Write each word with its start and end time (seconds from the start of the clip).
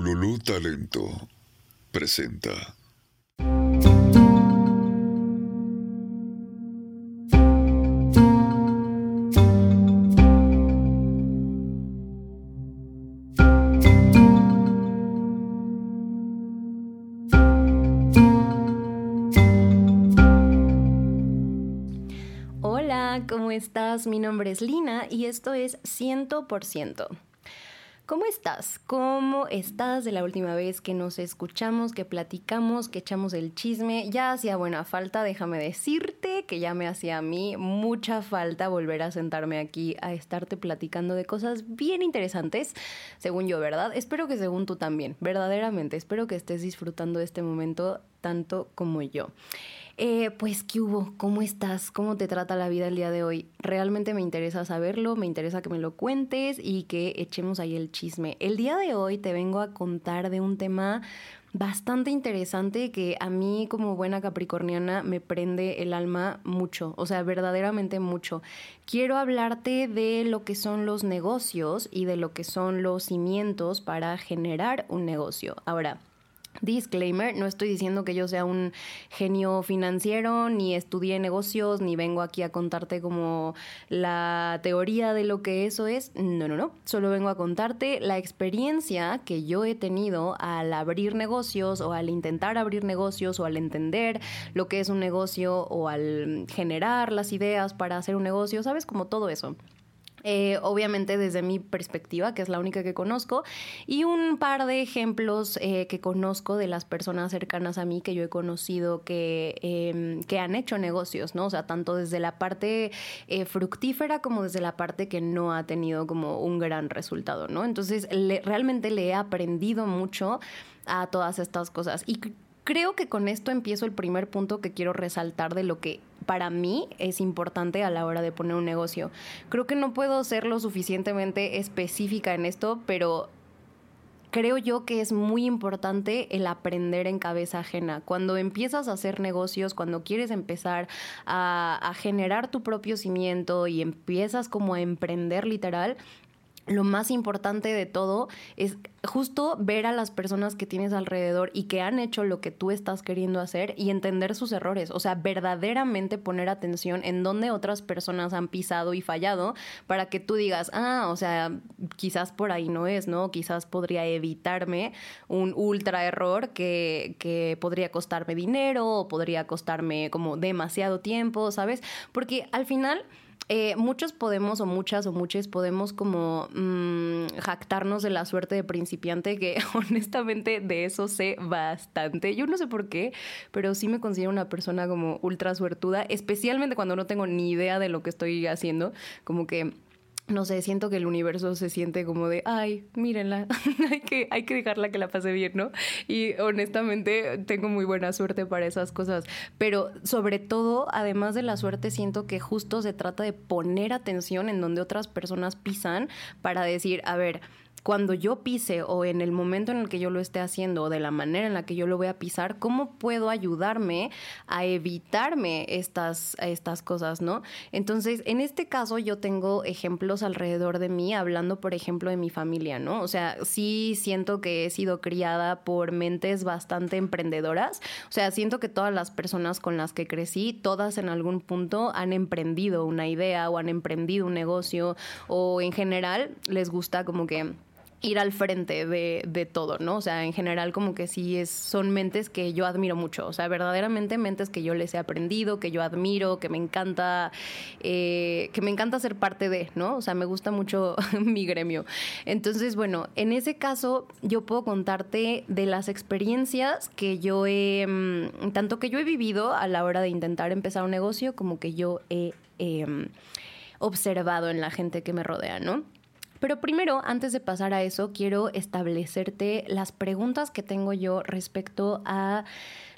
Ululú 0.00 0.38
Talento 0.38 1.28
presenta. 1.92 2.74
Hola, 22.62 23.26
¿cómo 23.28 23.50
estás? 23.50 24.06
Mi 24.06 24.18
nombre 24.18 24.50
es 24.50 24.62
Lina 24.62 25.06
y 25.10 25.26
esto 25.26 25.52
es 25.52 25.78
100%. 25.82 27.29
¿Cómo 28.10 28.24
estás? 28.24 28.80
¿Cómo 28.88 29.46
estás 29.46 30.04
de 30.04 30.10
la 30.10 30.24
última 30.24 30.56
vez 30.56 30.80
que 30.80 30.94
nos 30.94 31.20
escuchamos, 31.20 31.92
que 31.92 32.04
platicamos, 32.04 32.88
que 32.88 32.98
echamos 32.98 33.32
el 33.34 33.54
chisme? 33.54 34.10
Ya 34.10 34.32
hacía 34.32 34.56
buena 34.56 34.82
falta, 34.82 35.22
déjame 35.22 35.58
decirte 35.58 36.44
que 36.44 36.58
ya 36.58 36.74
me 36.74 36.88
hacía 36.88 37.18
a 37.18 37.22
mí 37.22 37.56
mucha 37.56 38.20
falta 38.20 38.66
volver 38.66 39.02
a 39.02 39.12
sentarme 39.12 39.60
aquí 39.60 39.94
a 40.02 40.12
estarte 40.12 40.56
platicando 40.56 41.14
de 41.14 41.24
cosas 41.24 41.76
bien 41.76 42.02
interesantes, 42.02 42.74
según 43.18 43.46
yo, 43.46 43.60
¿verdad? 43.60 43.92
Espero 43.94 44.26
que 44.26 44.38
según 44.38 44.66
tú 44.66 44.74
también, 44.74 45.14
verdaderamente, 45.20 45.96
espero 45.96 46.26
que 46.26 46.34
estés 46.34 46.62
disfrutando 46.62 47.20
de 47.20 47.26
este 47.26 47.42
momento 47.42 48.00
tanto 48.20 48.70
como 48.74 49.02
yo. 49.02 49.28
Eh, 49.96 50.30
pues, 50.30 50.62
¿qué 50.62 50.80
hubo? 50.80 51.12
¿Cómo 51.16 51.42
estás? 51.42 51.90
¿Cómo 51.90 52.16
te 52.16 52.28
trata 52.28 52.56
la 52.56 52.68
vida 52.68 52.88
el 52.88 52.96
día 52.96 53.10
de 53.10 53.22
hoy? 53.22 53.46
Realmente 53.58 54.14
me 54.14 54.22
interesa 54.22 54.64
saberlo, 54.64 55.16
me 55.16 55.26
interesa 55.26 55.62
que 55.62 55.68
me 55.68 55.78
lo 55.78 55.96
cuentes 55.96 56.58
y 56.62 56.84
que 56.84 57.14
echemos 57.16 57.60
ahí 57.60 57.76
el 57.76 57.90
chisme. 57.92 58.36
El 58.40 58.56
día 58.56 58.76
de 58.76 58.94
hoy 58.94 59.18
te 59.18 59.32
vengo 59.32 59.60
a 59.60 59.74
contar 59.74 60.30
de 60.30 60.40
un 60.40 60.56
tema 60.56 61.02
bastante 61.52 62.10
interesante 62.10 62.92
que 62.92 63.16
a 63.20 63.28
mí 63.28 63.66
como 63.68 63.96
buena 63.96 64.20
capricorniana 64.20 65.02
me 65.02 65.20
prende 65.20 65.82
el 65.82 65.92
alma 65.92 66.40
mucho, 66.44 66.94
o 66.96 67.06
sea, 67.06 67.22
verdaderamente 67.22 67.98
mucho. 67.98 68.42
Quiero 68.86 69.16
hablarte 69.16 69.88
de 69.88 70.24
lo 70.24 70.44
que 70.44 70.54
son 70.54 70.86
los 70.86 71.02
negocios 71.04 71.88
y 71.90 72.04
de 72.04 72.16
lo 72.16 72.32
que 72.32 72.44
son 72.44 72.82
los 72.82 73.04
cimientos 73.04 73.80
para 73.80 74.16
generar 74.16 74.86
un 74.88 75.04
negocio. 75.04 75.56
Ahora, 75.64 75.98
Disclaimer, 76.62 77.34
no 77.36 77.46
estoy 77.46 77.68
diciendo 77.68 78.04
que 78.04 78.14
yo 78.14 78.28
sea 78.28 78.44
un 78.44 78.72
genio 79.08 79.62
financiero, 79.62 80.50
ni 80.50 80.74
estudié 80.74 81.18
negocios, 81.18 81.80
ni 81.80 81.96
vengo 81.96 82.20
aquí 82.20 82.42
a 82.42 82.50
contarte 82.50 83.00
como 83.00 83.54
la 83.88 84.60
teoría 84.62 85.14
de 85.14 85.24
lo 85.24 85.42
que 85.42 85.64
eso 85.64 85.86
es. 85.86 86.12
No, 86.14 86.48
no, 86.48 86.56
no. 86.56 86.72
Solo 86.84 87.08
vengo 87.08 87.30
a 87.30 87.36
contarte 87.36 87.98
la 88.00 88.18
experiencia 88.18 89.22
que 89.24 89.44
yo 89.44 89.64
he 89.64 89.74
tenido 89.74 90.36
al 90.38 90.72
abrir 90.74 91.14
negocios 91.14 91.80
o 91.80 91.94
al 91.94 92.10
intentar 92.10 92.58
abrir 92.58 92.84
negocios 92.84 93.40
o 93.40 93.46
al 93.46 93.56
entender 93.56 94.20
lo 94.52 94.68
que 94.68 94.80
es 94.80 94.90
un 94.90 95.00
negocio 95.00 95.62
o 95.68 95.88
al 95.88 96.44
generar 96.48 97.10
las 97.12 97.32
ideas 97.32 97.72
para 97.72 97.96
hacer 97.96 98.16
un 98.16 98.22
negocio, 98.22 98.62
¿sabes? 98.62 98.84
Como 98.84 99.06
todo 99.06 99.30
eso. 99.30 99.56
Eh, 100.22 100.58
obviamente 100.62 101.16
desde 101.16 101.42
mi 101.42 101.58
perspectiva, 101.58 102.34
que 102.34 102.42
es 102.42 102.48
la 102.48 102.58
única 102.58 102.82
que 102.82 102.94
conozco, 102.94 103.42
y 103.86 104.04
un 104.04 104.38
par 104.38 104.66
de 104.66 104.82
ejemplos 104.82 105.58
eh, 105.62 105.86
que 105.86 106.00
conozco 106.00 106.56
de 106.56 106.66
las 106.66 106.84
personas 106.84 107.30
cercanas 107.30 107.78
a 107.78 107.84
mí 107.84 108.00
que 108.00 108.14
yo 108.14 108.22
he 108.22 108.28
conocido 108.28 109.02
que, 109.02 109.56
em, 109.62 110.22
que 110.24 110.38
han 110.38 110.54
hecho 110.54 110.78
negocios, 110.78 111.34
¿no? 111.34 111.46
O 111.46 111.50
sea, 111.50 111.66
tanto 111.66 111.94
desde 111.94 112.20
la 112.20 112.38
parte 112.38 112.92
eh, 113.28 113.44
fructífera 113.44 114.20
como 114.20 114.42
desde 114.42 114.60
la 114.60 114.76
parte 114.76 115.08
que 115.08 115.20
no 115.20 115.52
ha 115.54 115.64
tenido 115.64 116.06
como 116.06 116.40
un 116.40 116.58
gran 116.58 116.90
resultado, 116.90 117.48
¿no? 117.48 117.64
Entonces, 117.64 118.08
realmente 118.44 118.90
le 118.90 119.08
he 119.08 119.14
aprendido 119.14 119.86
mucho 119.86 120.40
a 120.86 121.06
todas 121.06 121.38
estas 121.38 121.70
cosas. 121.70 122.02
Y 122.06 122.20
creo 122.64 122.94
que 122.94 123.08
con 123.08 123.28
esto 123.28 123.50
empiezo 123.50 123.86
el 123.86 123.92
primer 123.92 124.28
punto 124.28 124.60
que 124.60 124.72
quiero 124.72 124.92
resaltar 124.92 125.54
de 125.54 125.64
lo 125.64 125.80
que 125.80 126.00
para 126.30 126.48
mí 126.48 126.86
es 126.98 127.20
importante 127.20 127.82
a 127.82 127.90
la 127.90 128.06
hora 128.06 128.22
de 128.22 128.30
poner 128.30 128.54
un 128.54 128.64
negocio. 128.64 129.10
Creo 129.48 129.66
que 129.66 129.74
no 129.74 129.92
puedo 129.92 130.22
ser 130.22 130.46
lo 130.46 130.60
suficientemente 130.60 131.58
específica 131.58 132.34
en 132.34 132.46
esto, 132.46 132.78
pero 132.86 133.28
creo 134.30 134.56
yo 134.56 134.84
que 134.84 135.00
es 135.00 135.10
muy 135.10 135.44
importante 135.44 136.28
el 136.36 136.46
aprender 136.46 137.08
en 137.08 137.18
cabeza 137.18 137.58
ajena. 137.58 138.00
Cuando 138.04 138.36
empiezas 138.36 138.86
a 138.86 138.92
hacer 138.92 139.18
negocios, 139.18 139.74
cuando 139.74 140.04
quieres 140.04 140.30
empezar 140.30 140.86
a, 141.26 141.80
a, 141.82 141.94
generar 141.94 142.48
tu 142.48 142.62
propio 142.62 142.96
cimiento 142.96 143.66
y 143.66 143.82
empiezas 143.82 144.48
como 144.48 144.74
a 144.74 144.80
emprender 144.80 145.48
literal, 145.48 145.96
lo 146.66 146.84
más 146.84 147.10
importante 147.10 147.72
de 147.72 147.86
todo 147.86 148.28
es 148.56 148.76
justo 149.02 149.56
ver 149.58 149.86
a 149.86 149.92
las 149.92 150.10
personas 150.10 150.54
que 150.54 150.66
tienes 150.66 150.92
alrededor 150.92 151.50
y 151.54 151.64
que 151.64 151.80
han 151.80 151.98
hecho 151.98 152.22
lo 152.22 152.40
que 152.40 152.50
tú 152.50 152.70
estás 152.70 153.02
queriendo 153.02 153.40
hacer 153.40 153.74
y 153.76 153.90
entender 153.90 154.34
sus 154.34 154.52
errores. 154.52 154.90
O 154.90 155.00
sea, 155.00 155.14
verdaderamente 155.14 156.18
poner 156.18 156.48
atención 156.48 157.00
en 157.04 157.22
dónde 157.22 157.50
otras 157.50 157.82
personas 157.82 158.32
han 158.32 158.48
pisado 158.48 158.94
y 158.94 159.00
fallado 159.00 159.54
para 159.86 160.06
que 160.06 160.20
tú 160.20 160.34
digas, 160.34 160.70
ah, 160.74 161.08
o 161.08 161.16
sea, 161.16 161.50
quizás 161.96 162.32
por 162.32 162.52
ahí 162.52 162.68
no 162.68 162.86
es, 162.86 163.08
¿no? 163.08 163.30
Quizás 163.30 163.66
podría 163.66 164.04
evitarme 164.06 164.92
un 165.28 165.54
ultra 165.56 166.04
error 166.04 166.50
que, 166.50 167.16
que 167.18 167.56
podría 167.60 167.90
costarme 167.90 168.34
dinero 168.34 168.86
o 168.86 169.08
podría 169.08 169.46
costarme 169.46 170.10
como 170.10 170.36
demasiado 170.36 171.00
tiempo, 171.00 171.50
¿sabes? 171.52 171.82
Porque 172.12 172.48
al 172.52 172.66
final 172.66 173.04
eh, 173.48 173.74
muchos 173.76 174.12
podemos, 174.12 174.60
o 174.60 174.66
muchas 174.66 175.06
o 175.06 175.12
muchos 175.12 175.48
podemos 175.48 175.92
como 175.92 176.48
mmm, 176.54 177.26
jactarnos 177.38 178.02
de 178.02 178.10
la 178.10 178.24
suerte 178.24 178.54
de 178.54 178.64
principiante, 178.64 179.38
que 179.38 179.58
honestamente 179.74 180.60
de 180.60 180.84
eso 180.84 181.08
sé 181.08 181.36
bastante. 181.40 182.36
Yo 182.36 182.46
no 182.46 182.56
sé 182.56 182.66
por 182.66 182.88
qué, 182.88 183.12
pero 183.50 183.74
sí 183.74 183.88
me 183.88 184.00
considero 184.00 184.30
una 184.30 184.48
persona 184.48 184.86
como 184.86 185.18
ultra 185.22 185.54
suertuda, 185.54 186.02
especialmente 186.02 186.76
cuando 186.76 186.96
no 186.96 187.06
tengo 187.06 187.26
ni 187.26 187.50
idea 187.50 187.78
de 187.78 187.88
lo 187.88 188.02
que 188.02 188.10
estoy 188.10 188.46
haciendo, 188.46 188.92
como 189.24 189.46
que 189.46 189.72
no 190.30 190.44
sé, 190.44 190.62
siento 190.62 190.90
que 190.90 190.96
el 190.96 191.06
universo 191.06 191.54
se 191.54 191.70
siente 191.70 192.04
como 192.04 192.28
de, 192.28 192.42
ay, 192.44 192.84
mírenla, 192.94 193.46
hay, 193.90 194.00
que, 194.00 194.28
hay 194.30 194.44
que 194.44 194.54
dejarla 194.54 194.90
que 194.90 194.98
la 194.98 195.08
pase 195.08 195.32
bien, 195.32 195.52
¿no? 195.54 195.70
Y 196.08 196.34
honestamente 196.40 197.38
tengo 197.38 197.68
muy 197.68 197.84
buena 197.84 198.12
suerte 198.12 198.46
para 198.46 198.66
esas 198.66 198.92
cosas, 198.92 199.24
pero 199.58 199.90
sobre 200.04 200.38
todo, 200.38 200.86
además 200.92 201.34
de 201.34 201.42
la 201.42 201.56
suerte, 201.56 201.90
siento 201.90 202.26
que 202.26 202.40
justo 202.40 202.82
se 202.82 202.92
trata 202.92 203.22
de 203.22 203.32
poner 203.32 203.92
atención 203.92 204.48
en 204.48 204.60
donde 204.60 204.80
otras 204.80 205.08
personas 205.08 205.56
pisan 205.56 206.08
para 206.42 206.62
decir, 206.62 207.02
a 207.04 207.16
ver, 207.16 207.40
cuando 207.82 208.14
yo 208.14 208.40
pise 208.40 208.82
o 208.82 209.04
en 209.04 209.20
el 209.20 209.32
momento 209.32 209.72
en 209.72 209.78
el 209.78 209.88
que 209.88 209.98
yo 209.98 210.10
lo 210.10 210.20
esté 210.20 210.40
haciendo 210.40 210.84
o 210.84 210.88
de 210.88 211.00
la 211.00 211.10
manera 211.10 211.46
en 211.46 211.54
la 211.54 211.64
que 211.64 211.74
yo 211.74 211.86
lo 211.86 211.96
voy 211.96 212.08
a 212.08 212.18
pisar, 212.18 212.58
¿cómo 212.58 212.92
puedo 212.92 213.30
ayudarme 213.30 214.10
a 214.46 214.64
evitarme 214.64 215.66
estas, 215.68 216.36
estas 216.40 216.82
cosas, 216.82 217.20
no? 217.20 217.42
Entonces, 217.72 218.22
en 218.26 218.40
este 218.40 218.68
caso 218.68 218.98
yo 218.98 219.18
tengo 219.18 219.64
ejemplos 219.64 220.22
alrededor 220.22 220.78
de 220.78 220.88
mí, 220.88 221.14
hablando, 221.14 221.60
por 221.60 221.74
ejemplo, 221.74 222.10
de 222.10 222.16
mi 222.16 222.30
familia, 222.30 222.78
¿no? 222.78 223.02
O 223.02 223.08
sea, 223.08 223.36
sí 223.44 223.94
siento 223.96 224.40
que 224.40 224.66
he 224.66 224.70
sido 224.70 225.00
criada 225.00 225.64
por 225.64 225.92
mentes 225.92 226.44
bastante 226.44 226.96
emprendedoras, 226.96 227.80
o 228.08 228.12
sea, 228.12 228.30
siento 228.30 228.60
que 228.60 228.68
todas 228.68 228.92
las 228.92 229.10
personas 229.10 229.60
con 229.60 229.76
las 229.76 229.92
que 229.92 230.06
crecí, 230.06 230.52
todas 230.52 230.98
en 230.98 231.08
algún 231.08 231.40
punto 231.40 231.92
han 231.94 232.12
emprendido 232.12 232.84
una 232.84 233.08
idea 233.08 233.50
o 233.50 233.58
han 233.58 233.68
emprendido 233.68 234.26
un 234.26 234.34
negocio 234.34 234.96
o 235.28 235.60
en 235.60 235.72
general 235.72 236.30
les 236.48 236.70
gusta 236.70 237.04
como 237.04 237.26
que 237.26 237.52
ir 238.02 238.18
al 238.18 238.32
frente 238.32 238.86
de, 238.86 239.22
de, 239.26 239.46
todo, 239.46 239.78
¿no? 239.78 239.96
O 239.96 240.00
sea, 240.00 240.24
en 240.24 240.32
general 240.32 240.72
como 240.72 240.94
que 240.94 241.06
sí 241.06 241.36
es, 241.36 241.50
son 241.50 241.90
mentes 241.90 242.30
que 242.30 242.54
yo 242.54 242.64
admiro 242.64 242.96
mucho, 242.96 243.26
o 243.26 243.32
sea, 243.32 243.46
verdaderamente 243.48 244.16
mentes 244.16 244.48
que 244.48 244.62
yo 244.62 244.74
les 244.74 244.94
he 244.94 244.98
aprendido, 244.98 245.60
que 245.60 245.70
yo 245.70 245.82
admiro, 245.82 246.38
que 246.38 246.48
me 246.48 246.56
encanta, 246.56 247.30
eh, 247.80 248.48
que 248.54 248.62
me 248.62 248.70
encanta 248.70 248.98
ser 249.00 249.16
parte 249.16 249.50
de, 249.50 249.70
¿no? 249.74 249.96
O 249.96 250.00
sea, 250.00 250.14
me 250.14 250.24
gusta 250.24 250.50
mucho 250.50 250.96
mi 251.20 251.44
gremio. 251.44 251.84
Entonces, 252.24 252.74
bueno, 252.74 253.08
en 253.16 253.32
ese 253.32 253.56
caso 253.56 254.08
yo 254.22 254.42
puedo 254.42 254.64
contarte 254.64 255.44
de 255.48 255.66
las 255.66 255.88
experiencias 255.88 256.88
que 256.96 257.18
yo 257.18 257.46
he, 257.46 257.86
mm, 257.86 258.52
tanto 258.52 258.78
que 258.78 258.88
yo 258.88 258.98
he 258.98 259.04
vivido 259.04 259.54
a 259.54 259.68
la 259.68 259.84
hora 259.84 260.00
de 260.00 260.08
intentar 260.08 260.52
empezar 260.52 260.84
un 260.84 260.90
negocio, 260.90 261.34
como 261.34 261.58
que 261.58 261.74
yo 261.74 262.00
he 262.08 262.32
eh, 262.58 262.86
observado 263.78 264.48
en 264.48 264.60
la 264.60 264.70
gente 264.70 265.02
que 265.02 265.12
me 265.12 265.22
rodea, 265.22 265.60
¿no? 265.60 265.84
Pero 266.40 266.60
primero, 266.60 267.02
antes 267.04 267.32
de 267.32 267.40
pasar 267.40 267.74
a 267.74 267.82
eso, 267.82 268.12
quiero 268.12 268.48
establecerte 268.48 269.64
las 269.68 269.92
preguntas 269.92 270.50
que 270.50 270.62
tengo 270.62 270.94
yo 270.94 271.22
respecto 271.22 272.00
a 272.06 272.44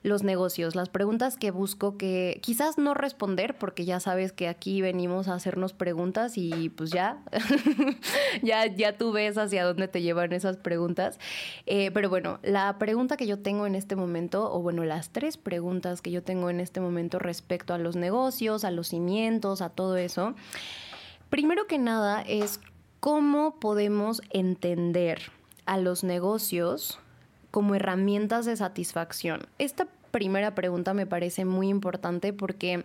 los 0.03 0.23
negocios, 0.23 0.75
las 0.75 0.89
preguntas 0.89 1.37
que 1.37 1.51
busco 1.51 1.97
que 1.97 2.41
quizás 2.43 2.79
no 2.79 2.95
responder, 2.95 3.57
porque 3.57 3.85
ya 3.85 4.01
sabes 4.01 4.33
que 4.33 4.49
aquí 4.49 4.81
venimos 4.81 5.29
a 5.29 5.35
hacernos 5.35 5.73
preguntas 5.73 6.37
y 6.37 6.71
pues 6.71 6.91
ya, 6.91 7.23
ya, 8.43 8.67
ya 8.67 8.97
tú 8.97 9.13
ves 9.13 9.39
hacia 9.39 9.65
dónde 9.65 9.89
te 9.89 10.03
llevan 10.03 10.33
esas 10.33 10.57
preguntas. 10.57 11.19
Eh, 11.67 11.91
pero 11.93 12.09
bueno, 12.09 12.39
la 12.43 12.79
pregunta 12.79 13.17
que 13.17 13.27
yo 13.27 13.39
tengo 13.41 13.67
en 13.67 13.75
este 13.75 13.97
momento, 13.97 14.53
o 14.53 14.61
bueno, 14.61 14.85
las 14.85 15.11
tres 15.11 15.37
preguntas 15.37 16.01
que 16.01 16.11
yo 16.11 16.23
tengo 16.23 16.51
en 16.51 16.61
este 16.61 16.81
momento 16.81 17.19
respecto 17.19 17.75
a 17.75 17.79
los 17.79 17.97
negocios, 17.97 18.65
a 18.65 18.71
los 18.71 18.89
cimientos, 18.89 19.63
a 19.63 19.71
todo 19.71 19.97
eso, 19.97 20.35
primero 21.31 21.67
que 21.67 21.79
nada 21.79 22.23
es 22.23 22.61
cómo 23.03 23.57
podemos 23.59 24.23
entender 24.31 25.33
a 25.67 25.77
los 25.77 26.05
negocios 26.05 27.01
como 27.51 27.75
herramientas 27.75 28.47
de 28.47 28.55
satisfacción? 28.55 29.49
Esta 29.59 29.89
primera 30.13 30.55
pregunta 30.55 30.95
me 30.95 31.05
parece 31.05 31.45
muy 31.45 31.69
importante 31.69 32.33
porque 32.33 32.85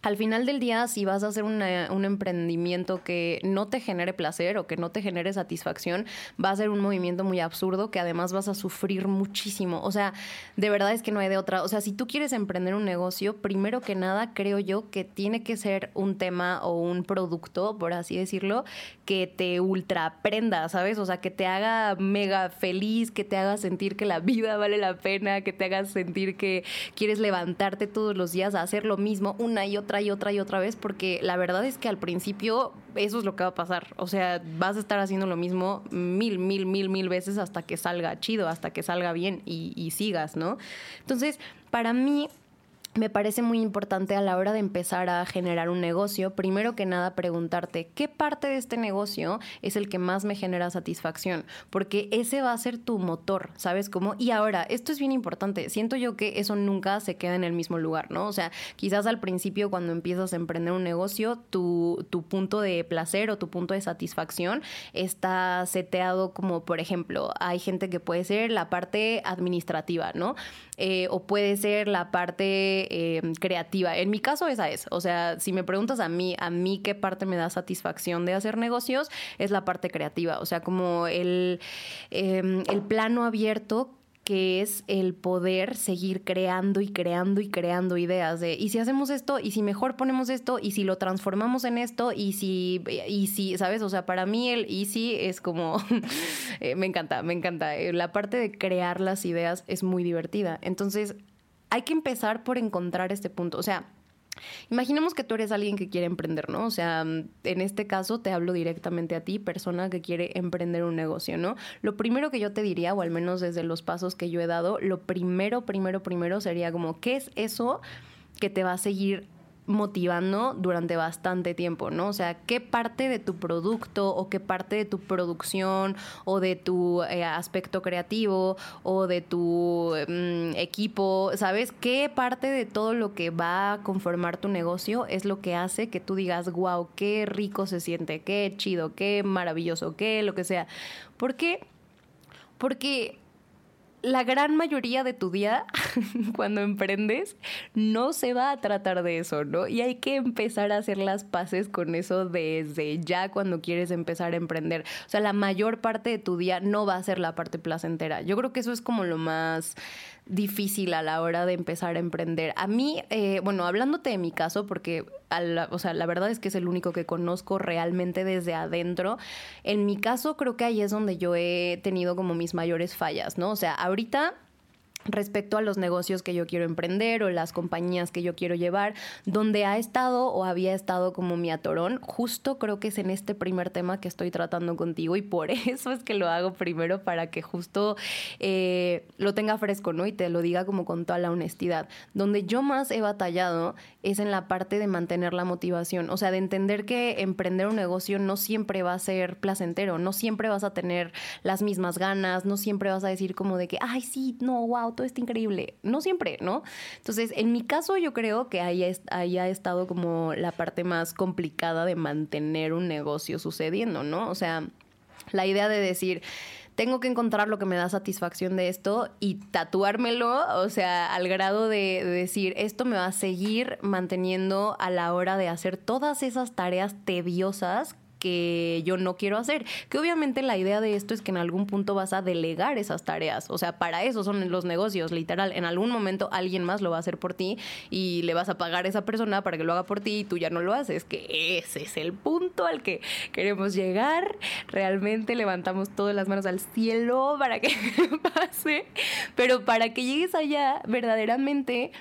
al 0.00 0.16
final 0.16 0.46
del 0.46 0.60
día, 0.60 0.86
si 0.86 1.04
vas 1.04 1.24
a 1.24 1.28
hacer 1.28 1.42
un 1.42 2.04
emprendimiento 2.04 3.02
que 3.02 3.40
no 3.42 3.66
te 3.66 3.80
genere 3.80 4.12
placer 4.12 4.56
o 4.56 4.68
que 4.68 4.76
no 4.76 4.92
te 4.92 5.02
genere 5.02 5.32
satisfacción, 5.32 6.06
va 6.42 6.50
a 6.50 6.56
ser 6.56 6.70
un 6.70 6.78
movimiento 6.78 7.24
muy 7.24 7.40
absurdo 7.40 7.90
que 7.90 7.98
además 7.98 8.32
vas 8.32 8.46
a 8.46 8.54
sufrir 8.54 9.08
muchísimo. 9.08 9.82
O 9.82 9.90
sea, 9.90 10.14
de 10.56 10.70
verdad 10.70 10.92
es 10.92 11.02
que 11.02 11.10
no 11.10 11.18
hay 11.18 11.28
de 11.28 11.36
otra. 11.36 11.64
O 11.64 11.68
sea, 11.68 11.80
si 11.80 11.92
tú 11.92 12.06
quieres 12.06 12.32
emprender 12.32 12.76
un 12.76 12.84
negocio, 12.84 13.38
primero 13.38 13.80
que 13.80 13.96
nada, 13.96 14.34
creo 14.34 14.60
yo 14.60 14.88
que 14.90 15.02
tiene 15.02 15.42
que 15.42 15.56
ser 15.56 15.90
un 15.94 16.16
tema 16.16 16.62
o 16.62 16.80
un 16.80 17.02
producto, 17.02 17.76
por 17.76 17.92
así 17.92 18.16
decirlo, 18.16 18.64
que 19.04 19.26
te 19.26 19.60
ultra 19.60 20.20
prenda, 20.22 20.68
¿sabes? 20.68 20.98
O 20.98 21.06
sea, 21.06 21.20
que 21.20 21.32
te 21.32 21.46
haga 21.46 21.96
mega 21.96 22.50
feliz, 22.50 23.10
que 23.10 23.24
te 23.24 23.36
haga 23.36 23.56
sentir 23.56 23.96
que 23.96 24.04
la 24.04 24.20
vida 24.20 24.56
vale 24.58 24.78
la 24.78 24.96
pena, 24.96 25.40
que 25.40 25.52
te 25.52 25.64
haga 25.64 25.84
sentir 25.86 26.36
que 26.36 26.62
quieres 26.94 27.18
levantarte 27.18 27.88
todos 27.88 28.16
los 28.16 28.30
días 28.30 28.54
a 28.54 28.62
hacer 28.62 28.84
lo 28.84 28.96
mismo 28.96 29.34
una 29.40 29.66
y 29.66 29.76
otra 29.76 29.87
otra 29.88 30.02
y 30.02 30.10
otra 30.10 30.32
y 30.32 30.38
otra 30.38 30.60
vez, 30.60 30.76
porque 30.76 31.18
la 31.22 31.38
verdad 31.38 31.64
es 31.64 31.78
que 31.78 31.88
al 31.88 31.96
principio 31.96 32.74
eso 32.94 33.18
es 33.18 33.24
lo 33.24 33.36
que 33.36 33.44
va 33.44 33.50
a 33.50 33.54
pasar. 33.54 33.94
O 33.96 34.06
sea, 34.06 34.42
vas 34.58 34.76
a 34.76 34.80
estar 34.80 34.98
haciendo 34.98 35.26
lo 35.26 35.36
mismo 35.36 35.82
mil, 35.90 36.38
mil, 36.38 36.66
mil, 36.66 36.90
mil 36.90 37.08
veces 37.08 37.38
hasta 37.38 37.62
que 37.62 37.78
salga 37.78 38.20
chido, 38.20 38.48
hasta 38.48 38.70
que 38.70 38.82
salga 38.82 39.14
bien 39.14 39.40
y, 39.46 39.72
y 39.76 39.92
sigas, 39.92 40.36
¿no? 40.36 40.58
Entonces, 41.00 41.40
para 41.70 41.94
mí 41.94 42.28
me 42.98 43.10
parece 43.10 43.42
muy 43.42 43.60
importante 43.60 44.16
a 44.16 44.20
la 44.20 44.36
hora 44.36 44.52
de 44.52 44.58
empezar 44.58 45.08
a 45.08 45.24
generar 45.24 45.70
un 45.70 45.80
negocio, 45.80 46.34
primero 46.34 46.74
que 46.74 46.86
nada 46.86 47.14
preguntarte 47.14 47.88
qué 47.94 48.08
parte 48.08 48.48
de 48.48 48.56
este 48.56 48.76
negocio 48.76 49.40
es 49.62 49.76
el 49.76 49.88
que 49.88 49.98
más 49.98 50.24
me 50.24 50.34
genera 50.34 50.70
satisfacción, 50.70 51.44
porque 51.70 52.08
ese 52.12 52.42
va 52.42 52.52
a 52.52 52.58
ser 52.58 52.78
tu 52.78 52.98
motor, 52.98 53.50
¿sabes 53.56 53.88
cómo? 53.88 54.14
Y 54.18 54.30
ahora, 54.32 54.62
esto 54.62 54.92
es 54.92 54.98
bien 54.98 55.12
importante, 55.12 55.70
siento 55.70 55.96
yo 55.96 56.16
que 56.16 56.40
eso 56.40 56.56
nunca 56.56 57.00
se 57.00 57.16
queda 57.16 57.34
en 57.34 57.44
el 57.44 57.52
mismo 57.52 57.78
lugar, 57.78 58.10
¿no? 58.10 58.26
O 58.26 58.32
sea, 58.32 58.50
quizás 58.76 59.06
al 59.06 59.20
principio 59.20 59.70
cuando 59.70 59.92
empiezas 59.92 60.32
a 60.32 60.36
emprender 60.36 60.72
un 60.72 60.84
negocio, 60.84 61.38
tu, 61.50 62.06
tu 62.10 62.22
punto 62.22 62.60
de 62.60 62.84
placer 62.84 63.30
o 63.30 63.38
tu 63.38 63.48
punto 63.48 63.74
de 63.74 63.80
satisfacción 63.80 64.62
está 64.92 65.64
seteado 65.66 66.32
como, 66.32 66.64
por 66.64 66.80
ejemplo, 66.80 67.32
hay 67.40 67.58
gente 67.58 67.88
que 67.88 68.00
puede 68.00 68.24
ser 68.24 68.50
la 68.50 68.70
parte 68.70 69.22
administrativa, 69.24 70.12
¿no? 70.14 70.34
Eh, 70.80 71.08
o 71.10 71.24
puede 71.24 71.56
ser 71.56 71.88
la 71.88 72.12
parte 72.12 72.87
eh, 72.88 73.22
creativa. 73.40 73.96
En 73.96 74.10
mi 74.10 74.20
caso 74.20 74.46
esa 74.48 74.68
es. 74.70 74.86
O 74.90 75.00
sea, 75.00 75.38
si 75.40 75.52
me 75.52 75.64
preguntas 75.64 76.00
a 76.00 76.08
mí, 76.08 76.36
a 76.38 76.50
mí 76.50 76.80
qué 76.82 76.94
parte 76.94 77.26
me 77.26 77.36
da 77.36 77.50
satisfacción 77.50 78.24
de 78.24 78.34
hacer 78.34 78.56
negocios, 78.56 79.08
es 79.38 79.50
la 79.50 79.64
parte 79.64 79.90
creativa. 79.90 80.38
O 80.40 80.46
sea, 80.46 80.60
como 80.60 81.06
el, 81.06 81.60
em, 82.10 82.62
el 82.70 82.82
plano 82.82 83.24
abierto 83.24 83.98
que 84.28 84.60
es 84.60 84.84
el 84.88 85.14
poder 85.14 85.74
seguir 85.74 86.22
creando 86.22 86.82
y 86.82 86.88
creando 86.88 87.40
y 87.40 87.48
creando 87.48 87.96
ideas 87.96 88.40
de, 88.40 88.56
y 88.56 88.68
si 88.68 88.78
hacemos 88.78 89.08
esto, 89.08 89.38
y 89.40 89.52
si 89.52 89.62
mejor 89.62 89.96
ponemos 89.96 90.28
esto, 90.28 90.58
y 90.60 90.72
si 90.72 90.84
lo 90.84 90.98
transformamos 90.98 91.64
en 91.64 91.78
esto, 91.78 92.12
y 92.12 92.34
si, 92.34 92.84
y 93.08 93.28
si, 93.28 93.56
¿sabes? 93.56 93.80
O 93.80 93.88
sea, 93.88 94.04
para 94.04 94.26
mí 94.26 94.50
el 94.50 94.66
easy 94.68 95.14
es 95.14 95.40
como, 95.40 95.78
eh, 96.60 96.74
me 96.74 96.84
encanta, 96.84 97.22
me 97.22 97.32
encanta. 97.32 97.74
Eh, 97.74 97.94
la 97.94 98.12
parte 98.12 98.36
de 98.36 98.52
crear 98.52 99.00
las 99.00 99.24
ideas 99.24 99.64
es 99.66 99.82
muy 99.82 100.04
divertida. 100.04 100.58
Entonces, 100.60 101.16
hay 101.70 101.82
que 101.82 101.92
empezar 101.92 102.44
por 102.44 102.58
encontrar 102.58 103.12
este 103.12 103.30
punto. 103.30 103.58
O 103.58 103.62
sea, 103.62 103.86
Imaginemos 104.70 105.14
que 105.14 105.24
tú 105.24 105.34
eres 105.34 105.52
alguien 105.52 105.76
que 105.76 105.88
quiere 105.88 106.06
emprender, 106.06 106.48
¿no? 106.48 106.66
O 106.66 106.70
sea, 106.70 107.00
en 107.00 107.30
este 107.42 107.86
caso 107.86 108.20
te 108.20 108.30
hablo 108.30 108.52
directamente 108.52 109.14
a 109.14 109.24
ti, 109.24 109.38
persona 109.38 109.90
que 109.90 110.00
quiere 110.00 110.32
emprender 110.34 110.84
un 110.84 110.96
negocio, 110.96 111.38
¿no? 111.38 111.56
Lo 111.82 111.96
primero 111.96 112.30
que 112.30 112.40
yo 112.40 112.52
te 112.52 112.62
diría, 112.62 112.94
o 112.94 113.02
al 113.02 113.10
menos 113.10 113.40
desde 113.40 113.62
los 113.62 113.82
pasos 113.82 114.14
que 114.14 114.30
yo 114.30 114.40
he 114.40 114.46
dado, 114.46 114.78
lo 114.80 115.00
primero, 115.00 115.62
primero, 115.62 116.02
primero 116.02 116.40
sería 116.40 116.72
como, 116.72 117.00
¿qué 117.00 117.16
es 117.16 117.30
eso 117.34 117.80
que 118.40 118.50
te 118.50 118.64
va 118.64 118.72
a 118.72 118.78
seguir 118.78 119.26
motivando 119.68 120.54
durante 120.54 120.96
bastante 120.96 121.54
tiempo, 121.54 121.90
¿no? 121.90 122.08
O 122.08 122.12
sea, 122.12 122.34
qué 122.34 122.60
parte 122.60 123.08
de 123.08 123.18
tu 123.18 123.36
producto 123.36 124.14
o 124.16 124.28
qué 124.28 124.40
parte 124.40 124.76
de 124.76 124.84
tu 124.86 124.98
producción 124.98 125.94
o 126.24 126.40
de 126.40 126.56
tu 126.56 127.02
eh, 127.04 127.22
aspecto 127.22 127.82
creativo 127.82 128.56
o 128.82 129.06
de 129.06 129.20
tu 129.20 129.94
mm, 130.08 130.56
equipo, 130.56 131.30
¿sabes? 131.36 131.72
¿Qué 131.72 132.10
parte 132.12 132.46
de 132.48 132.64
todo 132.64 132.94
lo 132.94 133.14
que 133.14 133.30
va 133.30 133.74
a 133.74 133.82
conformar 133.82 134.38
tu 134.38 134.48
negocio 134.48 135.06
es 135.06 135.26
lo 135.26 135.40
que 135.40 135.54
hace 135.54 135.90
que 135.90 136.00
tú 136.00 136.14
digas, 136.14 136.50
wow, 136.50 136.88
qué 136.96 137.26
rico 137.26 137.66
se 137.66 137.80
siente, 137.80 138.22
qué 138.22 138.54
chido, 138.56 138.94
qué 138.94 139.22
maravilloso, 139.22 139.96
qué 139.96 140.22
lo 140.22 140.34
que 140.34 140.44
sea? 140.44 140.66
¿Por 141.18 141.34
qué? 141.34 141.60
Porque 142.56 143.18
la 144.02 144.24
gran 144.24 144.56
mayoría 144.56 145.04
de 145.04 145.12
tu 145.12 145.30
día, 145.30 145.64
cuando 146.36 146.60
emprendes, 146.60 147.36
no 147.74 148.12
se 148.12 148.32
va 148.34 148.52
a 148.52 148.60
tratar 148.60 149.02
de 149.02 149.18
eso, 149.18 149.44
¿no? 149.44 149.66
Y 149.66 149.80
hay 149.80 149.96
que 149.96 150.16
empezar 150.16 150.72
a 150.72 150.78
hacer 150.78 150.98
las 150.98 151.24
paces 151.24 151.68
con 151.68 151.94
eso 151.94 152.24
desde 152.24 152.98
ya 153.00 153.30
cuando 153.30 153.60
quieres 153.60 153.90
empezar 153.90 154.32
a 154.32 154.36
emprender. 154.36 154.84
O 155.06 155.08
sea, 155.08 155.20
la 155.20 155.32
mayor 155.32 155.80
parte 155.80 156.10
de 156.10 156.18
tu 156.18 156.36
día 156.36 156.60
no 156.60 156.86
va 156.86 156.96
a 156.96 157.02
ser 157.02 157.18
la 157.18 157.34
parte 157.34 157.58
placentera. 157.58 158.22
Yo 158.22 158.36
creo 158.36 158.52
que 158.52 158.60
eso 158.60 158.72
es 158.72 158.80
como 158.80 159.04
lo 159.04 159.18
más 159.18 159.74
difícil 160.28 160.94
a 160.94 161.02
la 161.02 161.20
hora 161.22 161.46
de 161.46 161.54
empezar 161.54 161.96
a 161.96 161.98
emprender. 161.98 162.52
A 162.56 162.66
mí, 162.66 163.02
eh, 163.10 163.40
bueno, 163.42 163.64
hablándote 163.64 164.10
de 164.10 164.18
mi 164.18 164.30
caso, 164.30 164.66
porque 164.66 165.04
la, 165.30 165.68
o 165.70 165.78
sea, 165.78 165.94
la 165.94 166.06
verdad 166.06 166.30
es 166.30 166.38
que 166.38 166.48
es 166.48 166.54
el 166.54 166.68
único 166.68 166.92
que 166.92 167.06
conozco 167.06 167.58
realmente 167.58 168.24
desde 168.24 168.54
adentro, 168.54 169.18
en 169.64 169.86
mi 169.86 169.96
caso 169.96 170.36
creo 170.36 170.56
que 170.56 170.64
ahí 170.64 170.80
es 170.80 170.90
donde 170.90 171.16
yo 171.16 171.34
he 171.34 171.80
tenido 171.82 172.16
como 172.16 172.34
mis 172.34 172.54
mayores 172.54 172.94
fallas, 172.94 173.38
¿no? 173.38 173.50
O 173.50 173.56
sea, 173.56 173.74
ahorita 173.74 174.34
respecto 175.08 175.56
a 175.56 175.62
los 175.62 175.78
negocios 175.78 176.22
que 176.22 176.34
yo 176.34 176.46
quiero 176.46 176.64
emprender 176.64 177.22
o 177.22 177.30
las 177.30 177.52
compañías 177.52 178.10
que 178.10 178.22
yo 178.22 178.34
quiero 178.34 178.54
llevar, 178.54 178.94
donde 179.24 179.64
ha 179.64 179.78
estado 179.78 180.28
o 180.28 180.44
había 180.44 180.74
estado 180.74 181.12
como 181.12 181.36
mi 181.36 181.50
atorón, 181.50 181.98
justo 182.00 182.58
creo 182.58 182.80
que 182.80 182.88
es 182.88 182.98
en 182.98 183.10
este 183.10 183.34
primer 183.34 183.70
tema 183.70 184.00
que 184.00 184.08
estoy 184.08 184.30
tratando 184.30 184.76
contigo 184.76 185.16
y 185.16 185.22
por 185.22 185.50
eso 185.66 185.92
es 185.92 186.02
que 186.02 186.14
lo 186.14 186.28
hago 186.28 186.52
primero 186.52 187.02
para 187.02 187.30
que 187.30 187.42
justo 187.42 187.96
eh, 188.38 189.06
lo 189.16 189.34
tenga 189.34 189.58
fresco, 189.58 189.92
¿no? 189.92 190.06
Y 190.06 190.12
te 190.12 190.28
lo 190.28 190.42
diga 190.42 190.64
como 190.64 190.84
con 190.84 191.04
toda 191.04 191.18
la 191.18 191.30
honestidad. 191.30 191.88
Donde 192.14 192.44
yo 192.44 192.62
más 192.62 192.90
he 192.90 193.00
batallado 193.00 193.74
es 194.02 194.18
en 194.18 194.30
la 194.30 194.48
parte 194.48 194.78
de 194.78 194.86
mantener 194.86 195.34
la 195.34 195.44
motivación, 195.44 196.10
o 196.10 196.16
sea, 196.16 196.30
de 196.30 196.38
entender 196.38 196.84
que 196.84 197.20
emprender 197.20 197.66
un 197.66 197.76
negocio 197.76 198.18
no 198.18 198.36
siempre 198.36 198.82
va 198.82 198.94
a 198.94 198.98
ser 198.98 199.38
placentero, 199.38 199.98
no 199.98 200.12
siempre 200.12 200.48
vas 200.48 200.64
a 200.64 200.72
tener 200.72 201.12
las 201.42 201.62
mismas 201.62 201.98
ganas, 201.98 202.44
no 202.44 202.56
siempre 202.56 202.90
vas 202.90 203.04
a 203.04 203.08
decir 203.08 203.34
como 203.34 203.56
de 203.56 203.68
que, 203.68 203.78
ay, 203.80 204.00
sí, 204.00 204.36
no, 204.40 204.66
wow, 204.66 204.92
todo 204.98 205.06
está 205.06 205.20
increíble. 205.20 205.74
No 205.84 206.00
siempre, 206.00 206.38
¿no? 206.40 206.64
Entonces, 206.96 207.32
en 207.36 207.52
mi 207.52 207.62
caso, 207.62 207.96
yo 207.96 208.12
creo 208.12 208.48
que 208.48 208.60
ahí, 208.60 208.84
ahí 209.12 209.38
ha 209.38 209.48
estado 209.48 209.86
como 209.86 210.34
la 210.34 210.50
parte 210.50 210.82
más 210.82 211.14
complicada 211.14 211.84
de 211.84 211.94
mantener 211.94 212.72
un 212.72 212.88
negocio 212.88 213.38
sucediendo, 213.38 214.02
¿no? 214.02 214.28
O 214.28 214.34
sea, 214.34 214.66
la 215.30 215.46
idea 215.46 215.68
de 215.68 215.78
decir, 215.78 216.20
tengo 216.74 216.98
que 216.98 217.06
encontrar 217.06 217.46
lo 217.46 217.60
que 217.60 217.64
me 217.64 217.76
da 217.76 217.88
satisfacción 217.88 218.56
de 218.56 218.66
esto 218.66 219.08
y 219.20 219.36
tatuármelo, 219.36 220.58
o 220.58 220.68
sea, 220.68 221.14
al 221.14 221.28
grado 221.28 221.68
de, 221.68 222.02
decir, 222.04 222.54
esto 222.56 222.84
me 222.84 222.96
va 222.96 223.06
a 223.06 223.12
seguir 223.12 223.78
manteniendo 223.80 224.76
a 224.80 224.90
la 224.90 225.14
hora 225.14 225.36
de 225.36 225.46
hacer 225.46 225.76
todas 225.76 226.24
esas 226.24 226.56
tareas 226.56 226.96
tediosas 227.04 227.94
que 228.18 228.82
yo 228.84 228.96
no 228.96 229.16
quiero 229.16 229.38
hacer. 229.38 229.64
Que 229.88 229.98
obviamente 229.98 230.42
la 230.42 230.56
idea 230.56 230.80
de 230.80 230.94
esto 230.94 231.14
es 231.14 231.22
que 231.22 231.30
en 231.30 231.36
algún 231.36 231.66
punto 231.66 231.94
vas 231.94 232.12
a 232.12 232.22
delegar 232.22 232.78
esas 232.78 233.02
tareas. 233.02 233.46
O 233.50 233.58
sea, 233.58 233.78
para 233.78 234.04
eso 234.04 234.24
son 234.24 234.50
los 234.50 234.64
negocios, 234.64 235.12
literal. 235.12 235.52
En 235.52 235.64
algún 235.64 235.90
momento 235.90 236.28
alguien 236.32 236.64
más 236.64 236.80
lo 236.80 236.90
va 236.90 236.96
a 236.96 237.00
hacer 237.00 237.18
por 237.18 237.34
ti 237.34 237.58
y 237.90 238.22
le 238.22 238.34
vas 238.34 238.48
a 238.48 238.58
pagar 238.58 238.84
a 238.84 238.88
esa 238.88 239.04
persona 239.04 239.42
para 239.42 239.56
que 239.56 239.64
lo 239.64 239.72
haga 239.72 239.84
por 239.84 240.00
ti 240.00 240.18
y 240.18 240.24
tú 240.24 240.38
ya 240.38 240.50
no 240.50 240.60
lo 240.60 240.74
haces. 240.74 241.04
Que 241.04 241.58
ese 241.58 241.82
es 241.82 241.96
el 241.96 242.12
punto 242.12 242.66
al 242.66 242.82
que 242.82 243.00
queremos 243.32 243.74
llegar. 243.74 244.36
Realmente 244.68 245.34
levantamos 245.34 245.90
todas 245.90 246.14
las 246.14 246.28
manos 246.28 246.46
al 246.46 246.60
cielo 246.60 247.36
para 247.38 247.60
que 247.60 247.70
pase. 248.34 248.86
Pero 249.34 249.64
para 249.64 249.92
que 249.94 250.04
llegues 250.04 250.34
allá, 250.34 250.82
verdaderamente 250.86 251.92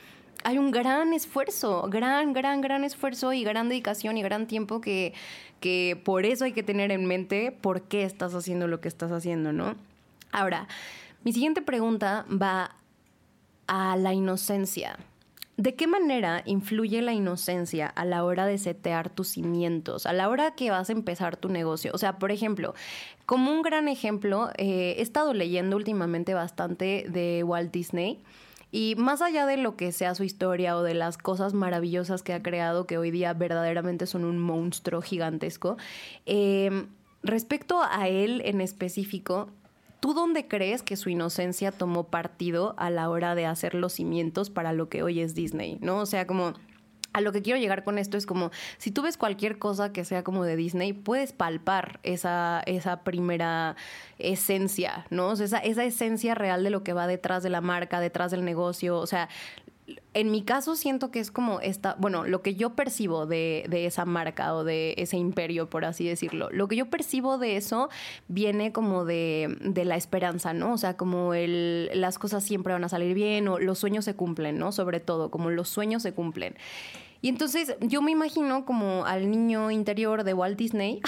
hay 0.43 0.57
un 0.57 0.71
gran 0.71 1.13
esfuerzo, 1.13 1.87
gran, 1.89 2.31
gran, 2.33 2.61
gran 2.61 2.83
esfuerzo 2.83 3.33
y 3.33 3.43
gran 3.43 3.69
dedicación 3.69 4.17
y 4.17 4.21
gran 4.21 4.47
tiempo 4.47 4.81
que, 4.81 5.13
que 5.59 5.99
por 6.03 6.25
eso 6.25 6.45
hay 6.45 6.53
que 6.53 6.63
tener 6.63 6.91
en 6.91 7.05
mente 7.05 7.51
por 7.51 7.83
qué 7.83 8.03
estás 8.03 8.33
haciendo 8.33 8.67
lo 8.67 8.81
que 8.81 8.87
estás 8.87 9.11
haciendo, 9.11 9.53
¿no? 9.53 9.75
Ahora, 10.31 10.67
mi 11.23 11.33
siguiente 11.33 11.61
pregunta 11.61 12.25
va 12.29 12.75
a 13.67 13.95
la 13.97 14.13
inocencia. 14.13 14.97
¿De 15.57 15.73
qué 15.73 15.87
manera 15.87 16.43
influye 16.45 17.01
la 17.01 17.13
inocencia 17.13 17.87
a 17.87 18.05
la 18.05 18.23
hora 18.23 18.45
de 18.45 18.59
setear 18.59 19.09
tus 19.09 19.29
cimientos, 19.29 20.05
a 20.05 20.13
la 20.13 20.29
hora 20.29 20.53
que 20.53 20.69
vas 20.69 20.89
a 20.89 20.93
empezar 20.93 21.35
tu 21.35 21.49
negocio? 21.49 21.91
O 21.95 21.97
sea, 21.97 22.19
por 22.19 22.31
ejemplo, 22.31 22.75
como 23.25 23.51
un 23.51 23.63
gran 23.63 23.87
ejemplo, 23.87 24.51
eh, 24.57 24.95
he 24.97 25.01
estado 25.01 25.33
leyendo 25.33 25.75
últimamente 25.75 26.35
bastante 26.35 27.07
de 27.09 27.43
Walt 27.43 27.71
Disney 27.71 28.19
y 28.71 28.95
más 28.97 29.21
allá 29.21 29.45
de 29.45 29.57
lo 29.57 29.75
que 29.75 29.91
sea 29.91 30.15
su 30.15 30.23
historia 30.23 30.77
o 30.77 30.83
de 30.83 30.93
las 30.93 31.17
cosas 31.17 31.53
maravillosas 31.53 32.23
que 32.23 32.33
ha 32.33 32.43
creado, 32.43 32.85
que 32.85 32.97
hoy 32.97 33.11
día 33.11 33.33
verdaderamente 33.33 34.05
son 34.05 34.25
un 34.25 34.39
monstruo 34.39 35.01
gigantesco, 35.01 35.77
em, 36.25 36.87
respecto 37.23 37.81
a 37.81 38.07
él 38.07 38.41
en 38.45 38.61
específico, 38.61 39.49
¿tú 39.99 40.13
dónde 40.13 40.47
crees 40.47 40.83
que 40.83 40.95
su 40.95 41.09
inocencia 41.09 41.71
tomó 41.71 42.05
partido 42.05 42.75
a 42.77 42.89
la 42.89 43.09
hora 43.09 43.35
de 43.35 43.45
hacer 43.45 43.73
los 43.73 43.93
cimientos 43.93 44.49
para 44.49 44.73
lo 44.73 44.89
que 44.89 45.03
hoy 45.03 45.21
es 45.21 45.33
Disney? 45.33 45.77
¿No? 45.81 45.99
O 45.99 46.05
sea, 46.05 46.27
como 46.27 46.53
a 47.17 47.21
lo 47.21 47.31
que 47.31 47.41
quiero 47.41 47.59
llegar 47.59 47.83
con 47.83 47.97
esto 47.97 48.15
es 48.15 48.27
como, 48.27 48.51
si 48.77 48.91
tú 48.91 49.01
ves 49.01 49.17
cualquier 49.17 49.57
cosa 49.57 49.91
que 49.91 50.05
sea 50.05 50.23
como 50.23 50.43
de 50.43 50.55
Disney, 50.55 50.93
puedes 50.93 51.33
palpar 51.33 51.99
esa, 52.03 52.61
esa 52.67 53.03
primera 53.03 53.75
esencia, 54.19 55.07
¿no? 55.09 55.33
Esa, 55.33 55.57
esa 55.57 55.83
esencia 55.83 56.35
real 56.35 56.63
de 56.63 56.69
lo 56.69 56.83
que 56.83 56.93
va 56.93 57.07
detrás 57.07 57.41
de 57.41 57.49
la 57.49 57.59
marca, 57.59 57.99
detrás 57.99 58.29
del 58.29 58.45
negocio. 58.45 58.99
O 58.99 59.07
sea, 59.07 59.29
en 60.13 60.31
mi 60.31 60.43
caso 60.43 60.75
siento 60.75 61.09
que 61.09 61.19
es 61.19 61.31
como 61.31 61.59
esta, 61.59 61.95
bueno, 61.97 62.25
lo 62.25 62.43
que 62.43 62.55
yo 62.55 62.75
percibo 62.75 63.25
de, 63.25 63.67
esa 63.71 64.05
marca 64.05 64.53
o 64.53 64.63
de 64.63 64.93
ese 64.97 65.17
imperio, 65.17 65.69
por 65.69 65.85
así 65.85 66.07
decirlo, 66.07 66.49
lo 66.51 66.67
que 66.67 66.75
yo 66.75 66.89
percibo 66.89 67.39
de 67.39 67.57
eso 67.57 67.89
viene 68.27 68.71
como 68.71 69.05
de, 69.05 69.57
de 69.61 69.85
la 69.85 69.95
esperanza, 69.95 70.53
¿no? 70.53 70.73
O 70.73 70.77
sea, 70.77 70.97
como 70.97 71.33
el, 71.33 71.89
las 71.93 72.19
cosas 72.19 72.43
siempre 72.43 72.73
van 72.73 72.83
a 72.83 72.89
salir 72.89 73.15
bien 73.15 73.47
o 73.47 73.57
los 73.59 73.79
sueños 73.79 74.05
se 74.05 74.15
cumplen, 74.15 74.59
¿no? 74.59 74.71
Sobre 74.71 74.99
todo, 74.99 75.31
como 75.31 75.49
los 75.49 75.69
sueños 75.69 76.03
se 76.03 76.13
cumplen. 76.13 76.55
Y 77.21 77.29
entonces 77.29 77.75
yo 77.81 78.01
me 78.01 78.11
imagino 78.11 78.65
como 78.65 79.05
al 79.05 79.29
niño 79.29 79.71
interior 79.71 80.23
de 80.23 80.33
Walt 80.33 80.57
Disney, 80.57 81.01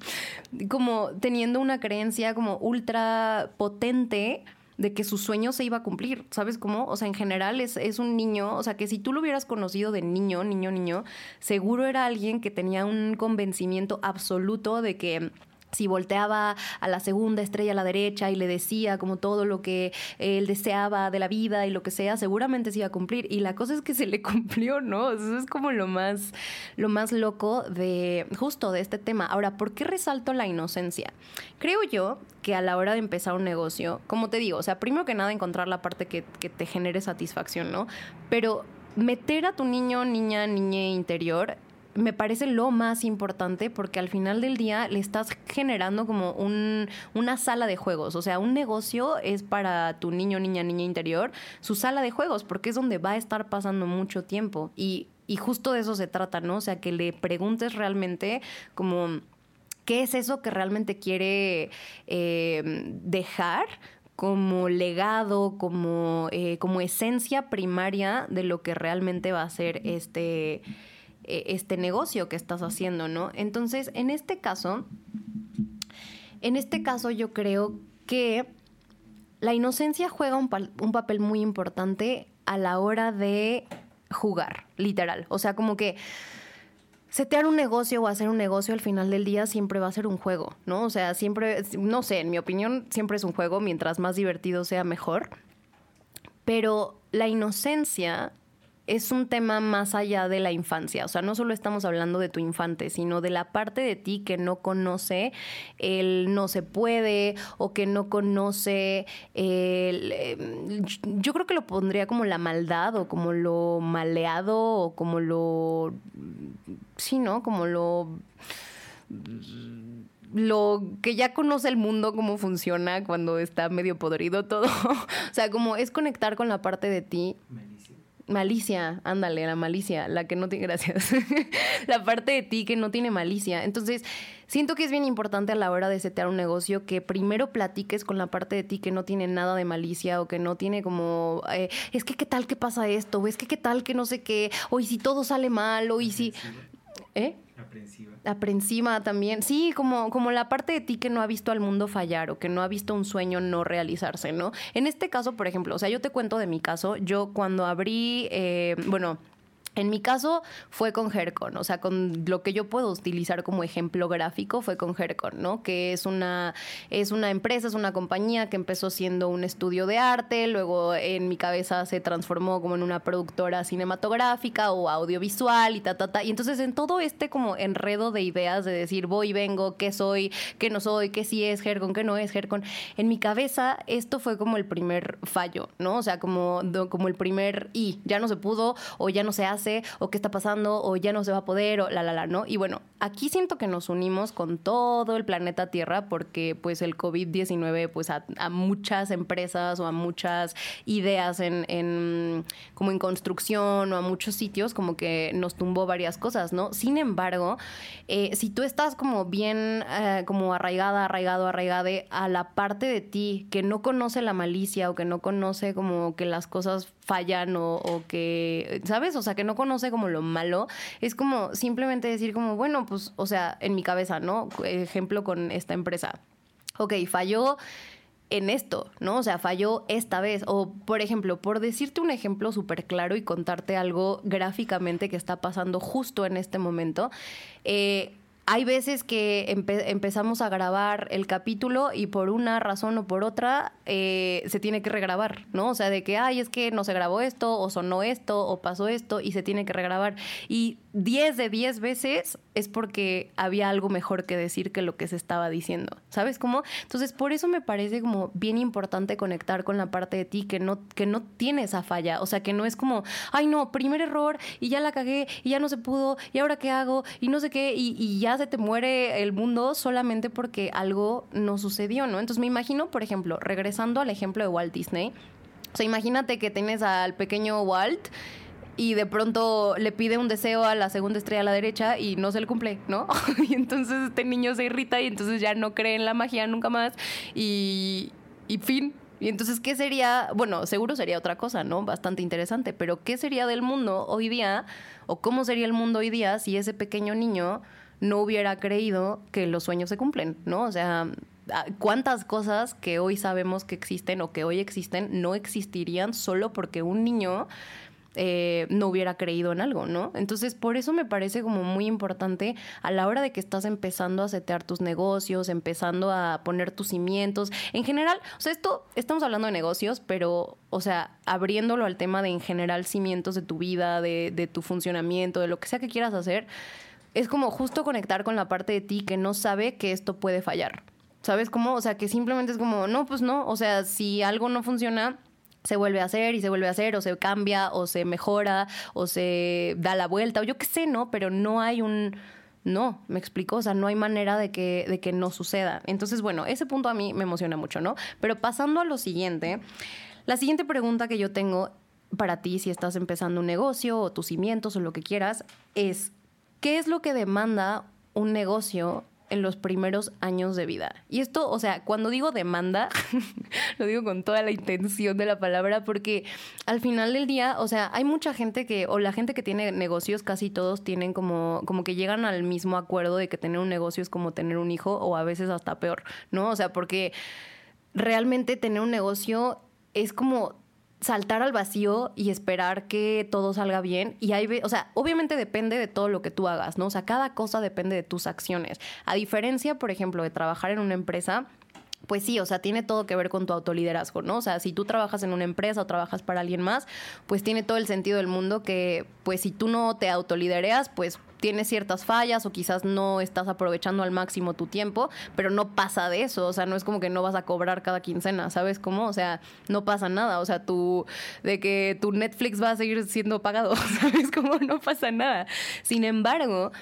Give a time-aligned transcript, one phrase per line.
[0.68, 4.44] como teniendo una creencia como ultra potente
[4.78, 6.84] de que su sueño se iba a cumplir, ¿sabes cómo?
[6.86, 9.46] O sea, en general es, es, un niño, o sea, que si tú lo hubieras
[9.46, 11.04] conocido de niño, niño, niño,
[11.38, 15.30] seguro era alguien que tenía un convencimiento absoluto de que
[15.72, 19.62] si volteaba a la segunda estrella a la derecha y le decía como todo lo
[19.62, 23.26] que él deseaba de la vida y lo que sea, seguramente se iba a cumplir.
[23.30, 25.12] Y la cosa es que se le cumplió, ¿no?
[25.12, 26.32] Eso es como lo más,
[26.76, 29.26] lo más loco de justo de este tema.
[29.26, 31.12] Ahora, ¿por qué resalto la inocencia?
[31.58, 34.78] Creo yo que a la hora de empezar un negocio, como te digo, o sea,
[34.78, 37.86] primero que nada encontrar la parte que, que te genere satisfacción, ¿no?
[38.30, 41.56] Pero meter a tu niño, niña, niña interior
[41.96, 46.88] me parece lo más importante porque al final del día le estás generando como un,
[47.14, 48.14] una sala de juegos.
[48.16, 52.44] O sea, un negocio es para tu niño, niña, niña interior, su sala de juegos,
[52.44, 54.70] porque es donde va a estar pasando mucho tiempo.
[54.76, 56.56] Y, y justo de eso se trata, ¿no?
[56.56, 58.42] O sea, que le preguntes realmente
[58.74, 59.20] como...
[59.84, 61.70] ¿Qué es eso que realmente quiere
[62.08, 62.62] eh,
[63.04, 63.66] dejar
[64.16, 70.62] como legado, como, eh, como esencia primaria de lo que realmente va a ser este,
[71.26, 73.30] eh, este negocio que estás haciendo, ¿no?
[73.34, 74.86] Entonces, en este caso,
[76.40, 78.46] en este caso yo creo que
[79.40, 80.48] la inocencia juega un,
[80.80, 83.66] un papel muy importante a la hora de
[84.10, 85.26] jugar, literal.
[85.28, 85.96] O sea, como que
[87.10, 90.06] setear un negocio o hacer un negocio al final del día siempre va a ser
[90.06, 90.82] un juego, ¿no?
[90.82, 94.64] O sea, siempre, no sé, en mi opinión, siempre es un juego, mientras más divertido
[94.64, 95.30] sea, mejor.
[96.44, 98.32] Pero la inocencia
[98.86, 101.04] es un tema más allá de la infancia.
[101.04, 104.20] O sea, no solo estamos hablando de tu infante, sino de la parte de ti
[104.20, 105.32] que no conoce
[105.78, 110.12] el no se puede o que no conoce el...
[110.12, 110.84] Em,
[111.20, 115.92] yo creo que lo pondría como la maldad o como lo maleado o como lo...
[116.96, 117.42] Sí, ¿no?
[117.42, 118.08] Como lo
[120.34, 124.66] lo que ya conoce el mundo, cómo funciona cuando está medio podrido todo.
[124.88, 127.36] o sea, como es conectar con la parte de ti
[128.26, 131.12] malicia, ándale, la malicia, la que no tiene, gracias,
[131.86, 133.64] la parte de ti que no tiene malicia.
[133.64, 134.04] Entonces,
[134.46, 138.04] siento que es bien importante a la hora de setear un negocio que primero platiques
[138.04, 140.82] con la parte de ti que no tiene nada de malicia o que no tiene
[140.82, 143.94] como, eh, es que qué tal que pasa esto, o es que qué tal que
[143.94, 146.34] no sé qué, o y si todo sale mal, o y si...
[147.14, 147.36] ¿Eh?
[147.58, 148.12] Aprensiva.
[148.24, 149.42] Aprensiva también.
[149.42, 152.38] Sí, como, como la parte de ti que no ha visto al mundo fallar o
[152.38, 154.52] que no ha visto un sueño no realizarse, ¿no?
[154.74, 157.64] En este caso, por ejemplo, o sea, yo te cuento de mi caso, yo cuando
[157.64, 159.18] abrí, eh, bueno,
[159.76, 163.62] en mi caso fue con Hercon, o sea, con lo que yo puedo utilizar como
[163.62, 165.62] ejemplo gráfico fue con Hercon, ¿no?
[165.62, 166.54] Que es una,
[166.88, 171.28] es una empresa, es una compañía que empezó siendo un estudio de arte, luego en
[171.28, 176.24] mi cabeza se transformó como en una productora cinematográfica o audiovisual y ta, ta, ta.
[176.24, 180.32] Y entonces en todo este como enredo de ideas de decir voy, vengo, qué soy,
[180.58, 182.64] qué no soy, qué sí es Hercon, qué no es Hercon,
[182.96, 185.96] en mi cabeza esto fue como el primer fallo, ¿no?
[185.96, 189.44] O sea, como, como el primer y ya no se pudo o ya no se
[189.44, 189.65] hace
[189.98, 192.26] o qué está pasando o ya no se va a poder o la la la,
[192.26, 192.44] ¿no?
[192.46, 196.96] Y bueno, aquí siento que nos unimos con todo el planeta Tierra porque pues el
[196.96, 200.54] COVID-19 pues a, muchas empresas o a muchas
[200.84, 202.44] ideas en,
[202.74, 206.72] como en construcción o a muchos sitios como que nos tumbó varias cosas, ¿no?
[206.72, 207.58] Sin embargo,
[208.08, 213.00] eh, si tú estás como bien eh, como arraigada, arraigado, arraigade a la parte de
[213.00, 217.56] ti que no conoce la malicia o que no conoce como que las cosas fallan
[217.56, 219.16] o, o que, ¿sabes?
[219.16, 220.68] O sea, que no conoce como lo malo,
[221.00, 224.48] es como simplemente decir como, bueno, pues, o sea, en mi cabeza, ¿no?
[224.64, 226.20] Ejemplo con esta empresa.
[226.78, 227.56] Ok, falló
[228.30, 229.18] en esto, ¿no?
[229.18, 230.42] O sea, falló esta vez.
[230.46, 235.40] O, por ejemplo, por decirte un ejemplo súper claro y contarte algo gráficamente que está
[235.40, 237.10] pasando justo en este momento,
[237.64, 238.14] eh,
[238.46, 243.72] hay veces que empezamos a grabar el capítulo y por una razón o por otra
[243.86, 245.70] eh, se tiene que regrabar, ¿no?
[245.70, 248.62] O sea, de que, ay, es que no se grabó esto, o sonó esto, o
[248.62, 250.14] pasó esto, y se tiene que regrabar.
[250.48, 255.06] Y 10 de 10 veces es porque había algo mejor que decir que lo que
[255.08, 255.98] se estaba diciendo.
[256.08, 256.62] ¿Sabes cómo?
[256.84, 260.58] Entonces, por eso me parece como bien importante conectar con la parte de ti que
[260.58, 262.22] no, que no tiene esa falla.
[262.22, 265.50] O sea, que no es como, ay, no, primer error y ya la cagué y
[265.50, 268.38] ya no se pudo y ahora qué hago y no sé qué y, y ya
[268.38, 272.20] se te muere el mundo solamente porque algo no sucedió, ¿no?
[272.20, 275.12] Entonces, me imagino, por ejemplo, regresando al ejemplo de Walt Disney.
[275.74, 278.08] O sea, imagínate que tienes al pequeño Walt
[278.76, 282.16] y de pronto le pide un deseo a la segunda estrella a la derecha y
[282.16, 283.06] no se le cumple, ¿no?
[283.48, 286.70] y entonces este niño se irrita y entonces ya no cree en la magia nunca
[286.70, 286.94] más
[287.34, 288.12] y,
[288.48, 288.94] y fin.
[289.18, 290.28] Y entonces, ¿qué sería?
[290.34, 291.82] Bueno, seguro sería otra cosa, ¿no?
[291.82, 294.66] Bastante interesante, pero ¿qué sería del mundo hoy día
[295.06, 297.62] o cómo sería el mundo hoy día si ese pequeño niño
[298.00, 300.64] no hubiera creído que los sueños se cumplen, ¿no?
[300.64, 301.08] O sea,
[301.78, 306.82] cuántas cosas que hoy sabemos que existen o que hoy existen no existirían solo porque
[306.82, 307.46] un niño
[308.16, 310.10] eh, no hubiera creído en algo, ¿no?
[310.14, 314.22] Entonces, por eso me parece como muy importante a la hora de que estás empezando
[314.22, 317.52] a setear tus negocios, empezando a poner tus cimientos.
[317.72, 322.22] En general, o sea, esto, estamos hablando de negocios, pero, o sea, abriéndolo al tema
[322.22, 325.78] de en general cimientos de tu vida, de, de tu funcionamiento, de lo que sea
[325.78, 326.46] que quieras hacer,
[327.14, 330.42] es como justo conectar con la parte de ti que no sabe que esto puede
[330.42, 330.82] fallar.
[331.22, 331.74] ¿Sabes cómo?
[331.74, 335.18] O sea, que simplemente es como, no, pues no, o sea, si algo no funciona,
[335.66, 338.68] se vuelve a hacer y se vuelve a hacer, o se cambia, o se mejora,
[338.94, 341.10] o se da la vuelta, o yo qué sé, ¿no?
[341.10, 342.16] Pero no hay un...
[342.64, 345.82] No, me explico, o sea, no hay manera de que, de que no suceda.
[345.86, 347.94] Entonces, bueno, ese punto a mí me emociona mucho, ¿no?
[348.20, 349.60] Pero pasando a lo siguiente,
[350.24, 351.70] la siguiente pregunta que yo tengo
[352.16, 355.44] para ti, si estás empezando un negocio o tus cimientos o lo que quieras,
[355.76, 356.12] es,
[356.60, 360.94] ¿qué es lo que demanda un negocio en los primeros años de vida.
[361.08, 362.88] Y esto, o sea, cuando digo demanda,
[363.78, 366.24] lo digo con toda la intención de la palabra, porque
[366.66, 369.72] al final del día, o sea, hay mucha gente que, o la gente que tiene
[369.72, 373.68] negocios, casi todos tienen como, como que llegan al mismo acuerdo de que tener un
[373.68, 376.50] negocio es como tener un hijo, o a veces hasta peor, ¿no?
[376.50, 377.12] O sea, porque
[377.94, 379.60] realmente tener un negocio
[379.94, 380.65] es como
[381.00, 384.16] saltar al vacío y esperar que todo salga bien.
[384.20, 386.86] Y hay, o sea, obviamente depende de todo lo que tú hagas, ¿no?
[386.86, 388.78] O sea, cada cosa depende de tus acciones.
[389.04, 391.46] A diferencia, por ejemplo, de trabajar en una empresa,
[392.06, 394.36] pues sí, o sea, tiene todo que ver con tu autoliderazgo, ¿no?
[394.38, 396.86] O sea, si tú trabajas en una empresa o trabajas para alguien más,
[397.26, 401.18] pues tiene todo el sentido del mundo que, pues si tú no te autolidereas, pues
[401.40, 406.08] tienes ciertas fallas o quizás no estás aprovechando al máximo tu tiempo, pero no pasa
[406.08, 408.78] de eso, o sea, no es como que no vas a cobrar cada quincena, ¿sabes
[408.78, 409.06] cómo?
[409.06, 411.06] O sea, no pasa nada, o sea, tú,
[411.42, 414.58] de que tu Netflix va a seguir siendo pagado, ¿sabes cómo?
[414.58, 415.46] No pasa nada.
[415.82, 416.72] Sin embargo,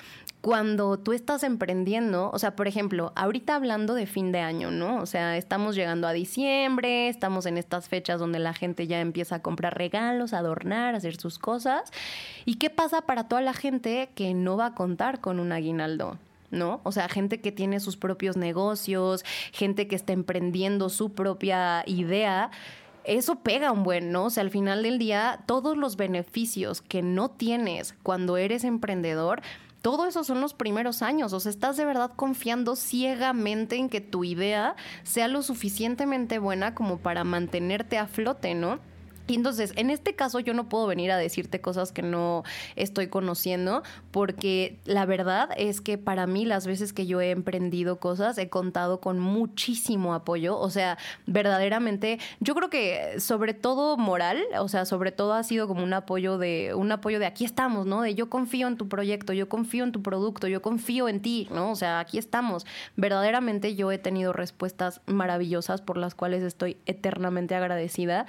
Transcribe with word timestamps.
cuando 0.45 0.99
tú 0.99 1.15
estás 1.15 1.43
emprendiendo, 1.43 2.31
o 2.31 2.39
sea, 2.39 2.55
por 2.55 2.69
ejemplo, 2.69 3.15
ahorita 3.17 3.55
hablando 3.55 3.95
de 3.95 4.05
fin 4.05 4.31
de 4.31 4.41
año, 4.41 4.71
¿no? 4.71 5.01
O 5.01 5.07
sea, 5.07 5.39
estamos 5.39 5.75
llegando 5.75 6.07
a 6.07 6.13
diciembre, 6.13 7.09
estamos 7.09 7.47
en 7.47 7.57
estas 7.57 7.89
fechas 7.89 8.21
donde 8.21 8.39
la 8.39 8.53
gente 8.53 8.87
ya 8.87 9.01
empieza 9.01 9.37
a 9.37 9.39
comprar 9.43 9.79
regalos, 9.79 10.35
a 10.35 10.41
adornar, 10.41 10.95
a 10.95 10.99
hacer 10.99 11.17
sus 11.17 11.39
cosas. 11.39 11.91
¿Y 12.45 12.57
qué 12.57 12.69
pasa 12.69 13.01
para 13.07 13.27
toda 13.27 13.41
la 13.41 13.55
gente 13.55 14.11
que 14.15 14.35
no 14.35 14.59
va 14.59 14.67
a 14.67 14.75
contar 14.75 15.23
con 15.23 15.41
un 15.41 15.51
aguinaldo? 15.51 16.19
¿no? 16.51 16.83
O 16.83 16.93
sea, 16.93 17.09
gente 17.09 17.41
que 17.41 17.51
tiene 17.51 17.81
sus 17.81 17.97
propios 17.97 18.37
negocios, 18.37 19.25
gente 19.51 19.89
que 19.89 19.97
está 19.97 20.13
emprendiendo 20.13 20.91
su 20.91 21.13
propia 21.13 21.85
idea 21.87 22.51
eso 23.05 23.37
pega 23.37 23.71
un 23.71 23.83
buen, 23.83 24.13
¿no? 24.13 24.25
O 24.25 24.31
sea, 24.31 24.43
al 24.43 24.51
final 24.51 24.83
del 24.83 24.99
día, 24.99 25.41
todos 25.45 25.77
los 25.77 25.97
beneficios 25.97 26.81
que 26.81 27.03
no 27.03 27.31
tienes 27.31 27.95
cuando 28.03 28.39
eres 28.39 28.65
emprendedor, 28.65 29.43
todo 29.85 30.07
eso 30.07 30.25
son 30.25 30.41
los 30.41 30.55
primeros 30.55 31.03
años. 31.03 31.35
O 31.35 31.41
sea, 31.41 31.51
estás 31.51 31.77
de 31.77 31.85
verdad 31.85 32.11
confiando 32.17 32.75
ciegamente 32.75 33.77
en 33.77 33.91
que 33.91 34.01
tu 34.01 34.25
idea 34.25 34.77
sea 35.03 35.29
lo 35.29 35.43
suficientemente 35.43 36.39
buena 36.39 36.75
como 36.75 36.97
para 36.97 37.23
mantenerte 37.23 37.99
a 37.99 38.07
flote, 38.07 38.55
¿no? 38.55 38.81
Y 39.27 39.35
entonces, 39.37 39.73
en 39.77 39.91
este 39.91 40.15
caso 40.15 40.41
yo 40.41 40.53
no 40.55 40.69
puedo 40.69 40.87
venir 40.87 41.11
a 41.11 41.17
decirte 41.17 41.61
cosas 41.61 41.93
que 41.93 42.03
no 42.03 42.45
estoy 42.77 43.07
conociendo, 43.07 43.83
porque 44.11 44.79
la 44.85 45.07
verdad 45.07 45.49
es 45.57 45.81
que 45.81 45.97
para 45.97 46.27
mí 46.27 46.45
las 46.45 46.67
veces 46.67 46.93
que 46.93 47.07
yo 47.07 47.21
he 47.21 47.31
emprendido 47.31 47.99
cosas 47.99 48.37
he 48.39 48.49
contado 48.49 49.01
con 49.01 49.19
muchísimo 49.19 50.15
apoyo, 50.15 50.59
o 50.59 50.71
sea, 50.71 50.99
verdaderamente, 51.27 52.19
yo 52.41 52.55
creo 52.55 52.69
que 52.71 53.19
sobre 53.19 53.55
todo 53.55 53.97
moral, 53.97 54.43
o 54.59 54.69
sea, 54.69 54.85
sobre 54.85 55.13
todo 55.13 55.33
ha 55.33 55.43
sido 55.43 55.67
como 55.69 55.83
un 55.83 55.93
apoyo 55.93 56.39
de 56.39 56.73
un 56.75 56.93
apoyo 56.93 57.19
de 57.19 57.27
aquí 57.27 57.45
estamos, 57.45 57.87
¿no? 57.87 58.03
De 58.03 58.15
yo 58.15 58.29
confío 58.29 58.69
en 58.69 58.77
tu 58.77 58.89
proyecto, 58.89 59.33
yo 59.33 59.49
confío 59.49 59.85
en 59.85 59.93
tu 59.93 60.03
producto, 60.03 60.49
yo 60.49 60.63
confío 60.63 61.09
en 61.09 61.21
ti, 61.21 61.49
¿no? 61.51 61.71
O 61.71 61.77
sea, 61.77 62.01
aquí 62.01 62.19
estamos. 62.19 62.67
Verdaderamente 62.97 63.75
yo 63.75 63.91
he 63.91 63.99
tenido 63.99 64.33
respuestas 64.33 65.01
maravillosas 65.07 65.81
por 65.81 65.97
las 65.97 66.15
cuales 66.15 66.43
estoy 66.43 66.77
eternamente 66.87 67.55
agradecida. 67.55 68.27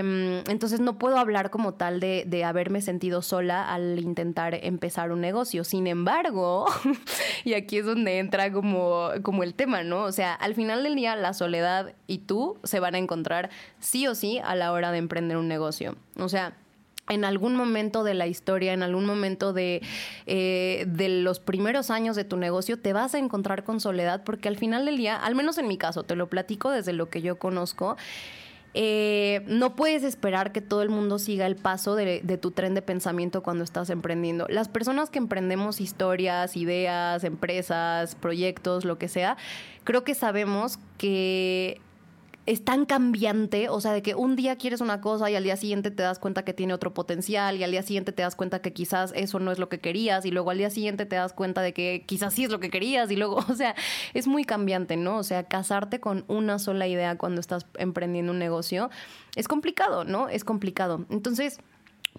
Em, 0.00 0.42
entonces 0.48 0.80
no 0.80 0.98
puedo 0.98 1.18
hablar 1.18 1.50
como 1.50 1.74
tal 1.74 2.00
de, 2.00 2.24
de, 2.26 2.44
haberme 2.44 2.80
sentido 2.80 3.20
sola 3.22 3.72
al 3.72 3.98
intentar 3.98 4.54
empezar 4.54 5.12
un 5.12 5.20
negocio. 5.20 5.62
Sin 5.62 5.86
embargo, 5.86 6.66
y 7.44 7.54
aquí 7.54 7.78
es 7.78 7.84
donde 7.84 8.18
entra 8.18 8.50
como, 8.50 9.10
como 9.22 9.42
el 9.42 9.54
tema, 9.54 9.82
¿no? 9.82 10.04
O 10.04 10.12
sea, 10.12 10.34
al 10.34 10.54
final 10.54 10.82
del 10.82 10.96
día 10.96 11.16
la 11.16 11.34
soledad 11.34 11.92
y 12.06 12.18
tú 12.18 12.58
se 12.64 12.80
van 12.80 12.94
a 12.94 12.98
encontrar 12.98 13.50
sí 13.78 14.06
o 14.06 14.14
sí 14.14 14.40
a 14.42 14.54
la 14.54 14.72
hora 14.72 14.90
de 14.90 14.98
emprender 14.98 15.36
un 15.36 15.48
negocio. 15.48 15.96
O 16.16 16.28
sea, 16.28 16.54
en 17.08 17.24
algún 17.24 17.56
momento 17.56 18.04
de 18.04 18.14
la 18.14 18.26
historia, 18.26 18.72
en 18.72 18.82
algún 18.82 19.04
momento 19.04 19.52
de, 19.52 19.82
eh, 20.26 20.84
de, 20.86 21.08
los 21.08 21.40
primeros 21.40 21.90
años 21.90 22.16
de 22.16 22.24
tu 22.24 22.36
negocio, 22.36 22.78
te 22.78 22.92
vas 22.92 23.14
a 23.14 23.18
encontrar 23.18 23.64
con 23.64 23.80
soledad 23.80 24.22
porque 24.24 24.48
al 24.48 24.56
final 24.56 24.86
del 24.86 24.96
día, 24.96 25.16
al 25.16 25.34
menos 25.34 25.58
en 25.58 25.68
mi 25.68 25.76
caso, 25.76 26.04
te 26.04 26.14
lo 26.14 26.28
platico 26.28 26.70
desde 26.70 26.92
lo 26.92 27.10
que 27.10 27.20
yo 27.20 27.38
conozco, 27.38 27.96
eh, 28.72 29.42
no 29.46 29.74
puedes 29.74 30.04
esperar 30.04 30.52
que 30.52 30.60
todo 30.60 30.82
el 30.82 30.90
mundo 30.90 31.18
siga 31.18 31.46
el 31.46 31.56
paso 31.56 31.96
de, 31.96 32.20
tu 32.40 32.50
tren 32.52 32.74
de 32.74 32.82
pensamiento 32.82 33.42
cuando 33.42 33.64
estás 33.64 33.90
emprendiendo. 33.90 34.46
Las 34.48 34.68
personas 34.68 35.10
que 35.10 35.18
emprendemos 35.18 35.80
historias, 35.80 36.56
ideas, 36.56 37.24
empresas, 37.24 38.14
proyectos, 38.14 38.84
lo 38.84 38.98
que 38.98 39.08
sea, 39.08 39.36
creo 39.84 40.04
que 40.04 40.14
sabemos 40.14 40.78
que 40.98 41.80
es 42.46 42.64
tan 42.64 42.86
cambiante, 42.86 43.68
o 43.68 43.80
sea, 43.80 43.92
de 43.92 44.02
que 44.02 44.14
un 44.14 44.34
día 44.34 44.56
quieres 44.56 44.80
una 44.80 45.00
cosa 45.00 45.30
y 45.30 45.36
al 45.36 45.44
día 45.44 45.56
siguiente 45.56 45.90
te 45.90 46.02
das 46.02 46.18
cuenta 46.18 46.44
que 46.44 46.54
tiene 46.54 46.72
otro 46.72 46.94
potencial 46.94 47.56
y 47.56 47.64
al 47.64 47.70
día 47.70 47.82
siguiente 47.82 48.12
te 48.12 48.22
das 48.22 48.34
cuenta 48.34 48.62
que 48.62 48.72
quizás 48.72 49.12
eso 49.14 49.38
no 49.38 49.52
es 49.52 49.58
lo 49.58 49.68
que 49.68 49.78
querías 49.78 50.24
y 50.24 50.30
luego 50.30 50.50
al 50.50 50.58
día 50.58 50.70
siguiente 50.70 51.06
te 51.06 51.16
das 51.16 51.32
cuenta 51.32 51.60
de 51.60 51.72
que 51.72 52.02
quizás 52.06 52.34
sí 52.34 52.44
es 52.44 52.50
lo 52.50 52.58
que 52.58 52.70
querías 52.70 53.10
y 53.10 53.16
luego, 53.16 53.36
o 53.48 53.54
sea, 53.54 53.74
es 54.14 54.26
muy 54.26 54.44
cambiante, 54.44 54.96
¿no? 54.96 55.18
O 55.18 55.22
sea, 55.22 55.44
casarte 55.44 56.00
con 56.00 56.24
una 56.28 56.58
sola 56.58 56.86
idea 56.88 57.16
cuando 57.18 57.40
estás 57.40 57.66
emprendiendo 57.76 58.32
un 58.32 58.38
negocio 58.38 58.90
es 59.36 59.46
complicado, 59.46 60.04
¿no? 60.04 60.28
Es 60.28 60.44
complicado. 60.44 61.04
Entonces, 61.10 61.60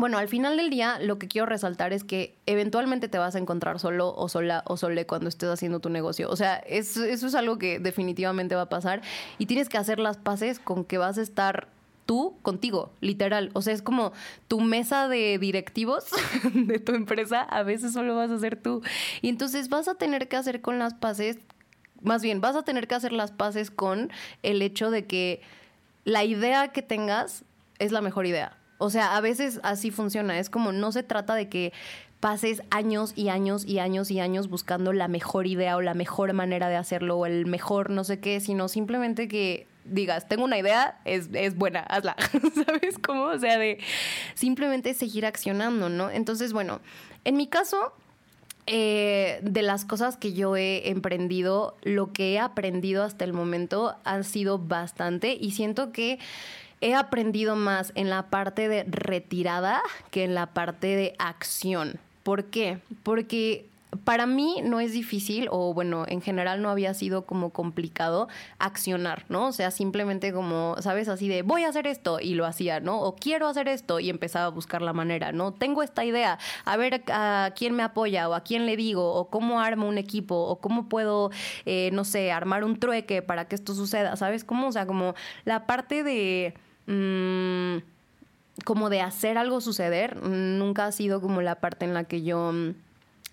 bueno, 0.02 0.18
al 0.18 0.28
final 0.28 0.58
del 0.58 0.72
día 0.72 0.98
lo 1.00 1.20
que 1.20 1.28
quiero 1.28 1.46
resaltar 1.46 1.94
es 1.94 2.04
que 2.04 2.36
eventualmente 2.48 3.08
te 3.08 3.20
vas 3.20 3.36
a 3.36 3.38
encontrar 3.38 3.78
solo 3.78 4.16
o 4.16 4.30
sola 4.30 4.64
o 4.66 4.76
sole 4.76 5.06
cuando 5.06 5.30
estés 5.30 5.48
haciendo 5.48 5.80
tu 5.80 5.90
negocio. 5.90 6.28
O 6.28 6.36
sea, 6.36 6.56
eso, 6.56 7.04
es 7.04 7.36
algo 7.36 7.60
que 7.60 7.78
definitivamente 7.78 8.56
va 8.56 8.64
a 8.64 8.70
pasar 8.70 9.04
y 9.38 9.46
tienes 9.46 9.70
que 9.70 9.78
hacer 9.78 10.00
las 10.00 10.18
paces 10.18 10.58
con 10.58 10.86
que 10.86 10.98
vas 10.98 11.20
a 11.20 11.22
estar 11.22 11.68
tú 12.08 12.36
contigo, 12.42 12.92
literal. 13.00 13.52
O 13.54 13.62
sea, 13.62 13.76
es 13.76 13.84
como 13.84 14.12
tu 14.48 14.60
mesa 14.60 15.08
de 15.08 15.38
directivos 15.38 16.06
de 16.56 16.80
tu 16.80 16.94
empresa, 16.96 17.44
a 17.44 17.62
veces 17.62 17.94
solo 17.94 18.16
vas 18.16 18.32
a 18.32 18.40
ser 18.40 18.56
tú. 18.56 18.82
Y 19.22 19.30
entonces 19.30 19.70
vas 19.70 19.88
a 19.88 19.94
tener 19.94 20.28
que 20.28 20.36
hacer 20.36 20.62
con 20.62 20.80
las 20.80 20.96
paces, 20.96 21.38
más 22.02 22.24
bien, 22.24 22.42
vas 22.42 22.56
a 22.56 22.64
tener 22.64 22.88
que 22.88 22.96
hacer 22.96 23.12
las 23.12 23.32
paces 23.32 23.70
con 23.70 24.10
el 24.42 24.64
hecho 24.64 24.90
de 24.90 25.06
que 25.06 25.44
la 26.06 26.24
idea 26.24 26.70
que 26.70 26.82
tengas 26.82 27.44
es 27.78 27.92
la 27.92 28.02
mejor 28.02 28.26
idea. 28.26 28.58
O 28.82 28.90
sea, 28.90 29.16
a 29.16 29.22
veces 29.22 29.60
así 29.62 29.92
funciona. 29.92 30.40
Es 30.40 30.50
como 30.50 30.72
no 30.72 30.92
se 30.92 31.04
trata 31.04 31.36
de 31.36 31.50
que 31.50 31.72
pases 32.20 32.64
años 32.72 33.14
y 33.16 33.30
años 33.30 33.64
y 33.64 33.78
años 33.78 34.10
y 34.10 34.20
años 34.20 34.50
buscando 34.50 34.92
la 34.92 35.08
mejor 35.08 35.46
idea 35.46 35.78
o 35.78 35.82
la 35.82 35.94
mejor 35.94 36.34
manera 36.34 36.68
de 36.68 36.78
hacerlo 36.78 37.18
o 37.18 37.28
el 37.28 37.46
mejor 37.46 37.92
no 37.92 38.04
sé 38.04 38.20
qué, 38.20 38.40
sino 38.40 38.68
simplemente 38.70 39.28
que 39.28 39.68
digas, 39.86 40.28
tengo 40.28 40.46
una 40.46 40.58
idea, 40.58 41.00
es, 41.06 41.30
es 41.34 41.56
buena, 41.56 41.82
hazla. 41.82 42.16
¿Sabes 42.66 42.98
cómo? 42.98 43.26
O 43.26 43.38
sea, 43.38 43.60
de 43.60 43.78
simplemente 44.34 44.96
seguir 44.96 45.28
accionando, 45.28 45.90
¿no? 45.90 46.10
Entonces, 46.10 46.52
bueno, 46.52 46.82
en 47.24 47.38
mi 47.38 47.46
caso, 47.46 47.94
eh, 48.66 49.42
de 49.44 49.62
las 49.62 49.86
cosas 49.86 50.18
que 50.18 50.34
yo 50.34 50.56
he 50.56 50.90
emprendido, 50.90 51.78
lo 51.84 52.14
que 52.14 52.34
he 52.34 52.40
aprendido 52.40 53.04
hasta 53.04 53.26
el 53.26 53.34
momento 53.34 53.96
ha 54.06 54.24
sido 54.24 54.58
bastante 54.58 55.38
y 55.40 55.52
siento 55.52 55.92
que 55.92 56.18
he 56.82 56.96
aprendido 56.96 57.56
más 57.56 57.92
en 57.96 58.10
la 58.10 58.24
parte 58.24 58.68
de 58.68 58.84
retirada 58.84 59.82
que 60.10 60.24
en 60.24 60.36
la 60.36 60.48
parte 60.48 60.88
de 60.96 61.16
acción. 61.20 62.00
¿Por 62.24 62.46
qué? 62.46 62.80
Porque 63.04 63.66
para 64.04 64.26
mí 64.26 64.62
no 64.64 64.80
es 64.80 64.94
difícil, 64.94 65.48
o 65.52 65.74
bueno, 65.74 66.06
en 66.08 66.22
general 66.22 66.62
no 66.62 66.70
había 66.70 66.94
sido 66.94 67.26
como 67.26 67.52
complicado 67.52 68.30
accionar, 68.58 69.26
¿no? 69.30 69.48
O 69.48 69.52
sea, 69.52 69.70
simplemente 69.70 70.32
como, 70.32 70.76
¿sabes? 70.80 71.10
Así 71.10 71.28
de, 71.28 71.42
voy 71.42 71.66
a 71.66 71.70
hacer 71.70 71.88
esto 71.88 72.20
y 72.20 72.34
lo 72.34 72.46
hacía, 72.46 72.80
¿no? 72.80 73.02
O 73.02 73.16
quiero 73.16 73.48
hacer 73.48 73.68
esto 73.68 74.00
y 74.00 74.10
empezaba 74.10 74.46
a 74.46 74.50
buscar 74.50 74.82
la 74.82 74.94
manera, 74.94 75.32
¿no? 75.32 75.54
Tengo 75.54 75.84
esta 75.84 76.06
idea, 76.06 76.40
a 76.64 76.78
ver 76.78 77.04
a 77.12 77.52
quién 77.56 77.76
me 77.76 77.84
apoya 77.84 78.30
o 78.30 78.34
a 78.34 78.42
quién 78.42 78.66
le 78.66 78.78
digo, 78.78 79.14
o 79.14 79.30
cómo 79.30 79.60
armo 79.60 79.88
un 79.88 79.98
equipo, 79.98 80.36
o 80.36 80.60
cómo 80.60 80.88
puedo, 80.88 81.32
eh, 81.66 81.90
no 81.94 82.06
sé, 82.06 82.32
armar 82.32 82.64
un 82.64 82.80
trueque 82.80 83.22
para 83.22 83.46
que 83.46 83.56
esto 83.56 83.76
suceda, 83.76 84.16
¿sabes? 84.16 84.44
Cómo, 84.44 84.68
o 84.68 84.72
sea, 84.72 84.86
como 84.86 85.16
la 85.44 85.66
parte 85.66 86.04
de 86.04 86.54
Mm, 86.88 87.78
como 88.66 88.90
de 88.90 89.02
hacer 89.02 89.38
algo 89.38 89.62
suceder, 89.62 90.22
nunca 90.22 90.86
ha 90.86 90.92
sido 90.92 91.22
como 91.22 91.42
la 91.42 91.56
parte 91.56 91.86
en 91.86 91.94
la 91.94 92.04
que 92.04 92.22
yo 92.22 92.52
mm, 92.52 92.74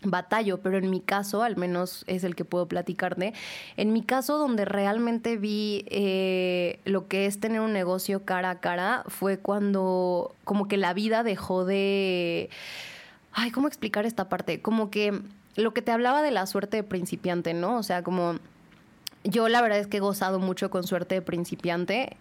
batallo, 0.04 0.58
pero 0.58 0.78
en 0.78 0.90
mi 0.90 1.00
caso, 1.00 1.42
al 1.42 1.56
menos 1.56 2.04
es 2.06 2.24
el 2.24 2.36
que 2.36 2.44
puedo 2.44 2.66
platicarte, 2.66 3.34
en 3.76 3.92
mi 3.92 4.02
caso 4.02 4.38
donde 4.38 4.64
realmente 4.64 5.36
vi 5.36 5.84
eh, 5.88 6.78
lo 6.84 7.08
que 7.08 7.26
es 7.26 7.40
tener 7.40 7.60
un 7.60 7.72
negocio 7.72 8.24
cara 8.24 8.50
a 8.50 8.60
cara 8.60 9.04
fue 9.08 9.38
cuando 9.38 10.34
como 10.44 10.68
que 10.68 10.76
la 10.76 10.94
vida 10.94 11.22
dejó 11.22 11.64
de... 11.64 12.50
Ay, 13.32 13.50
¿cómo 13.50 13.68
explicar 13.68 14.06
esta 14.06 14.28
parte? 14.28 14.62
Como 14.62 14.90
que 14.90 15.20
lo 15.56 15.74
que 15.74 15.82
te 15.82 15.92
hablaba 15.92 16.22
de 16.22 16.30
la 16.30 16.46
suerte 16.46 16.78
de 16.78 16.82
principiante, 16.82 17.54
¿no? 17.54 17.76
O 17.76 17.82
sea, 17.82 18.02
como 18.02 18.36
yo 19.24 19.48
la 19.48 19.60
verdad 19.60 19.78
es 19.78 19.86
que 19.86 19.98
he 19.98 20.00
gozado 20.00 20.38
mucho 20.38 20.70
con 20.70 20.84
suerte 20.84 21.16
de 21.16 21.22
principiante 21.22 22.16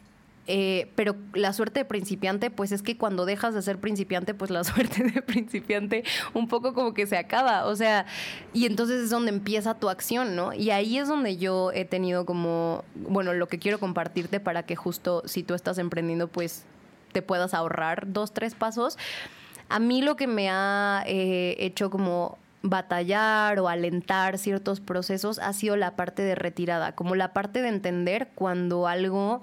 eh, 0.48 0.92
pero 0.96 1.16
la 1.34 1.52
suerte 1.52 1.82
de 1.82 1.86
principiante, 1.86 2.50
pues 2.50 2.72
es 2.72 2.82
que 2.82 2.98
cuando 2.98 3.26
dejas 3.26 3.54
de 3.54 3.62
ser 3.62 3.80
principiante, 3.80 4.34
pues 4.34 4.50
la 4.50 4.64
suerte 4.64 5.04
de 5.04 5.22
principiante 5.22 6.04
un 6.34 6.48
poco 6.48 6.74
como 6.74 6.94
que 6.94 7.06
se 7.06 7.18
acaba. 7.18 7.66
O 7.66 7.76
sea, 7.76 8.06
y 8.54 8.66
entonces 8.66 9.04
es 9.04 9.10
donde 9.10 9.30
empieza 9.30 9.76
tu 9.76 9.90
acción, 9.90 10.36
¿no? 10.36 10.54
Y 10.54 10.72
ahí 10.72 10.98
es 10.98 11.08
donde 11.08 11.38
yo 11.38 11.72
he 11.74 11.86
tenido 11.86 12.26
como, 12.26 12.84
bueno, 12.96 13.34
lo 13.34 13.48
que 13.48 13.60
quiero 13.60 13.80
compartirte 13.80 14.40
para 14.40 14.64
que 14.64 14.76
justo 14.76 15.22
si 15.26 15.44
tú 15.44 15.54
estás 15.54 15.78
emprendiendo, 15.78 16.28
pues 16.28 16.64
te 17.12 17.22
puedas 17.22 17.54
ahorrar 17.54 18.12
dos, 18.12 18.34
tres 18.34 18.56
pasos. 18.56 18.98
A 19.70 19.80
mí 19.80 20.02
lo 20.02 20.16
que 20.16 20.28
me 20.28 20.50
ha 20.50 21.04
eh, 21.06 21.56
hecho 21.60 21.90
como 21.90 22.38
batallar 22.62 23.60
o 23.60 23.68
alentar 23.68 24.38
ciertos 24.38 24.80
procesos 24.80 25.40
ha 25.40 25.54
sido 25.54 25.76
la 25.76 25.96
parte 25.96 26.22
de 26.22 26.36
retirada, 26.36 26.94
como 26.94 27.16
la 27.16 27.34
parte 27.34 27.62
de 27.62 27.70
entender 27.70 28.30
cuando 28.36 28.88
algo 28.88 29.42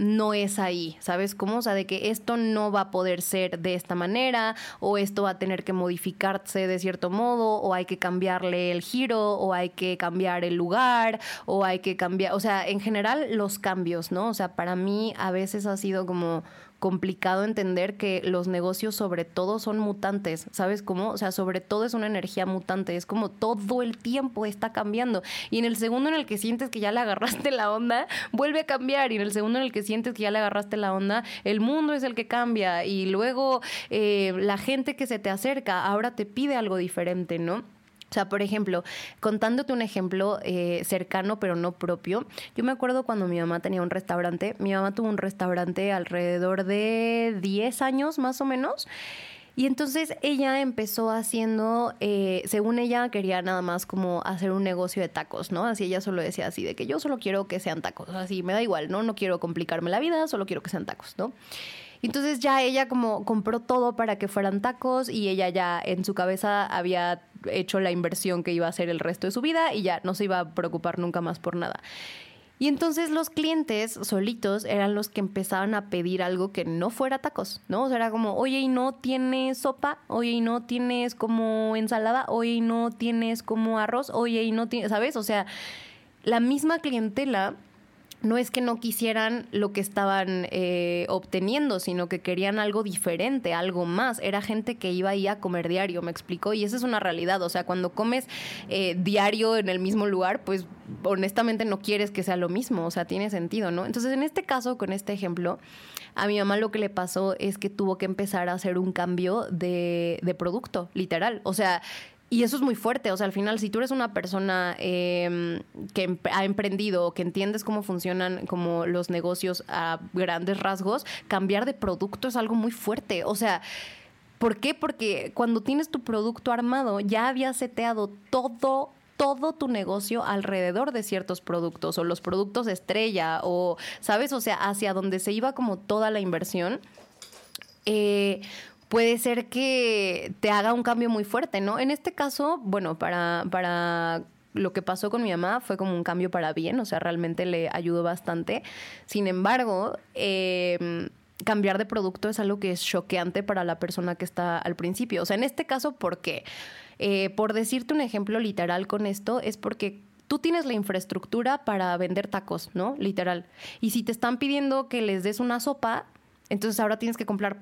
no 0.00 0.32
es 0.32 0.58
ahí, 0.58 0.96
¿sabes 1.00 1.34
cómo? 1.34 1.58
O 1.58 1.62
sea, 1.62 1.74
de 1.74 1.84
que 1.84 2.10
esto 2.10 2.38
no 2.38 2.72
va 2.72 2.80
a 2.80 2.90
poder 2.90 3.20
ser 3.20 3.58
de 3.58 3.74
esta 3.74 3.94
manera 3.94 4.56
o 4.80 4.96
esto 4.96 5.24
va 5.24 5.30
a 5.30 5.38
tener 5.38 5.62
que 5.62 5.74
modificarse 5.74 6.66
de 6.66 6.78
cierto 6.78 7.10
modo 7.10 7.60
o 7.60 7.74
hay 7.74 7.84
que 7.84 7.98
cambiarle 7.98 8.72
el 8.72 8.80
giro 8.80 9.34
o 9.34 9.52
hay 9.52 9.68
que 9.68 9.98
cambiar 9.98 10.42
el 10.42 10.54
lugar 10.54 11.20
o 11.44 11.66
hay 11.66 11.80
que 11.80 11.98
cambiar, 11.98 12.32
o 12.32 12.40
sea, 12.40 12.66
en 12.66 12.80
general 12.80 13.36
los 13.36 13.58
cambios, 13.58 14.10
¿no? 14.10 14.28
O 14.28 14.34
sea, 14.34 14.56
para 14.56 14.74
mí 14.74 15.12
a 15.18 15.32
veces 15.32 15.66
ha 15.66 15.76
sido 15.76 16.06
como 16.06 16.44
complicado 16.80 17.44
entender 17.44 17.96
que 17.96 18.22
los 18.24 18.48
negocios 18.48 18.96
sobre 18.96 19.24
todo 19.24 19.58
son 19.58 19.78
mutantes, 19.78 20.46
¿sabes 20.50 20.82
cómo? 20.82 21.10
O 21.10 21.18
sea, 21.18 21.30
sobre 21.30 21.60
todo 21.60 21.84
es 21.84 21.94
una 21.94 22.06
energía 22.06 22.46
mutante, 22.46 22.96
es 22.96 23.06
como 23.06 23.30
todo 23.30 23.82
el 23.82 23.98
tiempo 23.98 24.46
está 24.46 24.72
cambiando 24.72 25.22
y 25.50 25.58
en 25.58 25.66
el 25.66 25.76
segundo 25.76 26.08
en 26.08 26.16
el 26.16 26.26
que 26.26 26.38
sientes 26.38 26.70
que 26.70 26.80
ya 26.80 26.90
le 26.90 27.00
agarraste 27.00 27.50
la 27.50 27.70
onda, 27.70 28.08
vuelve 28.32 28.60
a 28.60 28.66
cambiar 28.66 29.12
y 29.12 29.16
en 29.16 29.22
el 29.22 29.32
segundo 29.32 29.58
en 29.58 29.66
el 29.66 29.72
que 29.72 29.82
sientes 29.82 30.14
que 30.14 30.22
ya 30.22 30.30
le 30.30 30.38
agarraste 30.38 30.76
la 30.76 30.92
onda, 30.92 31.22
el 31.44 31.60
mundo 31.60 31.92
es 31.92 32.02
el 32.02 32.14
que 32.14 32.26
cambia 32.26 32.84
y 32.84 33.06
luego 33.06 33.60
eh, 33.90 34.32
la 34.36 34.56
gente 34.56 34.96
que 34.96 35.06
se 35.06 35.18
te 35.18 35.30
acerca 35.30 35.84
ahora 35.84 36.16
te 36.16 36.24
pide 36.24 36.56
algo 36.56 36.76
diferente, 36.76 37.38
¿no? 37.38 37.62
O 38.10 38.12
sea, 38.12 38.28
por 38.28 38.42
ejemplo, 38.42 38.82
contándote 39.20 39.72
un 39.72 39.82
ejemplo 39.82 40.40
eh, 40.42 40.82
cercano 40.84 41.38
pero 41.38 41.54
no 41.54 41.72
propio, 41.72 42.26
yo 42.56 42.64
me 42.64 42.72
acuerdo 42.72 43.04
cuando 43.04 43.28
mi 43.28 43.38
mamá 43.38 43.60
tenía 43.60 43.82
un 43.82 43.90
restaurante, 43.90 44.56
mi 44.58 44.72
mamá 44.74 44.92
tuvo 44.92 45.08
un 45.08 45.16
restaurante 45.16 45.92
alrededor 45.92 46.64
de 46.64 47.36
10 47.40 47.82
años 47.82 48.18
más 48.18 48.40
o 48.40 48.44
menos. 48.44 48.88
Y 49.56 49.66
entonces 49.66 50.14
ella 50.22 50.60
empezó 50.60 51.10
haciendo, 51.10 51.94
eh, 52.00 52.42
según 52.46 52.78
ella 52.78 53.10
quería 53.10 53.42
nada 53.42 53.62
más 53.62 53.84
como 53.84 54.22
hacer 54.24 54.52
un 54.52 54.64
negocio 54.64 55.02
de 55.02 55.08
tacos, 55.08 55.52
¿no? 55.52 55.66
Así 55.66 55.84
ella 55.84 56.00
solo 56.00 56.22
decía 56.22 56.46
así, 56.46 56.64
de 56.64 56.74
que 56.74 56.86
yo 56.86 56.98
solo 56.98 57.18
quiero 57.18 57.46
que 57.46 57.60
sean 57.60 57.82
tacos, 57.82 58.08
así 58.10 58.42
me 58.42 58.54
da 58.54 58.62
igual, 58.62 58.90
¿no? 58.90 59.02
No 59.02 59.14
quiero 59.14 59.38
complicarme 59.38 59.90
la 59.90 60.00
vida, 60.00 60.26
solo 60.28 60.46
quiero 60.46 60.62
que 60.62 60.70
sean 60.70 60.86
tacos, 60.86 61.14
¿no? 61.18 61.32
Entonces 62.02 62.40
ya 62.40 62.62
ella 62.62 62.88
como 62.88 63.24
compró 63.24 63.60
todo 63.60 63.94
para 63.96 64.16
que 64.16 64.28
fueran 64.28 64.62
tacos 64.62 65.08
y 65.08 65.28
ella 65.28 65.48
ya 65.50 65.80
en 65.84 66.04
su 66.04 66.14
cabeza 66.14 66.64
había 66.64 67.22
hecho 67.46 67.80
la 67.80 67.90
inversión 67.90 68.42
que 68.42 68.52
iba 68.52 68.66
a 68.66 68.70
hacer 68.70 68.88
el 68.88 68.98
resto 68.98 69.26
de 69.26 69.30
su 69.30 69.40
vida 69.40 69.72
y 69.74 69.82
ya 69.82 70.00
no 70.04 70.14
se 70.14 70.24
iba 70.24 70.40
a 70.40 70.54
preocupar 70.54 70.98
nunca 70.98 71.20
más 71.20 71.38
por 71.38 71.56
nada. 71.56 71.80
Y 72.60 72.68
entonces 72.68 73.08
los 73.08 73.30
clientes 73.30 73.98
solitos 74.02 74.66
eran 74.66 74.94
los 74.94 75.08
que 75.08 75.20
empezaban 75.20 75.74
a 75.74 75.88
pedir 75.88 76.22
algo 76.22 76.52
que 76.52 76.66
no 76.66 76.90
fuera 76.90 77.18
tacos, 77.18 77.62
¿no? 77.68 77.84
O 77.84 77.88
sea, 77.88 77.96
era 77.96 78.10
como, 78.10 78.34
oye, 78.34 78.58
¿y 78.58 78.68
no 78.68 78.92
tienes 78.92 79.56
sopa? 79.56 79.98
Oye, 80.08 80.32
¿y 80.32 80.40
no 80.42 80.64
tienes 80.64 81.14
como 81.14 81.74
ensalada? 81.74 82.26
Oye, 82.28 82.50
¿y 82.50 82.60
no 82.60 82.90
tienes 82.90 83.42
como 83.42 83.78
arroz? 83.78 84.10
Oye, 84.10 84.42
¿y 84.42 84.52
no 84.52 84.68
tienes, 84.68 84.90
sabes? 84.90 85.16
O 85.16 85.22
sea, 85.22 85.46
la 86.22 86.38
misma 86.38 86.80
clientela 86.80 87.54
no 88.22 88.36
es 88.36 88.50
que 88.50 88.60
no 88.60 88.78
quisieran 88.80 89.46
lo 89.50 89.72
que 89.72 89.80
estaban 89.80 90.46
eh, 90.50 91.06
obteniendo, 91.08 91.80
sino 91.80 92.08
que 92.08 92.20
querían 92.20 92.58
algo 92.58 92.82
diferente, 92.82 93.54
algo 93.54 93.86
más. 93.86 94.18
Era 94.20 94.42
gente 94.42 94.76
que 94.76 94.92
iba 94.92 95.10
ahí 95.10 95.26
a 95.26 95.40
comer 95.40 95.68
diario, 95.68 96.02
me 96.02 96.10
explicó, 96.10 96.52
y 96.52 96.64
esa 96.64 96.76
es 96.76 96.82
una 96.82 97.00
realidad. 97.00 97.40
O 97.42 97.48
sea, 97.48 97.64
cuando 97.64 97.90
comes 97.90 98.26
eh, 98.68 98.94
diario 98.98 99.56
en 99.56 99.68
el 99.68 99.78
mismo 99.78 100.06
lugar, 100.06 100.44
pues 100.44 100.66
honestamente 101.04 101.64
no 101.64 101.80
quieres 101.80 102.10
que 102.10 102.22
sea 102.22 102.36
lo 102.36 102.48
mismo, 102.48 102.84
o 102.84 102.90
sea, 102.90 103.04
tiene 103.06 103.30
sentido, 103.30 103.70
¿no? 103.70 103.86
Entonces, 103.86 104.12
en 104.12 104.22
este 104.22 104.42
caso, 104.42 104.76
con 104.76 104.92
este 104.92 105.12
ejemplo, 105.12 105.58
a 106.14 106.26
mi 106.26 106.38
mamá 106.38 106.56
lo 106.56 106.70
que 106.70 106.78
le 106.78 106.90
pasó 106.90 107.36
es 107.38 107.56
que 107.56 107.70
tuvo 107.70 107.96
que 107.96 108.04
empezar 108.04 108.48
a 108.48 108.52
hacer 108.52 108.78
un 108.78 108.92
cambio 108.92 109.46
de, 109.50 110.18
de 110.22 110.34
producto, 110.34 110.90
literal. 110.92 111.40
O 111.44 111.54
sea, 111.54 111.82
y 112.32 112.44
eso 112.44 112.54
es 112.54 112.62
muy 112.62 112.76
fuerte, 112.76 113.10
o 113.10 113.16
sea, 113.16 113.26
al 113.26 113.32
final, 113.32 113.58
si 113.58 113.70
tú 113.70 113.80
eres 113.80 113.90
una 113.90 114.14
persona 114.14 114.76
em, 114.78 115.62
que 115.92 116.16
ha 116.30 116.44
emprendido, 116.44 117.12
que 117.12 117.22
entiendes 117.22 117.64
cómo 117.64 117.82
funcionan 117.82 118.46
como 118.46 118.86
los 118.86 119.10
negocios 119.10 119.64
a 119.66 119.98
grandes 120.12 120.60
rasgos, 120.60 121.04
cambiar 121.26 121.66
de 121.66 121.74
producto 121.74 122.28
es 122.28 122.36
algo 122.36 122.54
muy 122.54 122.70
fuerte. 122.70 123.24
O 123.24 123.34
sea, 123.34 123.62
¿por 124.38 124.58
qué? 124.58 124.74
Porque 124.74 125.32
cuando 125.34 125.60
tienes 125.62 125.90
tu 125.90 126.04
producto 126.04 126.52
armado, 126.52 127.00
ya 127.00 127.26
habías 127.26 127.56
seteado 127.56 128.12
todo 128.30 128.90
todo 129.16 129.52
tu 129.52 129.68
negocio 129.68 130.24
alrededor 130.24 130.92
de 130.92 131.02
ciertos 131.02 131.42
productos 131.42 131.98
o 131.98 132.04
los 132.04 132.22
productos 132.22 132.66
estrella 132.68 133.40
o, 133.42 133.76
¿sabes? 134.00 134.32
O 134.32 134.40
sea, 134.40 134.54
hacia 134.54 134.94
donde 134.94 135.18
se 135.18 135.32
iba 135.32 135.52
como 135.52 135.76
toda 135.76 136.10
la 136.10 136.20
inversión. 136.20 136.80
Eh, 137.84 138.40
puede 138.90 139.16
ser 139.18 139.46
que 139.46 140.34
te 140.40 140.50
haga 140.50 140.74
un 140.74 140.82
cambio 140.82 141.08
muy 141.08 141.22
fuerte, 141.22 141.60
¿no? 141.60 141.78
En 141.78 141.92
este 141.92 142.12
caso, 142.12 142.58
bueno, 142.60 142.98
para, 142.98 143.44
para 143.48 144.24
lo 144.52 144.72
que 144.72 144.82
pasó 144.82 145.10
con 145.10 145.22
mi 145.22 145.30
mamá 145.30 145.60
fue 145.60 145.76
como 145.76 145.94
un 145.94 146.02
cambio 146.02 146.28
para 146.28 146.52
bien, 146.52 146.78
o 146.80 146.84
sea, 146.84 146.98
realmente 146.98 147.46
le 147.46 147.70
ayudó 147.72 148.02
bastante. 148.02 148.64
Sin 149.06 149.28
embargo, 149.28 149.96
em, 150.14 151.08
cambiar 151.44 151.78
de 151.78 151.86
producto 151.86 152.28
es 152.28 152.40
algo 152.40 152.58
que 152.58 152.72
es 152.72 152.82
choqueante 152.82 153.44
para 153.44 153.62
la 153.62 153.78
persona 153.78 154.16
que 154.16 154.24
está 154.24 154.58
al 154.58 154.74
principio. 154.74 155.22
O 155.22 155.24
sea, 155.24 155.36
en 155.36 155.44
este 155.44 155.66
caso, 155.66 155.92
¿por 155.92 156.18
qué? 156.18 156.42
Eh, 156.98 157.30
por 157.30 157.52
decirte 157.52 157.94
un 157.94 158.00
ejemplo 158.00 158.40
literal 158.40 158.88
con 158.88 159.06
esto, 159.06 159.38
es 159.38 159.56
porque 159.56 160.00
tú 160.26 160.40
tienes 160.40 160.66
la 160.66 160.72
infraestructura 160.72 161.64
para 161.64 161.96
vender 161.96 162.26
tacos, 162.26 162.70
¿no? 162.74 162.96
Literal. 162.98 163.46
Y 163.80 163.90
si 163.90 164.02
te 164.02 164.10
están 164.10 164.38
pidiendo 164.38 164.88
que 164.88 165.00
les 165.00 165.22
des 165.22 165.38
una 165.38 165.60
sopa, 165.60 166.06
entonces 166.48 166.80
ahora 166.80 166.98
tienes 166.98 167.16
que 167.16 167.24
comprar 167.24 167.58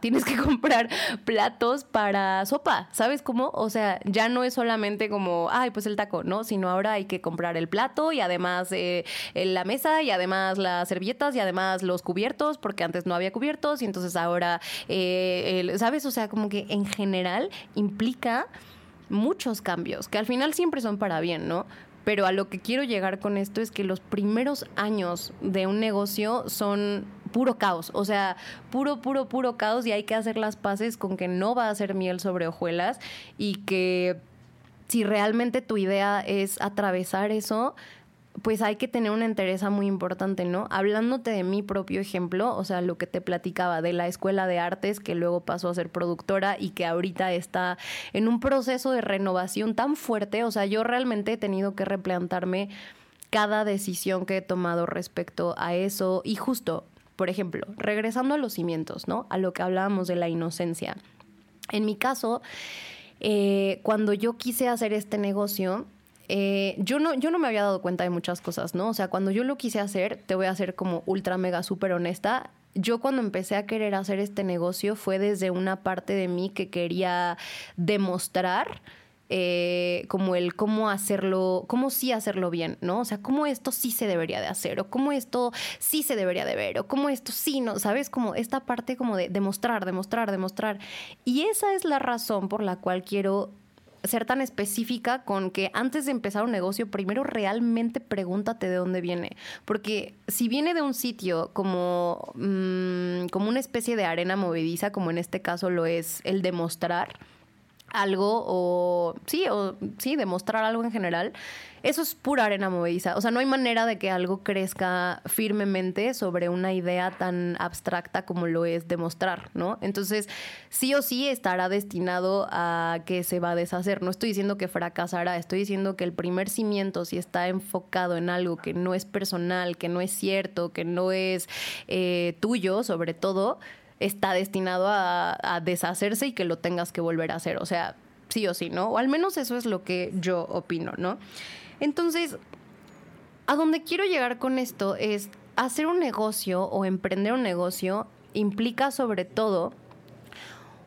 tienes 0.00 0.24
que 0.24 0.36
comprar 0.42 0.88
platos 1.24 1.84
para 1.84 2.44
sopa, 2.46 2.88
¿sabes 2.92 3.22
cómo? 3.22 3.50
O 3.54 3.70
sea, 3.70 4.00
ya 4.04 4.28
no 4.28 4.44
es 4.44 4.54
solamente 4.54 5.08
como, 5.08 5.48
ay, 5.50 5.70
pues 5.70 5.86
el 5.86 5.96
taco, 5.96 6.24
¿no? 6.24 6.44
Sino 6.44 6.68
ahora 6.68 6.92
hay 6.92 7.04
que 7.04 7.20
comprar 7.20 7.56
el 7.56 7.68
plato 7.68 8.12
y 8.12 8.20
además 8.20 8.68
eh, 8.72 9.04
la 9.34 9.64
mesa 9.64 10.02
y 10.02 10.10
además 10.10 10.58
las 10.58 10.88
servilletas 10.88 11.34
y 11.34 11.40
además 11.40 11.82
los 11.82 12.02
cubiertos, 12.02 12.58
porque 12.58 12.84
antes 12.84 13.06
no 13.06 13.14
había 13.14 13.32
cubiertos 13.32 13.82
y 13.82 13.84
entonces 13.84 14.16
ahora, 14.16 14.60
eh, 14.88 15.74
¿sabes? 15.78 16.06
O 16.06 16.10
sea, 16.10 16.28
como 16.28 16.48
que 16.48 16.66
en 16.68 16.86
general 16.86 17.50
implica 17.74 18.46
muchos 19.08 19.60
cambios, 19.60 20.08
que 20.08 20.18
al 20.18 20.26
final 20.26 20.54
siempre 20.54 20.80
son 20.80 20.98
para 20.98 21.20
bien, 21.20 21.48
¿no? 21.48 21.66
Pero 22.04 22.26
a 22.26 22.32
lo 22.32 22.48
que 22.48 22.60
quiero 22.60 22.82
llegar 22.82 23.18
con 23.18 23.36
esto 23.36 23.60
es 23.60 23.70
que 23.70 23.84
los 23.84 24.00
primeros 24.00 24.66
años 24.76 25.32
de 25.42 25.66
un 25.66 25.80
negocio 25.80 26.48
son 26.48 27.04
puro 27.32 27.58
caos, 27.58 27.90
o 27.94 28.04
sea, 28.04 28.36
puro, 28.70 29.00
puro, 29.00 29.28
puro 29.28 29.56
caos 29.56 29.86
y 29.86 29.92
hay 29.92 30.04
que 30.04 30.14
hacer 30.14 30.36
las 30.36 30.56
paces 30.56 30.96
con 30.96 31.16
que 31.16 31.28
no 31.28 31.54
va 31.54 31.68
a 31.68 31.74
ser 31.74 31.94
miel 31.94 32.20
sobre 32.20 32.46
hojuelas 32.46 32.98
y 33.38 33.56
que 33.66 34.20
si 34.88 35.04
realmente 35.04 35.62
tu 35.62 35.76
idea 35.76 36.20
es 36.20 36.60
atravesar 36.60 37.30
eso, 37.30 37.76
pues 38.42 38.62
hay 38.62 38.76
que 38.76 38.88
tener 38.88 39.10
una 39.10 39.24
entereza 39.24 39.70
muy 39.70 39.86
importante, 39.86 40.44
¿no? 40.44 40.66
Hablándote 40.70 41.30
de 41.30 41.44
mi 41.44 41.62
propio 41.62 42.00
ejemplo, 42.00 42.56
o 42.56 42.64
sea, 42.64 42.80
lo 42.80 42.96
que 42.96 43.06
te 43.06 43.20
platicaba 43.20 43.82
de 43.82 43.92
la 43.92 44.06
escuela 44.06 44.46
de 44.46 44.58
artes 44.58 45.00
que 45.00 45.14
luego 45.14 45.40
pasó 45.40 45.68
a 45.68 45.74
ser 45.74 45.90
productora 45.90 46.56
y 46.58 46.70
que 46.70 46.86
ahorita 46.86 47.32
está 47.32 47.76
en 48.12 48.28
un 48.28 48.40
proceso 48.40 48.92
de 48.92 49.00
renovación 49.00 49.74
tan 49.74 49.96
fuerte, 49.96 50.44
o 50.44 50.50
sea, 50.50 50.66
yo 50.66 50.84
realmente 50.84 51.32
he 51.32 51.36
tenido 51.36 51.74
que 51.74 51.84
replantarme 51.84 52.70
cada 53.30 53.64
decisión 53.64 54.26
que 54.26 54.38
he 54.38 54.42
tomado 54.42 54.86
respecto 54.86 55.54
a 55.56 55.74
eso 55.74 56.22
y 56.24 56.36
justo 56.36 56.84
por 57.20 57.28
ejemplo, 57.28 57.66
regresando 57.76 58.32
a 58.32 58.38
los 58.38 58.54
cimientos, 58.54 59.06
¿no? 59.06 59.26
A 59.28 59.36
lo 59.36 59.52
que 59.52 59.60
hablábamos 59.60 60.08
de 60.08 60.16
la 60.16 60.30
inocencia. 60.30 60.96
En 61.70 61.84
mi 61.84 61.94
caso, 61.94 62.40
eh, 63.20 63.80
cuando 63.82 64.14
yo 64.14 64.38
quise 64.38 64.68
hacer 64.68 64.94
este 64.94 65.18
negocio, 65.18 65.84
eh, 66.28 66.76
yo, 66.78 66.98
no, 66.98 67.12
yo 67.12 67.30
no 67.30 67.38
me 67.38 67.46
había 67.46 67.62
dado 67.64 67.82
cuenta 67.82 68.04
de 68.04 68.08
muchas 68.08 68.40
cosas, 68.40 68.74
¿no? 68.74 68.88
O 68.88 68.94
sea, 68.94 69.08
cuando 69.08 69.32
yo 69.32 69.44
lo 69.44 69.58
quise 69.58 69.80
hacer, 69.80 70.22
te 70.24 70.34
voy 70.34 70.46
a 70.46 70.54
ser 70.54 70.74
como 70.74 71.02
ultra 71.04 71.36
mega 71.36 71.62
súper 71.62 71.92
honesta, 71.92 72.48
yo 72.74 73.00
cuando 73.00 73.20
empecé 73.20 73.54
a 73.56 73.66
querer 73.66 73.94
hacer 73.96 74.18
este 74.18 74.42
negocio 74.42 74.96
fue 74.96 75.18
desde 75.18 75.50
una 75.50 75.82
parte 75.82 76.14
de 76.14 76.26
mí 76.26 76.48
que 76.48 76.70
quería 76.70 77.36
demostrar 77.76 78.80
eh, 79.32 80.06
como 80.08 80.34
el 80.34 80.56
cómo 80.56 80.90
hacerlo, 80.90 81.64
cómo 81.68 81.90
sí 81.90 82.10
hacerlo 82.10 82.50
bien, 82.50 82.78
¿no? 82.80 82.98
O 83.00 83.04
sea, 83.04 83.22
cómo 83.22 83.46
esto 83.46 83.70
sí 83.70 83.92
se 83.92 84.08
debería 84.08 84.40
de 84.40 84.48
hacer, 84.48 84.80
o 84.80 84.90
cómo 84.90 85.12
esto 85.12 85.52
sí 85.78 86.02
se 86.02 86.16
debería 86.16 86.44
de 86.44 86.56
ver, 86.56 86.80
o 86.80 86.88
cómo 86.88 87.08
esto 87.08 87.30
sí, 87.30 87.60
¿no? 87.60 87.78
¿Sabes? 87.78 88.10
Como 88.10 88.34
esta 88.34 88.58
parte 88.58 88.96
como 88.96 89.16
de 89.16 89.28
demostrar, 89.28 89.84
demostrar, 89.84 90.32
demostrar. 90.32 90.80
Y 91.24 91.42
esa 91.42 91.74
es 91.74 91.84
la 91.84 92.00
razón 92.00 92.48
por 92.48 92.60
la 92.62 92.76
cual 92.76 93.04
quiero 93.04 93.52
ser 94.04 94.24
tan 94.24 94.40
específica 94.40 95.22
con 95.24 95.50
que 95.50 95.70
antes 95.74 96.06
de 96.06 96.12
empezar 96.12 96.44
un 96.44 96.50
negocio, 96.50 96.90
primero 96.90 97.22
realmente 97.22 98.00
pregúntate 98.00 98.68
de 98.68 98.76
dónde 98.76 99.00
viene. 99.00 99.36
Porque 99.64 100.14
si 100.26 100.48
viene 100.48 100.74
de 100.74 100.82
un 100.82 100.94
sitio 100.94 101.50
como, 101.52 102.32
mm, 102.34 103.26
como 103.28 103.48
una 103.48 103.60
especie 103.60 103.96
de 103.96 104.04
arena 104.04 104.36
movediza, 104.36 104.92
como 104.92 105.10
en 105.10 105.18
este 105.18 105.42
caso 105.42 105.70
lo 105.70 105.86
es 105.86 106.20
el 106.24 106.42
demostrar, 106.42 107.18
algo 107.92 108.44
o 108.46 109.14
sí, 109.26 109.44
o 109.50 109.76
sí, 109.98 110.16
demostrar 110.16 110.64
algo 110.64 110.84
en 110.84 110.92
general, 110.92 111.32
eso 111.82 112.02
es 112.02 112.14
pura 112.14 112.44
arena 112.44 112.68
movediza. 112.68 113.16
O 113.16 113.20
sea, 113.20 113.30
no 113.30 113.40
hay 113.40 113.46
manera 113.46 113.86
de 113.86 113.98
que 113.98 114.10
algo 114.10 114.42
crezca 114.42 115.22
firmemente 115.24 116.12
sobre 116.12 116.48
una 116.50 116.74
idea 116.74 117.10
tan 117.10 117.56
abstracta 117.58 118.26
como 118.26 118.46
lo 118.46 118.66
es 118.66 118.86
demostrar, 118.86 119.50
¿no? 119.54 119.78
Entonces, 119.80 120.28
sí 120.68 120.94
o 120.94 121.00
sí 121.00 121.28
estará 121.28 121.68
destinado 121.70 122.46
a 122.50 122.98
que 123.06 123.24
se 123.24 123.40
va 123.40 123.52
a 123.52 123.54
deshacer. 123.54 124.02
No 124.02 124.10
estoy 124.10 124.30
diciendo 124.30 124.58
que 124.58 124.68
fracasará, 124.68 125.36
estoy 125.36 125.60
diciendo 125.60 125.96
que 125.96 126.04
el 126.04 126.12
primer 126.12 126.50
cimiento, 126.50 127.06
si 127.06 127.16
está 127.16 127.48
enfocado 127.48 128.16
en 128.16 128.28
algo 128.28 128.56
que 128.56 128.74
no 128.74 128.94
es 128.94 129.06
personal, 129.06 129.78
que 129.78 129.88
no 129.88 130.02
es 130.02 130.10
cierto, 130.10 130.72
que 130.72 130.84
no 130.84 131.12
es 131.12 131.48
eh, 131.88 132.36
tuyo, 132.40 132.82
sobre 132.82 133.14
todo, 133.14 133.58
está 134.00 134.32
destinado 134.32 134.86
a, 134.88 135.60
deshacerse 135.62 136.26
y 136.26 136.32
que 136.32 136.44
lo 136.44 136.58
tengas 136.58 136.90
que 136.90 137.00
volver 137.00 137.30
a 137.30 137.36
hacer. 137.36 137.58
O 137.58 137.66
sea, 137.66 137.94
sí 138.28 138.46
o 138.46 138.54
sí, 138.54 138.70
¿no? 138.70 138.88
O 138.88 138.98
al 138.98 139.08
menos 139.08 139.36
eso 139.36 139.56
es 139.56 139.66
lo 139.66 139.84
que 139.84 140.12
yo 140.14 140.46
opino, 140.48 140.92
¿no? 140.96 141.18
Entonces, 141.78 142.36
a 143.46 143.54
donde 143.54 143.82
quiero 143.82 144.04
llegar 144.04 144.38
con 144.38 144.58
esto 144.58 144.96
es 144.96 145.28
hacer 145.56 145.86
un 145.86 145.98
negocio 145.98 146.64
o 146.64 146.84
emprender 146.84 147.32
un 147.32 147.42
negocio 147.42 148.06
implica 148.32 148.90
sobre 148.90 149.24
todo 149.24 149.72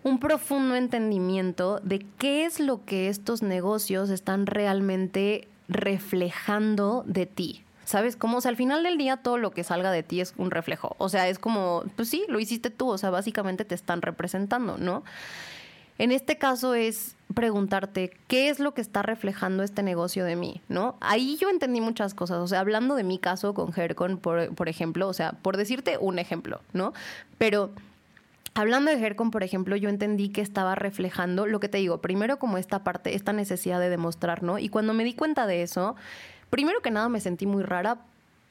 un 0.03 0.19
profundo 0.19 0.75
entendimiento 0.75 1.79
de 1.83 2.05
qué 2.17 2.45
es 2.45 2.59
lo 2.59 2.83
que 2.85 3.07
estos 3.09 3.41
negocios 3.41 4.09
están 4.09 4.45
realmente 4.45 5.47
reflejando 5.69 7.03
de 7.07 7.25
ti, 7.25 7.62
¿Sabes? 7.85 8.15
Como, 8.15 8.37
o 8.37 8.41
sea, 8.41 8.49
al 8.49 8.55
final 8.55 8.83
del 8.83 8.97
día 8.97 9.17
todo 9.17 9.37
lo 9.37 9.51
que 9.51 9.63
salga 9.63 9.91
de 9.91 10.03
ti 10.03 10.21
es 10.21 10.33
un 10.37 10.51
reflejo. 10.51 10.95
O 10.99 11.09
sea, 11.09 11.27
es 11.27 11.39
como, 11.39 11.83
pues 11.95 12.09
sí, 12.09 12.25
lo 12.29 12.39
hiciste 12.39 12.69
tú, 12.69 12.89
o 12.89 12.97
sea, 12.97 13.09
básicamente 13.09 13.65
te 13.65 13.75
están 13.75 14.01
representando, 14.01 14.77
¿no? 14.77 15.03
En 15.97 16.11
este 16.11 16.37
caso 16.37 16.73
es 16.73 17.15
preguntarte 17.33 18.11
qué 18.27 18.49
es 18.49 18.59
lo 18.59 18.73
que 18.73 18.81
está 18.81 19.03
reflejando 19.03 19.63
este 19.63 19.83
negocio 19.83 20.25
de 20.25 20.35
mí, 20.35 20.61
¿no? 20.67 20.97
Ahí 21.01 21.37
yo 21.37 21.49
entendí 21.49 21.81
muchas 21.81 22.13
cosas, 22.13 22.39
o 22.39 22.47
sea, 22.47 22.59
hablando 22.59 22.95
de 22.95 23.03
mi 23.03 23.19
caso 23.19 23.53
con 23.53 23.71
Hercon, 23.75 24.17
por, 24.17 24.69
ejemplo, 24.69 25.07
o 25.07 25.13
sea, 25.13 25.33
por 25.33 25.57
decirte 25.57 25.97
un 25.99 26.19
ejemplo, 26.19 26.61
¿no? 26.73 26.93
Pero 27.37 27.71
Hablando 28.55 28.91
de 28.91 29.03
Hercon, 29.03 29.31
por 29.31 29.41
ejemplo, 29.41 29.75
yo 29.75 29.89
entendí 29.89 30.29
que 30.29 30.41
estaba 30.41 30.75
reflejando 30.75 31.47
lo 31.47 31.59
que 31.59 31.69
te 31.69 31.79
digo, 31.79 32.01
primero 32.01 32.37
como 32.37 32.59
esta 32.59 32.83
parte, 32.83 33.15
esta 33.15 33.33
necesidad 33.33 33.79
de 33.79 33.89
demostrar, 33.89 34.43
¿no? 34.43 34.59
Y 34.59 34.69
cuando 34.69 34.93
me 34.93 35.03
di 35.03 35.15
cuenta 35.15 35.47
de 35.47 35.63
eso, 35.63 35.95
primero 36.53 36.83
que 36.83 36.91
nada 36.91 37.09
me 37.09 37.19
sentí 37.19 37.47
muy 37.47 37.63
rara 37.63 37.97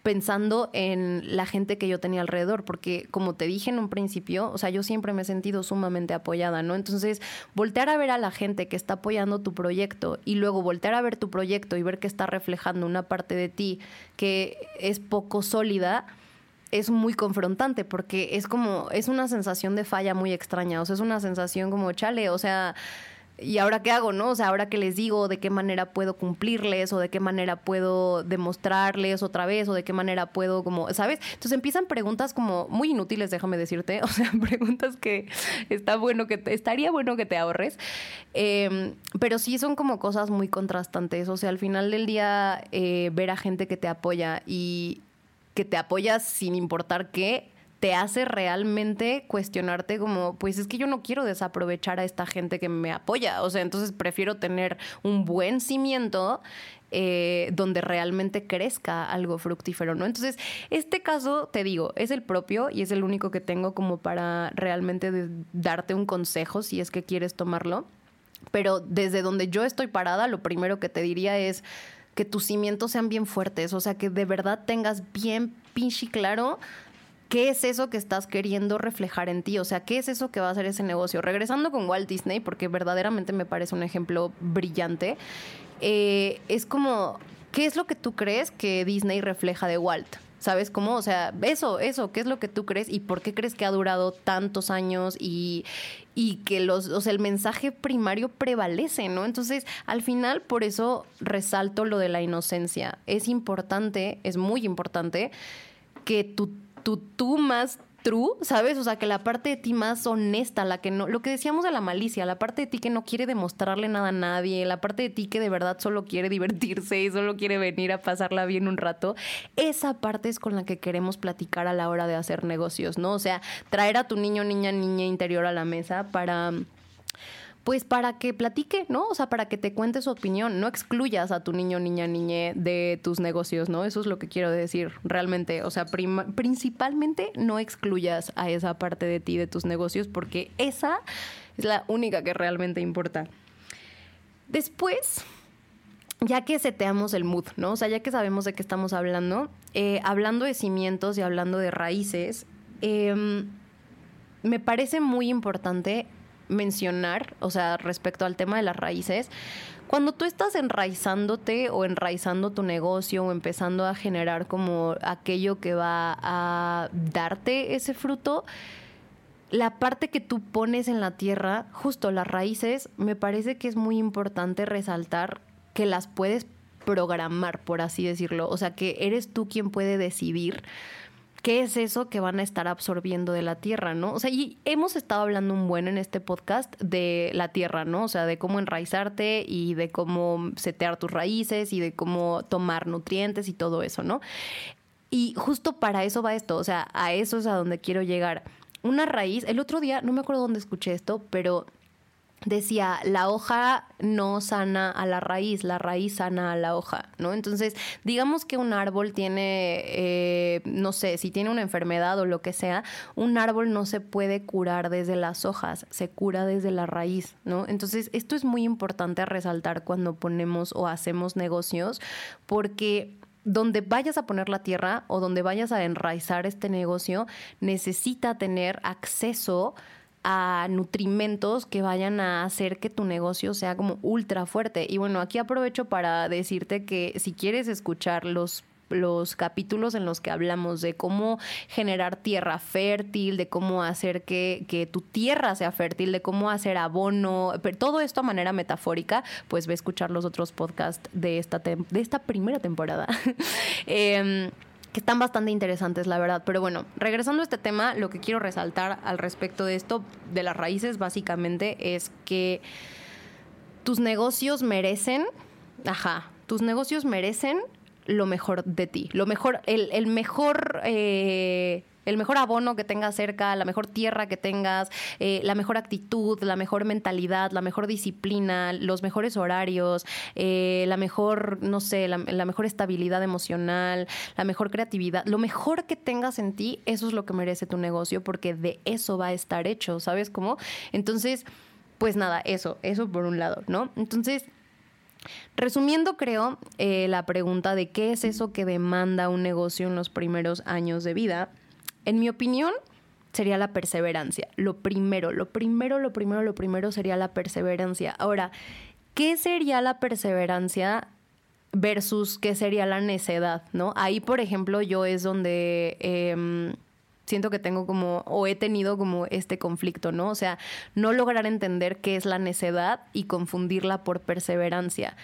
pensando 0.03 0.71
en 0.73 1.37
la 1.37 1.47
gente 1.47 1.79
que 1.79 1.87
yo 1.87 2.01
tenía 2.01 2.21
alrededor, 2.21 2.65
porque 2.65 3.07
como 3.13 3.37
te 3.37 3.45
dije 3.45 3.71
en 3.71 3.79
un 3.79 3.89
principio, 3.89 4.51
o 4.51 4.59
sea, 4.59 4.71
yo 4.71 4.83
siempre 4.83 5.13
me 5.13 5.23
he 5.23 5.25
sentido 5.25 5.63
sumamente 5.63 6.13
apoyada, 6.13 6.65
¿no? 6.65 6.75
Entonces, 6.75 7.23
voltear 7.55 7.89
a 7.89 7.97
ver 7.97 8.11
a 8.11 8.19
la 8.19 8.33
gente 8.33 8.67
que 8.67 8.75
está 8.75 8.95
apoyando 8.95 9.41
tu 9.41 9.55
proyecto 9.55 10.19
y 10.25 10.35
luego 10.35 10.63
voltear 10.63 10.95
a 10.95 11.01
ver 11.01 11.15
tu 11.15 11.31
proyecto 11.31 11.77
y 11.77 11.85
ver 11.85 12.01
que 12.01 12.09
está 12.09 12.27
reflejando 12.27 12.87
una 12.87 13.05
parte 13.05 13.37
de 13.37 13.49
ti 13.49 13.79
que 14.17 14.59
es 14.81 14.99
poco 14.99 15.43
sólida, 15.43 16.05
es 16.73 16.91
muy 16.91 17.15
confrontante 17.15 17.85
porque 17.85 18.31
es 18.33 18.49
como, 18.49 18.89
es 18.91 19.07
una 19.07 19.29
sensación 19.29 19.77
de 19.77 19.85
falla 19.85 20.13
muy 20.13 20.33
extraña, 20.33 20.83
o 20.83 20.87
sea, 20.87 20.95
es 20.95 21.01
una 21.01 21.21
sensación 21.21 21.71
como, 21.71 21.93
chale, 21.93 22.31
o 22.31 22.39
sea 22.39 22.75
¿y 23.43 23.59
ahora 23.59 23.83
qué 23.83 23.91
hago, 23.91 24.13
no? 24.13 24.31
O 24.31 24.35
sea, 24.35 24.49
ahora 24.49 24.69
qué 24.69 24.79
les 24.79 24.97
digo, 24.97 25.29
de 25.29 25.39
qué 25.39 25.51
manera 25.51 25.93
puedo 25.93 26.17
cumplirles 26.17 26.93
o 26.93 26.99
de 26.99 27.09
qué 27.09 27.21
manera 27.21 27.57
puedo 27.57 28.23
demostrarles 28.23 29.23
otra 29.23 29.47
vez 29.47 29.69
o 29.69 29.75
de 29.75 29.85
qué 29.85 29.93
manera 29.93 30.27
puedo 30.27 30.65
como, 30.65 30.93
¿sabes? 30.95 31.21
Entonces 31.35 31.53
empiezan 31.53 31.87
preguntas 31.87 32.35
como 32.35 32.67
muy 32.69 32.91
inútiles, 32.91 33.31
déjame 33.31 33.57
decirte, 33.57 34.01
o 34.03 34.09
sea, 34.09 34.31
preguntas 34.41 34.97
que 34.97 35.29
está 35.69 35.97
bueno 35.97 36.27
que 36.27 36.43
estaría 36.47 36.91
bueno 36.91 37.17
que 37.17 37.27
te 37.27 37.37
ahorres, 37.37 37.79
em, 38.35 38.95
pero 39.21 39.39
sí 39.39 39.59
son 39.59 39.77
como 39.77 39.99
cosas 39.99 40.31
muy 40.31 40.49
contrastantes, 40.49 41.29
o 41.29 41.37
sea, 41.37 41.51
al 41.51 41.59
final 41.59 41.91
del 41.91 42.07
día 42.07 42.65
eh, 42.73 43.11
ver 43.13 43.31
a 43.31 43.37
gente 43.37 43.67
que 43.67 43.77
te 43.77 43.89
apoya 43.89 44.43
y 44.47 45.03
que 45.55 45.65
te 45.65 45.77
apoya 45.77 46.19
sin 46.19 46.55
importar 46.55 47.11
qué, 47.11 47.52
te 47.83 47.95
hace 47.95 48.25
realmente 48.25 49.25
cuestionarte 49.27 49.99
como, 49.99 50.37
pues 50.37 50.57
es 50.57 50.69
que 50.69 50.79
yo 50.79 50.87
no 50.87 51.03
quiero 51.03 51.25
desaprovechar 51.25 51.99
a 51.99 52.05
esta 52.05 52.27
gente 52.27 52.61
que 52.61 52.69
me 52.69 52.93
apoya. 52.93 53.43
O 53.43 53.51
sea, 53.51 53.61
entonces 53.61 53.91
prefiero 53.91 54.37
tener 54.37 54.79
un 55.03 55.25
buen 55.25 55.61
cimiento 55.61 56.41
eh, 56.93 57.51
donde 57.55 57.81
realmente 57.81 58.47
crezca 58.47 59.05
algo 59.11 59.37
fructífero, 59.37 59.97
¿no? 59.97 60.07
Entonces, 60.07 60.39
este 60.71 61.03
caso, 61.03 61.49
te 61.53 61.65
digo, 61.65 61.93
es 61.97 62.13
el 62.13 62.23
propio 62.23 62.71
y 62.71 62.83
es 62.83 62.93
el 62.93 63.03
único 63.03 63.33
que 63.33 63.41
tengo 63.41 63.75
como 63.75 63.97
para 63.97 64.51
realmente 64.55 65.11
darte 65.53 65.95
un 65.95 66.07
consejo 66.07 66.63
si 66.63 66.81
es 66.81 66.93
que 66.93 67.03
quieres 67.03 67.35
tomarlo. 67.35 67.85
Pero 68.53 68.79
desde 68.79 69.23
donde 69.23 69.49
yo 69.49 69.65
estoy 69.65 69.89
parada, 69.89 70.29
lo 70.29 70.41
primero 70.41 70.79
que 70.79 70.89
te 70.89 71.03
diría 71.03 71.37
es 71.37 71.65
que 72.15 72.25
tus 72.25 72.45
cimientos 72.45 72.93
sean 72.93 73.09
bien 73.09 73.27
fuertes, 73.27 73.73
o 73.73 73.81
sea, 73.81 73.99
que 73.99 74.09
de 74.09 74.25
verdad 74.25 74.61
tengas 74.67 75.03
bien 75.13 75.53
pinche 75.75 76.09
claro 76.09 76.61
¿Qué 77.33 77.49
es 77.49 77.65
eso 77.65 77.89
que 77.89 77.97
estás 77.97 78.27
queriendo 78.27 78.77
reflejar 78.77 79.31
en 79.31 79.43
ti? 79.43 79.59
O 79.59 79.65
sea, 79.65 79.87
¿qué 79.87 79.97
es 79.97 80.09
eso 80.09 80.31
que 80.31 80.39
va 80.39 80.49
a 80.49 80.51
hacer 80.51 80.67
ese 80.67 80.83
negocio? 80.83 81.23
Regresando 81.23 81.71
con 81.71 81.89
Walt 81.89 82.07
Disney, 82.07 82.41
porque 82.41 82.69
verdaderamente 82.69 83.33
me 83.33 83.47
parece 83.47 83.75
un 83.75 83.83
ejemplo 83.83 84.35
brillante, 84.41 85.17
eh, 85.81 86.43
es 86.49 86.67
como, 86.67 87.19
¿qué 87.51 87.65
es 87.65 87.75
lo 87.75 87.87
que 87.87 87.95
tú 87.95 88.13
crees 88.13 88.51
que 88.51 88.85
Disney 88.85 89.23
refleja 89.23 89.67
de 89.67 89.79
Walt? 89.79 90.17
¿Sabes 90.41 90.71
cómo? 90.71 90.95
O 90.95 91.01
sea, 91.01 91.33
eso, 91.41 91.79
eso, 91.79 92.13
¿qué 92.13 92.21
es 92.21 92.27
lo 92.27 92.39
que 92.39 92.49
tú 92.49 92.67
crees 92.67 92.91
y 92.91 93.01
por 93.01 93.23
qué 93.23 93.33
crees 93.33 93.55
que 93.55 93.65
ha 93.65 93.71
durado 93.71 94.13
tantos 94.13 94.71
años 94.71 95.17
y, 95.19 95.65
y 96.15 96.37
que 96.45 96.61
los, 96.61 96.89
o 96.89 97.01
sea, 97.01 97.13
el 97.13 97.19
mensaje 97.19 97.73
primario 97.73 98.29
prevalece, 98.29 99.09
¿no? 99.09 99.25
Entonces, 99.25 99.65
al 99.87 100.03
final, 100.03 100.43
por 100.43 100.65
eso 100.65 101.07
resalto 101.19 101.87
lo 101.87 101.97
de 101.97 102.11
la 102.11 102.21
inocencia. 102.21 102.99
Es 103.07 103.27
importante, 103.27 104.19
es 104.23 104.37
muy 104.37 104.67
importante 104.67 105.31
que 106.05 106.25
tu, 106.25 106.51
tu 106.83 106.97
tú 106.97 107.39
más 107.39 107.79
true, 108.03 108.31
¿sabes? 108.43 108.77
O 108.79 108.85
sea, 108.85 108.97
que 108.97 109.07
la 109.07 109.25
parte 109.25 109.51
de 109.51 109.57
ti 109.57 109.73
más 109.73 110.07
honesta, 110.07 110.65
la 110.65 110.79
que 110.79 110.91
no, 110.91 111.09
lo 111.09 111.23
que 111.23 111.31
decíamos 111.31 111.65
de 111.65 111.71
la 111.71 111.81
malicia, 111.81 112.27
la 112.27 112.39
parte 112.39 112.63
de 112.63 112.67
ti 112.67 112.79
que 112.79 112.91
no 112.91 113.05
quiere 113.05 113.27
demostrarle 113.27 113.89
nada 113.89 114.09
a 114.09 114.13
nadie, 114.13 114.67
la 114.67 114.81
parte 114.81 115.05
de 115.05 115.11
ti 115.11 115.27
que 115.27 115.41
de 115.41 115.49
verdad 115.49 115.79
solo 115.79 116.05
quiere 116.05 116.29
divertirse 116.29 117.01
y 117.01 117.11
solo 117.11 117.37
quiere 117.37 117.59
venir 117.59 117.93
a 117.93 118.03
pasarla 118.03 118.45
bien 118.45 118.69
un 118.69 118.77
rato, 118.77 119.15
esa 119.57 120.01
parte 120.01 120.29
es 120.29 120.39
con 120.39 120.57
la 120.57 120.65
que 120.65 120.79
queremos 120.79 121.17
platicar 121.17 121.67
a 121.67 121.73
la 121.73 121.89
hora 121.89 122.07
de 122.07 122.15
hacer 122.15 122.45
negocios, 122.45 122.99
¿no? 122.99 123.13
O 123.13 123.19
sea, 123.19 123.41
traer 123.71 123.97
a 123.97 124.09
tu 124.09 124.17
niño, 124.17 124.45
niña, 124.45 124.73
niña 124.73 125.05
interior 125.05 125.47
a 125.47 125.53
la 125.53 125.65
mesa 125.65 126.09
para 126.11 126.53
pues 127.65 127.85
para 127.85 128.19
que 128.19 128.35
platique, 128.35 128.87
¿no? 128.89 129.07
O 129.09 129.15
sea, 129.15 129.29
para 129.29 129.47
que 129.47 129.57
te 129.57 129.73
cuente 129.73 130.03
su 130.03 130.11
opinión. 130.11 130.61
No 130.61 130.67
excluyas 130.67 131.31
a 131.31 131.45
tu 131.45 131.53
niño, 131.53 131.79
niña, 131.79 132.09
niñe 132.09 132.53
de 132.57 132.99
tus 133.03 133.21
negocios, 133.21 133.69
¿no? 133.69 133.85
Eso 133.85 134.01
es 134.01 134.07
lo 134.07 134.19
que 134.19 134.29
quiero 134.29 134.51
decir 134.51 134.93
realmente. 135.05 135.63
O 135.63 135.71
sea, 135.71 135.87
principalmente 135.87 137.31
no 137.37 137.61
excluyas 137.61 138.33
a 138.35 138.51
esa 138.51 138.75
parte 138.75 139.07
de 139.07 139.21
ti, 139.21 139.37
de 139.37 139.47
tus 139.47 139.65
negocios, 139.65 140.09
porque 140.09 140.51
esa 140.59 141.01
es 141.57 141.65
la 141.65 141.85
única 141.87 142.25
que 142.25 142.35
realmente 142.35 142.81
importa. 142.81 143.29
Después, 144.49 145.25
ya 146.21 146.45
que 146.45 146.59
seteamos 146.59 147.15
el 147.15 147.23
mood, 147.23 147.47
¿no? 147.57 147.73
O 147.73 147.77
sea, 147.77 147.87
ya 147.87 148.01
que 148.01 148.11
sabemos 148.11 148.45
de 148.45 148.55
qué 148.55 148.63
estamos 148.63 148.93
hablando, 148.93 149.51
eh, 149.75 150.01
hablando 150.03 150.45
de 150.45 150.55
cimientos 150.55 151.17
y 151.17 151.23
hablando 151.23 151.59
de 151.59 151.71
raíces, 151.71 152.45
em, 152.81 153.51
me 154.43 154.59
parece 154.59 155.01
muy 155.01 155.29
importante 155.29 156.07
mencionar, 156.49 157.35
o 157.41 157.51
sea, 157.51 157.77
respecto 157.77 158.25
al 158.25 158.37
tema 158.37 158.57
de 158.57 158.63
las 158.63 158.77
raíces, 158.77 159.31
cuando 159.87 160.13
tú 160.13 160.25
estás 160.25 160.55
enraizándote 160.55 161.69
o 161.69 161.85
enraizando 161.85 162.51
tu 162.51 162.63
negocio 162.63 163.25
o 163.25 163.33
empezando 163.33 163.87
a 163.87 163.95
generar 163.95 164.47
como 164.47 164.97
aquello 165.03 165.61
que 165.61 165.75
va 165.75 166.19
a 166.23 166.89
darte 166.93 167.75
ese 167.75 167.93
fruto, 167.93 168.45
la 169.51 169.79
parte 169.79 170.09
que 170.09 170.21
tú 170.21 170.41
pones 170.41 170.89
en 170.89 171.01
la 171.01 171.13
tierra, 171.13 171.67
justo 171.73 172.11
las 172.11 172.27
raíces, 172.27 172.89
me 172.97 173.17
parece 173.17 173.59
que 173.59 173.69
es 173.69 173.77
muy 173.77 173.99
importante 173.99 174.65
resaltar 174.65 175.43
que 175.75 175.85
las 175.85 176.07
puedes 176.07 176.47
programar, 176.87 177.61
por 177.61 177.83
así 177.83 178.05
decirlo. 178.05 178.49
O 178.49 178.57
sea, 178.57 178.75
que 178.75 178.97
eres 179.01 179.33
tú 179.33 179.49
quien 179.49 179.71
puede 179.71 179.99
decidir 179.99 180.63
qué 181.43 181.63
es 181.63 181.77
eso 181.77 182.09
que 182.09 182.21
van 182.21 182.39
a 182.39 182.43
estar 182.43 182.69
absorbiendo 182.69 183.33
de 183.33 183.43
la 183.43 183.57
tierra, 183.57 183.95
¿no? 183.95 184.13
O 184.13 184.21
sea, 184.21 184.31
y 184.31 184.59
hemos 184.65 184.95
estado 184.95 185.23
hablando 185.23 185.53
un 185.53 185.67
buen 185.67 185.89
en 185.89 185.99
este 185.99 186.21
podcast 186.21 186.81
de 186.81 187.31
la 187.35 187.49
tierra, 187.49 187.85
¿no? 187.85 188.05
O 188.05 188.09
sea, 188.09 188.27
de 188.27 188.39
cómo 188.39 188.61
enraizarte 188.61 189.45
y 189.47 189.75
de 189.75 189.91
cómo 189.91 190.53
setear 190.57 190.97
tus 190.97 191.11
raíces 191.11 191.73
y 191.73 191.81
de 191.81 191.95
cómo 191.95 192.45
tomar 192.45 192.87
nutrientes 192.87 193.49
y 193.49 193.53
todo 193.53 193.83
eso, 193.83 194.05
¿no? 194.05 194.21
Y 195.11 195.35
justo 195.37 195.75
para 195.75 196.05
eso 196.05 196.23
va 196.23 196.35
esto, 196.35 196.57
o 196.57 196.65
sea, 196.65 196.89
a 196.95 197.13
eso 197.13 197.39
es 197.39 197.47
a 197.47 197.55
donde 197.55 197.81
quiero 197.81 198.03
llegar. 198.03 198.45
Una 198.83 199.05
raíz, 199.05 199.45
el 199.45 199.59
otro 199.59 199.81
día, 199.81 200.01
no 200.01 200.13
me 200.13 200.21
acuerdo 200.21 200.43
dónde 200.43 200.59
escuché 200.59 200.93
esto, 200.93 201.23
pero 201.29 201.67
decía, 202.45 202.99
la 203.05 203.29
hoja 203.29 203.87
no 203.99 204.41
sana 204.41 204.91
a 204.91 205.07
la 205.07 205.21
raíz, 205.21 205.65
la 205.65 205.79
raíz 205.79 206.17
sana 206.17 206.53
a 206.53 206.57
la 206.57 206.77
hoja, 206.77 207.11
¿no? 207.19 207.33
Entonces, 207.33 207.75
digamos 208.05 208.45
que 208.45 208.57
un 208.57 208.73
árbol 208.73 209.13
tiene, 209.13 209.83
eh, 209.87 210.63
no 210.65 210.93
sé, 210.93 211.19
si 211.19 211.31
tiene 211.31 211.51
una 211.51 211.63
enfermedad 211.63 212.19
o 212.19 212.27
lo 212.27 212.43
que 212.43 212.53
sea, 212.53 212.85
un 213.15 213.39
árbol 213.39 213.73
no 213.73 213.87
se 213.87 214.01
puede 214.01 214.45
curar 214.45 214.91
desde 214.91 215.17
las 215.17 215.45
hojas, 215.45 215.87
se 215.91 216.09
cura 216.09 216.47
desde 216.47 216.71
la 216.71 216.87
raíz, 216.87 217.37
¿no? 217.45 217.67
Entonces, 217.69 218.11
esto 218.13 218.35
es 218.35 218.45
muy 218.45 218.65
importante 218.65 219.23
a 219.23 219.27
resaltar 219.27 219.85
cuando 219.85 220.15
ponemos 220.15 220.73
o 220.75 220.89
hacemos 220.89 221.37
negocios, 221.37 222.01
porque 222.47 223.19
donde 223.45 223.81
vayas 223.81 224.19
a 224.19 224.27
poner 224.27 224.49
la 224.49 224.63
tierra 224.63 225.05
o 225.09 225.21
donde 225.21 225.43
vayas 225.43 225.73
a 225.73 225.85
enraizar 225.85 226.47
este 226.47 226.69
negocio, 226.69 227.27
necesita 227.61 228.39
tener 228.39 228.81
acceso 228.85 229.75
a 229.77 230.02
nutrimentos 230.69 231.67
que 231.67 231.83
vayan 231.83 232.21
a 232.21 232.45
hacer 232.45 232.79
que 232.79 232.91
tu 232.91 233.05
negocio 233.05 233.55
sea 233.55 233.77
como 233.77 233.99
ultra 234.03 234.47
fuerte. 234.47 234.87
Y 234.89 234.99
bueno, 234.99 235.21
aquí 235.21 235.39
aprovecho 235.39 235.87
para 235.87 236.29
decirte 236.29 236.85
que 236.85 237.15
si 237.19 237.33
quieres 237.33 237.69
escuchar 237.69 238.25
los 238.25 238.65
los 238.93 239.37
capítulos 239.37 239.95
en 239.95 240.05
los 240.05 240.21
que 240.21 240.31
hablamos 240.31 240.81
de 240.81 240.95
cómo 240.95 241.39
generar 241.69 242.17
tierra 242.17 242.59
fértil, 242.59 243.39
de 243.39 243.49
cómo 243.49 243.83
hacer 243.83 244.23
que, 244.23 244.65
que, 244.69 244.87
tu 244.87 245.01
tierra 245.01 245.55
sea 245.55 245.73
fértil, 245.73 246.13
de 246.13 246.21
cómo 246.21 246.51
hacer 246.51 246.77
abono, 246.77 247.55
pero 247.63 247.77
todo 247.79 248.01
esto 248.01 248.21
a 248.21 248.23
manera 248.23 248.53
metafórica, 248.53 249.25
pues 249.49 249.67
ve 249.67 249.73
a 249.73 249.75
escuchar 249.75 250.11
los 250.11 250.27
otros 250.27 250.53
podcasts 250.53 251.09
de 251.15 251.39
esta, 251.39 251.59
de 251.59 252.01
esta 252.01 252.19
primera 252.19 252.59
temporada. 252.59 253.07
eh, 253.87 254.51
que 254.93 255.01
están 255.01 255.19
bastante 255.19 255.51
interesantes, 255.51 256.07
la 256.07 256.19
verdad. 256.19 256.43
Pero 256.45 256.61
bueno, 256.61 256.85
regresando 256.97 257.41
a 257.41 257.45
este 257.45 257.59
tema, 257.59 257.95
lo 257.95 258.11
que 258.11 258.21
quiero 258.21 258.39
resaltar 258.39 258.99
al 259.05 259.19
respecto 259.19 259.65
de 259.65 259.75
esto, 259.75 260.05
de 260.33 260.43
las 260.43 260.57
raíces, 260.57 260.99
básicamente, 260.99 261.95
es 261.95 262.11
que 262.25 262.61
tus 263.85 264.01
negocios 264.01 264.63
merecen, 264.63 265.25
ajá, 265.87 266.31
tus 266.47 266.63
negocios 266.63 267.05
merecen 267.05 267.61
lo 268.05 268.27
mejor 268.27 268.65
de 268.65 268.87
ti, 268.87 269.09
lo 269.13 269.27
mejor, 269.27 269.61
el, 269.67 269.89
el 269.93 270.07
mejor 270.07 270.81
eh, 270.85 271.85
el 272.05 272.17
mejor 272.17 272.39
abono 272.39 272.77
que 272.77 272.85
tengas 272.85 273.15
cerca, 273.15 273.55
la 273.57 273.65
mejor 273.65 273.87
tierra 273.87 274.27
que 274.27 274.37
tengas, 274.37 274.91
eh, 275.19 275.41
la 275.45 275.55
mejor 275.55 275.77
actitud, 275.77 276.43
la 276.43 276.57
mejor 276.57 276.85
mentalidad, 276.85 277.53
la 277.53 277.61
mejor 277.61 277.87
disciplina, 277.87 278.73
los 278.73 279.03
mejores 279.03 279.37
horarios, 279.37 280.05
eh, 280.35 280.85
la 280.89 280.97
mejor, 280.97 281.63
no 281.63 281.81
sé, 281.81 282.09
la, 282.09 282.19
mejor 282.19 282.67
estabilidad 282.67 283.23
emocional, 283.23 284.09
la 284.37 284.45
mejor 284.45 284.71
creatividad, 284.71 285.25
lo 285.27 285.39
mejor 285.39 285.85
que 285.85 285.97
tengas 285.97 286.39
en 286.39 286.55
ti, 286.55 286.81
eso 286.87 287.07
es 287.07 287.13
lo 287.13 287.25
que 287.25 287.33
merece 287.33 287.67
tu 287.67 287.77
negocio 287.77 288.23
porque 288.23 288.55
de 288.55 288.81
eso 288.85 289.19
va 289.19 289.29
a 289.29 289.33
estar 289.33 289.67
hecho, 289.67 290.01
¿sabes 290.01 290.31
cómo? 290.31 290.57
Entonces, 290.93 291.45
pues 291.99 292.17
nada, 292.17 292.41
eso, 292.45 292.79
eso 292.83 293.09
por 293.11 293.25
un 293.25 293.39
lado, 293.39 293.63
¿no? 293.67 293.91
Entonces... 293.97 294.45
Resumiendo, 295.57 296.17
creo, 296.17 296.59
eh, 296.79 297.07
la 297.07 297.27
pregunta 297.27 297.77
de 297.77 297.91
qué 297.91 298.11
es 298.11 298.25
eso 298.25 298.53
que 298.53 298.65
demanda 298.65 299.29
un 299.29 299.45
negocio 299.45 299.87
en 299.87 299.95
los 299.95 300.09
primeros 300.09 300.65
años 300.67 301.05
de 301.05 301.15
vida, 301.15 301.51
en 302.05 302.19
mi 302.19 302.29
opinión, 302.29 302.73
sería 303.33 303.59
la 303.59 303.69
perseverancia. 303.69 304.49
Lo 304.57 304.77
primero, 304.77 305.33
lo 305.33 305.47
primero, 305.47 305.99
lo 305.99 306.13
primero, 306.13 306.43
lo 306.43 306.55
primero 306.55 306.93
sería 306.93 307.17
la 307.17 307.29
perseverancia. 307.29 308.15
Ahora, 308.19 308.51
¿qué 309.15 309.37
sería 309.37 309.81
la 309.81 310.01
perseverancia 310.01 311.09
versus 311.73 312.39
qué 312.39 312.55
sería 312.55 312.87
la 312.87 313.01
necedad? 313.01 313.63
¿no? 313.73 313.93
Ahí, 313.97 314.21
por 314.21 314.41
ejemplo, 314.41 314.83
yo 314.83 315.07
es 315.07 315.23
donde 315.23 315.97
em, 316.01 316.75
siento 317.25 317.51
que 317.51 317.59
tengo 317.59 317.87
como, 317.87 318.23
o 318.27 318.47
he 318.47 318.55
tenido 318.55 318.99
como 318.99 319.27
este 319.27 319.59
conflicto, 319.59 320.13
¿no? 320.13 320.29
O 320.29 320.35
sea, 320.35 320.59
no 320.95 321.13
lograr 321.13 321.47
entender 321.47 321.99
qué 321.99 322.17
es 322.17 322.27
la 322.27 322.39
necedad 322.39 323.01
y 323.15 323.25
confundirla 323.25 324.05
por 324.05 324.21
perseverancia. 324.21 325.17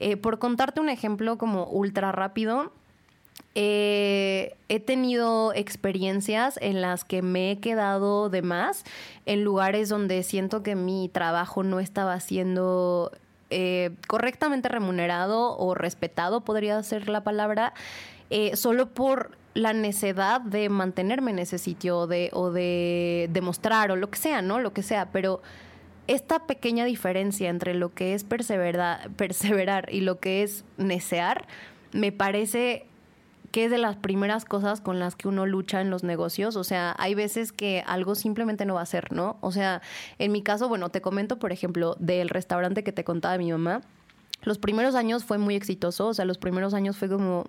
Eh, 0.00 0.16
por 0.18 0.38
contarte 0.38 0.80
un 0.80 0.90
ejemplo 0.90 1.38
como 1.38 1.66
ultra 1.66 2.12
rápido, 2.12 2.72
eh, 3.54 4.56
he 4.68 4.80
tenido 4.80 5.54
experiencias 5.54 6.58
en 6.60 6.80
las 6.80 7.04
que 7.04 7.22
me 7.22 7.52
he 7.52 7.60
quedado 7.60 8.28
de 8.28 8.42
más 8.42 8.84
en 9.26 9.44
lugares 9.44 9.88
donde 9.88 10.22
siento 10.24 10.62
que 10.62 10.74
mi 10.74 11.08
trabajo 11.08 11.62
no 11.62 11.78
estaba 11.78 12.18
siendo 12.18 13.12
eh, 13.50 13.90
correctamente 14.08 14.68
remunerado 14.68 15.56
o 15.56 15.74
respetado, 15.74 16.40
podría 16.40 16.82
ser 16.82 17.08
la 17.08 17.22
palabra, 17.22 17.74
eh, 18.30 18.56
solo 18.56 18.88
por 18.88 19.38
la 19.54 19.72
necesidad 19.72 20.40
de 20.40 20.68
mantenerme 20.68 21.30
en 21.30 21.38
ese 21.38 21.58
sitio 21.58 21.98
o 21.98 22.06
de 22.50 23.28
demostrar 23.32 23.92
o 23.92 23.96
lo 23.96 24.10
que 24.10 24.18
sea, 24.18 24.42
¿no? 24.42 24.58
Lo 24.58 24.72
que 24.72 24.82
sea, 24.82 25.10
pero 25.12 25.40
esta 26.08 26.46
pequeña 26.46 26.84
diferencia 26.84 27.48
entre 27.50 27.74
lo 27.74 27.94
que 27.94 28.14
es 28.14 28.24
perseverar, 28.24 29.10
perseverar 29.16 29.92
y 29.92 30.00
lo 30.00 30.18
que 30.18 30.42
es 30.42 30.64
necear 30.76 31.46
me 31.92 32.10
parece 32.10 32.86
que 33.54 33.66
es 33.66 33.70
de 33.70 33.78
las 33.78 33.94
primeras 33.94 34.44
cosas 34.44 34.80
con 34.80 34.98
las 34.98 35.14
que 35.14 35.28
uno 35.28 35.46
lucha 35.46 35.80
en 35.80 35.88
los 35.88 36.02
negocios. 36.02 36.56
O 36.56 36.64
sea, 36.64 36.92
hay 36.98 37.14
veces 37.14 37.52
que 37.52 37.84
algo 37.86 38.16
simplemente 38.16 38.66
no 38.66 38.74
va 38.74 38.80
a 38.80 38.86
ser, 38.86 39.12
¿no? 39.12 39.36
O 39.42 39.52
sea, 39.52 39.80
en 40.18 40.32
mi 40.32 40.42
caso, 40.42 40.68
bueno, 40.68 40.88
te 40.88 41.00
comento, 41.00 41.38
por 41.38 41.52
ejemplo, 41.52 41.94
del 42.00 42.30
restaurante 42.30 42.82
que 42.82 42.90
te 42.90 43.04
contaba 43.04 43.38
mi 43.38 43.52
mamá. 43.52 43.82
Los 44.42 44.58
primeros 44.58 44.96
años 44.96 45.22
fue 45.22 45.38
muy 45.38 45.54
exitoso, 45.54 46.08
o 46.08 46.14
sea, 46.14 46.24
los 46.24 46.36
primeros 46.36 46.74
años 46.74 46.96
fue 46.96 47.08
como, 47.08 47.44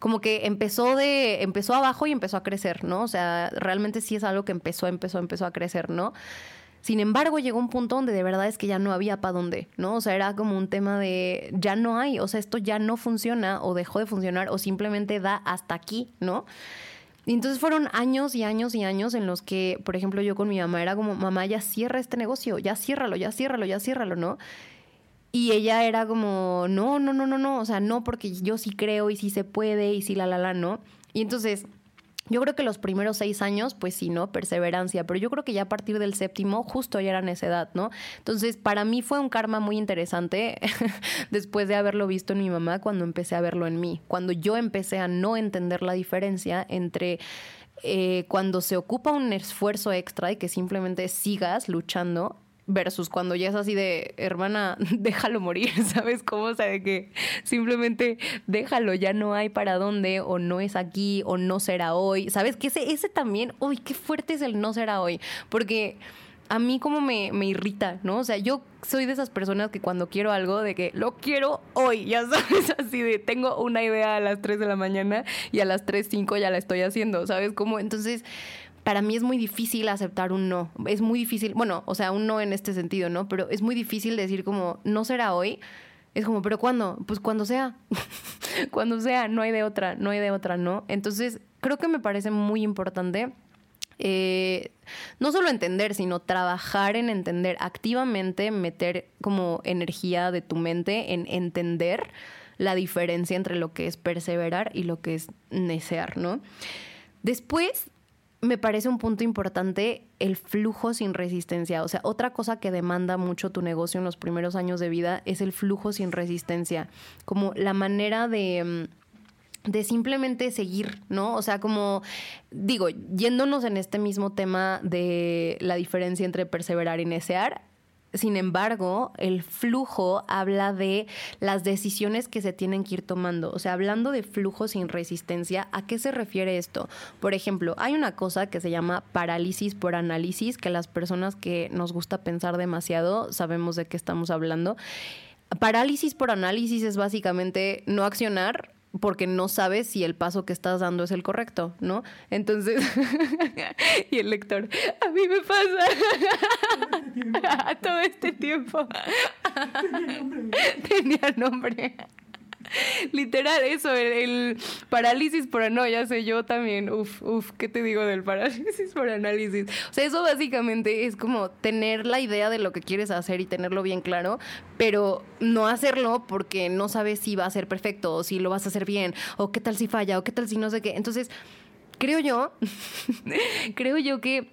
como 0.00 0.20
que 0.20 0.46
empezó 0.46 0.96
de, 0.96 1.44
empezó 1.44 1.74
abajo 1.74 2.08
y 2.08 2.10
empezó 2.10 2.36
a 2.38 2.42
crecer, 2.42 2.82
¿no? 2.82 3.02
O 3.02 3.08
sea, 3.08 3.50
realmente 3.50 4.00
sí 4.00 4.16
es 4.16 4.24
algo 4.24 4.44
que 4.44 4.50
empezó, 4.50 4.88
empezó, 4.88 5.20
empezó 5.20 5.46
a 5.46 5.52
crecer, 5.52 5.90
¿no? 5.90 6.12
Sin 6.86 7.00
embargo, 7.00 7.40
llegó 7.40 7.58
un 7.58 7.68
punto 7.68 7.96
donde 7.96 8.12
de 8.12 8.22
verdad 8.22 8.46
es 8.46 8.58
que 8.58 8.68
ya 8.68 8.78
no 8.78 8.92
había 8.92 9.20
para 9.20 9.32
dónde, 9.32 9.66
¿no? 9.76 9.96
O 9.96 10.00
sea, 10.00 10.14
era 10.14 10.36
como 10.36 10.56
un 10.56 10.68
tema 10.68 11.00
de 11.00 11.52
ya 11.52 11.74
no 11.74 11.98
hay, 11.98 12.20
o 12.20 12.28
sea, 12.28 12.38
esto 12.38 12.58
ya 12.58 12.78
no 12.78 12.96
funciona 12.96 13.60
o 13.60 13.74
dejó 13.74 13.98
de 13.98 14.06
funcionar 14.06 14.50
o 14.50 14.56
simplemente 14.56 15.18
da 15.18 15.34
hasta 15.34 15.74
aquí, 15.74 16.12
¿no? 16.20 16.44
Y 17.24 17.32
entonces 17.32 17.58
fueron 17.58 17.88
años 17.92 18.36
y 18.36 18.44
años 18.44 18.72
y 18.76 18.84
años 18.84 19.14
en 19.14 19.26
los 19.26 19.42
que, 19.42 19.82
por 19.84 19.96
ejemplo, 19.96 20.22
yo 20.22 20.36
con 20.36 20.48
mi 20.48 20.60
mamá 20.60 20.80
era 20.80 20.94
como, 20.94 21.16
mamá, 21.16 21.44
ya 21.44 21.60
cierra 21.60 21.98
este 21.98 22.16
negocio, 22.16 22.56
ya 22.60 22.76
ciérralo, 22.76 23.16
ya 23.16 23.32
ciérralo, 23.32 23.66
ya 23.66 23.80
ciérralo, 23.80 24.14
¿no? 24.14 24.38
Y 25.32 25.50
ella 25.50 25.82
era 25.82 26.06
como, 26.06 26.66
no, 26.68 27.00
no, 27.00 27.12
no, 27.12 27.26
no, 27.26 27.36
no, 27.36 27.58
o 27.58 27.64
sea, 27.64 27.80
no, 27.80 28.04
porque 28.04 28.32
yo 28.32 28.58
sí 28.58 28.70
creo 28.70 29.10
y 29.10 29.16
sí 29.16 29.30
se 29.30 29.42
puede 29.42 29.92
y 29.92 30.02
sí 30.02 30.14
la, 30.14 30.28
la, 30.28 30.38
la, 30.38 30.54
no. 30.54 30.78
Y 31.12 31.22
entonces 31.22 31.66
yo 32.28 32.40
creo 32.40 32.54
que 32.54 32.62
los 32.62 32.78
primeros 32.78 33.18
seis 33.18 33.42
años, 33.42 33.74
pues 33.74 33.94
sí, 33.94 34.10
¿no? 34.10 34.32
Perseverancia, 34.32 35.06
pero 35.06 35.18
yo 35.18 35.30
creo 35.30 35.44
que 35.44 35.52
ya 35.52 35.62
a 35.62 35.68
partir 35.68 35.98
del 35.98 36.14
séptimo, 36.14 36.64
justo 36.64 37.00
ya 37.00 37.10
era 37.10 37.22
edad, 37.32 37.70
¿no? 37.74 37.90
Entonces, 38.18 38.56
para 38.56 38.84
mí 38.84 39.02
fue 39.02 39.18
un 39.18 39.28
karma 39.28 39.60
muy 39.60 39.76
interesante 39.76 40.58
después 41.30 41.68
de 41.68 41.74
haberlo 41.74 42.06
visto 42.06 42.32
en 42.32 42.40
mi 42.40 42.50
mamá 42.50 42.80
cuando 42.80 43.04
empecé 43.04 43.34
a 43.34 43.40
verlo 43.40 43.66
en 43.66 43.80
mí, 43.80 44.00
cuando 44.08 44.32
yo 44.32 44.56
empecé 44.56 44.98
a 44.98 45.08
no 45.08 45.36
entender 45.36 45.82
la 45.82 45.92
diferencia 45.92 46.64
entre 46.68 47.18
eh, 47.82 48.24
cuando 48.28 48.60
se 48.60 48.76
ocupa 48.76 49.12
un 49.12 49.32
esfuerzo 49.32 49.92
extra 49.92 50.32
y 50.32 50.36
que 50.36 50.48
simplemente 50.48 51.08
sigas 51.08 51.68
luchando 51.68 52.40
versus 52.66 53.08
cuando 53.08 53.34
ya 53.34 53.48
es 53.48 53.54
así 53.54 53.74
de, 53.74 54.14
hermana, 54.16 54.76
déjalo 54.90 55.40
morir, 55.40 55.70
¿sabes 55.84 56.22
cómo? 56.22 56.44
O 56.44 56.54
sea, 56.54 56.66
de 56.66 56.82
que 56.82 57.12
simplemente 57.44 58.18
déjalo, 58.46 58.94
ya 58.94 59.12
no 59.12 59.34
hay 59.34 59.48
para 59.48 59.76
dónde, 59.76 60.20
o 60.20 60.38
no 60.38 60.60
es 60.60 60.76
aquí, 60.76 61.22
o 61.26 61.38
no 61.38 61.60
será 61.60 61.94
hoy, 61.94 62.30
¿sabes? 62.30 62.56
Que 62.56 62.68
ese, 62.68 62.92
ese 62.92 63.08
también, 63.08 63.54
uy, 63.58 63.78
qué 63.78 63.94
fuerte 63.94 64.34
es 64.34 64.42
el 64.42 64.60
no 64.60 64.72
será 64.72 65.00
hoy, 65.00 65.20
porque 65.48 65.96
a 66.48 66.58
mí 66.58 66.78
como 66.78 67.00
me, 67.00 67.32
me 67.32 67.46
irrita, 67.46 67.98
¿no? 68.02 68.18
O 68.18 68.24
sea, 68.24 68.36
yo 68.36 68.62
soy 68.82 69.06
de 69.06 69.12
esas 69.12 69.30
personas 69.30 69.70
que 69.70 69.80
cuando 69.80 70.08
quiero 70.08 70.32
algo, 70.32 70.60
de 70.60 70.74
que 70.74 70.90
lo 70.94 71.16
quiero 71.16 71.60
hoy, 71.74 72.04
ya 72.04 72.26
sabes, 72.26 72.72
así 72.78 73.02
de 73.02 73.18
tengo 73.18 73.60
una 73.60 73.82
idea 73.82 74.16
a 74.16 74.20
las 74.20 74.42
3 74.42 74.58
de 74.58 74.66
la 74.66 74.76
mañana 74.76 75.24
y 75.52 75.60
a 75.60 75.64
las 75.64 75.86
3, 75.86 76.06
5 76.08 76.36
ya 76.36 76.50
la 76.50 76.58
estoy 76.58 76.82
haciendo, 76.82 77.26
¿sabes 77.26 77.52
cómo? 77.52 77.78
Entonces 77.78 78.24
para 78.86 79.02
mí 79.02 79.16
es 79.16 79.24
muy 79.24 79.36
difícil 79.36 79.88
aceptar 79.88 80.32
un 80.32 80.48
no. 80.48 80.70
Es 80.86 81.00
muy 81.00 81.18
difícil, 81.18 81.54
bueno, 81.54 81.82
o 81.86 81.96
sea, 81.96 82.12
un 82.12 82.28
no 82.28 82.40
en 82.40 82.52
este 82.52 82.72
sentido, 82.72 83.10
¿no? 83.10 83.28
Pero 83.28 83.50
es 83.50 83.60
muy 83.60 83.74
difícil 83.74 84.16
decir 84.16 84.44
como, 84.44 84.78
no 84.84 85.04
será 85.04 85.34
hoy. 85.34 85.58
Es 86.14 86.24
como, 86.24 86.40
pero 86.40 86.60
¿cuándo? 86.60 86.96
Pues 87.04 87.18
cuando 87.18 87.44
sea. 87.46 87.74
cuando 88.70 89.00
sea, 89.00 89.26
no 89.26 89.42
hay 89.42 89.50
de 89.50 89.64
otra, 89.64 89.96
no 89.96 90.10
hay 90.10 90.20
de 90.20 90.30
otra, 90.30 90.56
¿no? 90.56 90.84
Entonces, 90.86 91.40
creo 91.58 91.78
que 91.78 91.88
me 91.88 91.98
parece 91.98 92.30
muy 92.30 92.62
importante 92.62 93.32
eh, 93.98 94.70
no 95.18 95.32
solo 95.32 95.48
entender, 95.48 95.92
sino 95.92 96.20
trabajar 96.20 96.94
en 96.94 97.10
entender 97.10 97.56
activamente, 97.58 98.52
meter 98.52 99.08
como 99.20 99.62
energía 99.64 100.30
de 100.30 100.42
tu 100.42 100.54
mente 100.54 101.12
en 101.12 101.26
entender 101.26 102.12
la 102.56 102.76
diferencia 102.76 103.36
entre 103.36 103.56
lo 103.56 103.72
que 103.72 103.88
es 103.88 103.96
perseverar 103.96 104.70
y 104.74 104.84
lo 104.84 105.00
que 105.00 105.16
es 105.16 105.26
necear, 105.50 106.16
¿no? 106.16 106.38
Después, 107.24 107.90
me 108.40 108.58
parece 108.58 108.88
un 108.88 108.98
punto 108.98 109.24
importante 109.24 110.06
el 110.18 110.36
flujo 110.36 110.94
sin 110.94 111.14
resistencia. 111.14 111.82
O 111.82 111.88
sea, 111.88 112.00
otra 112.04 112.32
cosa 112.32 112.60
que 112.60 112.70
demanda 112.70 113.16
mucho 113.16 113.50
tu 113.50 113.62
negocio 113.62 113.98
en 113.98 114.04
los 114.04 114.16
primeros 114.16 114.56
años 114.56 114.80
de 114.80 114.88
vida 114.88 115.22
es 115.24 115.40
el 115.40 115.52
flujo 115.52 115.92
sin 115.92 116.12
resistencia. 116.12 116.88
Como 117.24 117.52
la 117.54 117.72
manera 117.72 118.28
de 118.28 118.88
mm, 118.88 119.06
de 119.66 119.84
simplemente 119.84 120.50
seguir, 120.50 121.02
¿no? 121.08 121.34
O 121.34 121.42
sea, 121.42 121.60
como 121.60 122.02
digo, 122.50 122.88
yéndonos 122.88 123.64
en 123.64 123.76
este 123.76 123.98
mismo 123.98 124.32
tema 124.32 124.80
de 124.82 125.58
la 125.60 125.74
diferencia 125.74 126.24
entre 126.24 126.46
perseverar 126.46 127.00
y 127.00 127.04
desear, 127.04 127.62
sin 128.16 128.36
embargo, 128.36 129.12
el 129.18 129.42
flujo 129.42 130.24
habla 130.28 130.72
de 130.72 131.06
las 131.40 131.64
decisiones 131.64 132.28
que 132.28 132.42
se 132.42 132.52
tienen 132.52 132.84
que 132.84 132.96
ir 132.96 133.02
tomando. 133.02 133.50
O 133.50 133.58
sea, 133.58 133.72
hablando 133.72 134.12
de 134.12 134.22
flujo 134.22 134.68
sin 134.68 134.88
resistencia, 134.88 135.68
¿a 135.72 135.86
qué 135.86 135.98
se 135.98 136.12
refiere 136.12 136.58
esto? 136.58 136.88
Por 137.20 137.34
ejemplo, 137.34 137.74
hay 137.78 137.94
una 137.94 138.16
cosa 138.16 138.46
que 138.46 138.60
se 138.60 138.70
llama 138.70 139.02
parálisis 139.12 139.74
por 139.74 139.94
análisis, 139.94 140.58
que 140.58 140.70
las 140.70 140.88
personas 140.88 141.36
que 141.36 141.68
nos 141.72 141.92
gusta 141.92 142.22
pensar 142.22 142.56
demasiado 142.56 143.32
sabemos 143.32 143.76
de 143.76 143.86
qué 143.86 143.96
estamos 143.96 144.30
hablando. 144.30 144.76
Parálisis 145.58 146.14
por 146.14 146.30
análisis 146.30 146.82
es 146.82 146.96
básicamente 146.96 147.82
no 147.86 148.04
accionar 148.04 148.75
porque 149.00 149.26
no 149.26 149.48
sabes 149.48 149.86
si 149.86 150.04
el 150.04 150.14
paso 150.14 150.44
que 150.44 150.52
estás 150.52 150.80
dando 150.80 151.04
es 151.04 151.10
el 151.10 151.22
correcto, 151.22 151.74
¿no? 151.80 152.02
Entonces, 152.30 152.82
y 154.10 154.18
el 154.18 154.30
lector, 154.30 154.68
a 155.04 155.10
mí 155.10 155.22
me 155.28 155.40
pasa 155.40 155.86
todo 157.82 158.00
este 158.00 158.32
tiempo. 158.32 158.86
Tenía 160.88 161.34
nombre. 161.36 161.96
Literal, 163.12 163.62
eso, 163.64 163.92
el, 163.94 164.56
parálisis 164.88 165.46
por 165.46 165.66
ya 165.66 166.06
sé 166.06 166.24
yo 166.24 166.44
también. 166.44 166.90
Uf, 166.90 167.22
uf, 167.22 167.52
¿qué 167.52 167.68
te 167.68 167.82
digo 167.82 168.04
del 168.04 168.22
parálisis 168.22 168.92
por 168.92 169.08
análisis? 169.08 169.66
O 169.90 169.92
sea, 169.92 170.04
eso 170.04 170.22
básicamente 170.22 171.06
es 171.06 171.16
como 171.16 171.50
tener 171.50 172.06
la 172.06 172.20
idea 172.20 172.50
de 172.50 172.58
lo 172.58 172.72
que 172.72 172.80
quieres 172.80 173.10
hacer 173.10 173.40
y 173.40 173.46
tenerlo 173.46 173.82
bien 173.82 174.00
claro, 174.00 174.38
pero 174.76 175.22
no 175.40 175.66
hacerlo 175.66 176.26
porque 176.26 176.68
no 176.68 176.88
sabes 176.88 177.20
si 177.20 177.36
va 177.36 177.46
a 177.46 177.50
ser 177.50 177.68
perfecto 177.68 178.14
o 178.14 178.24
si 178.24 178.38
lo 178.38 178.50
vas 178.50 178.66
a 178.66 178.68
hacer 178.68 178.84
bien, 178.84 179.14
o 179.36 179.52
qué 179.52 179.60
tal 179.60 179.76
si 179.76 179.88
falla, 179.88 180.18
o 180.18 180.24
qué 180.24 180.32
tal 180.32 180.48
si 180.48 180.56
no 180.56 180.70
sé 180.70 180.80
qué. 180.80 180.94
Entonces, 180.96 181.30
creo 181.98 182.20
yo, 182.20 182.52
creo 183.74 183.98
yo 183.98 184.20
que 184.20 184.50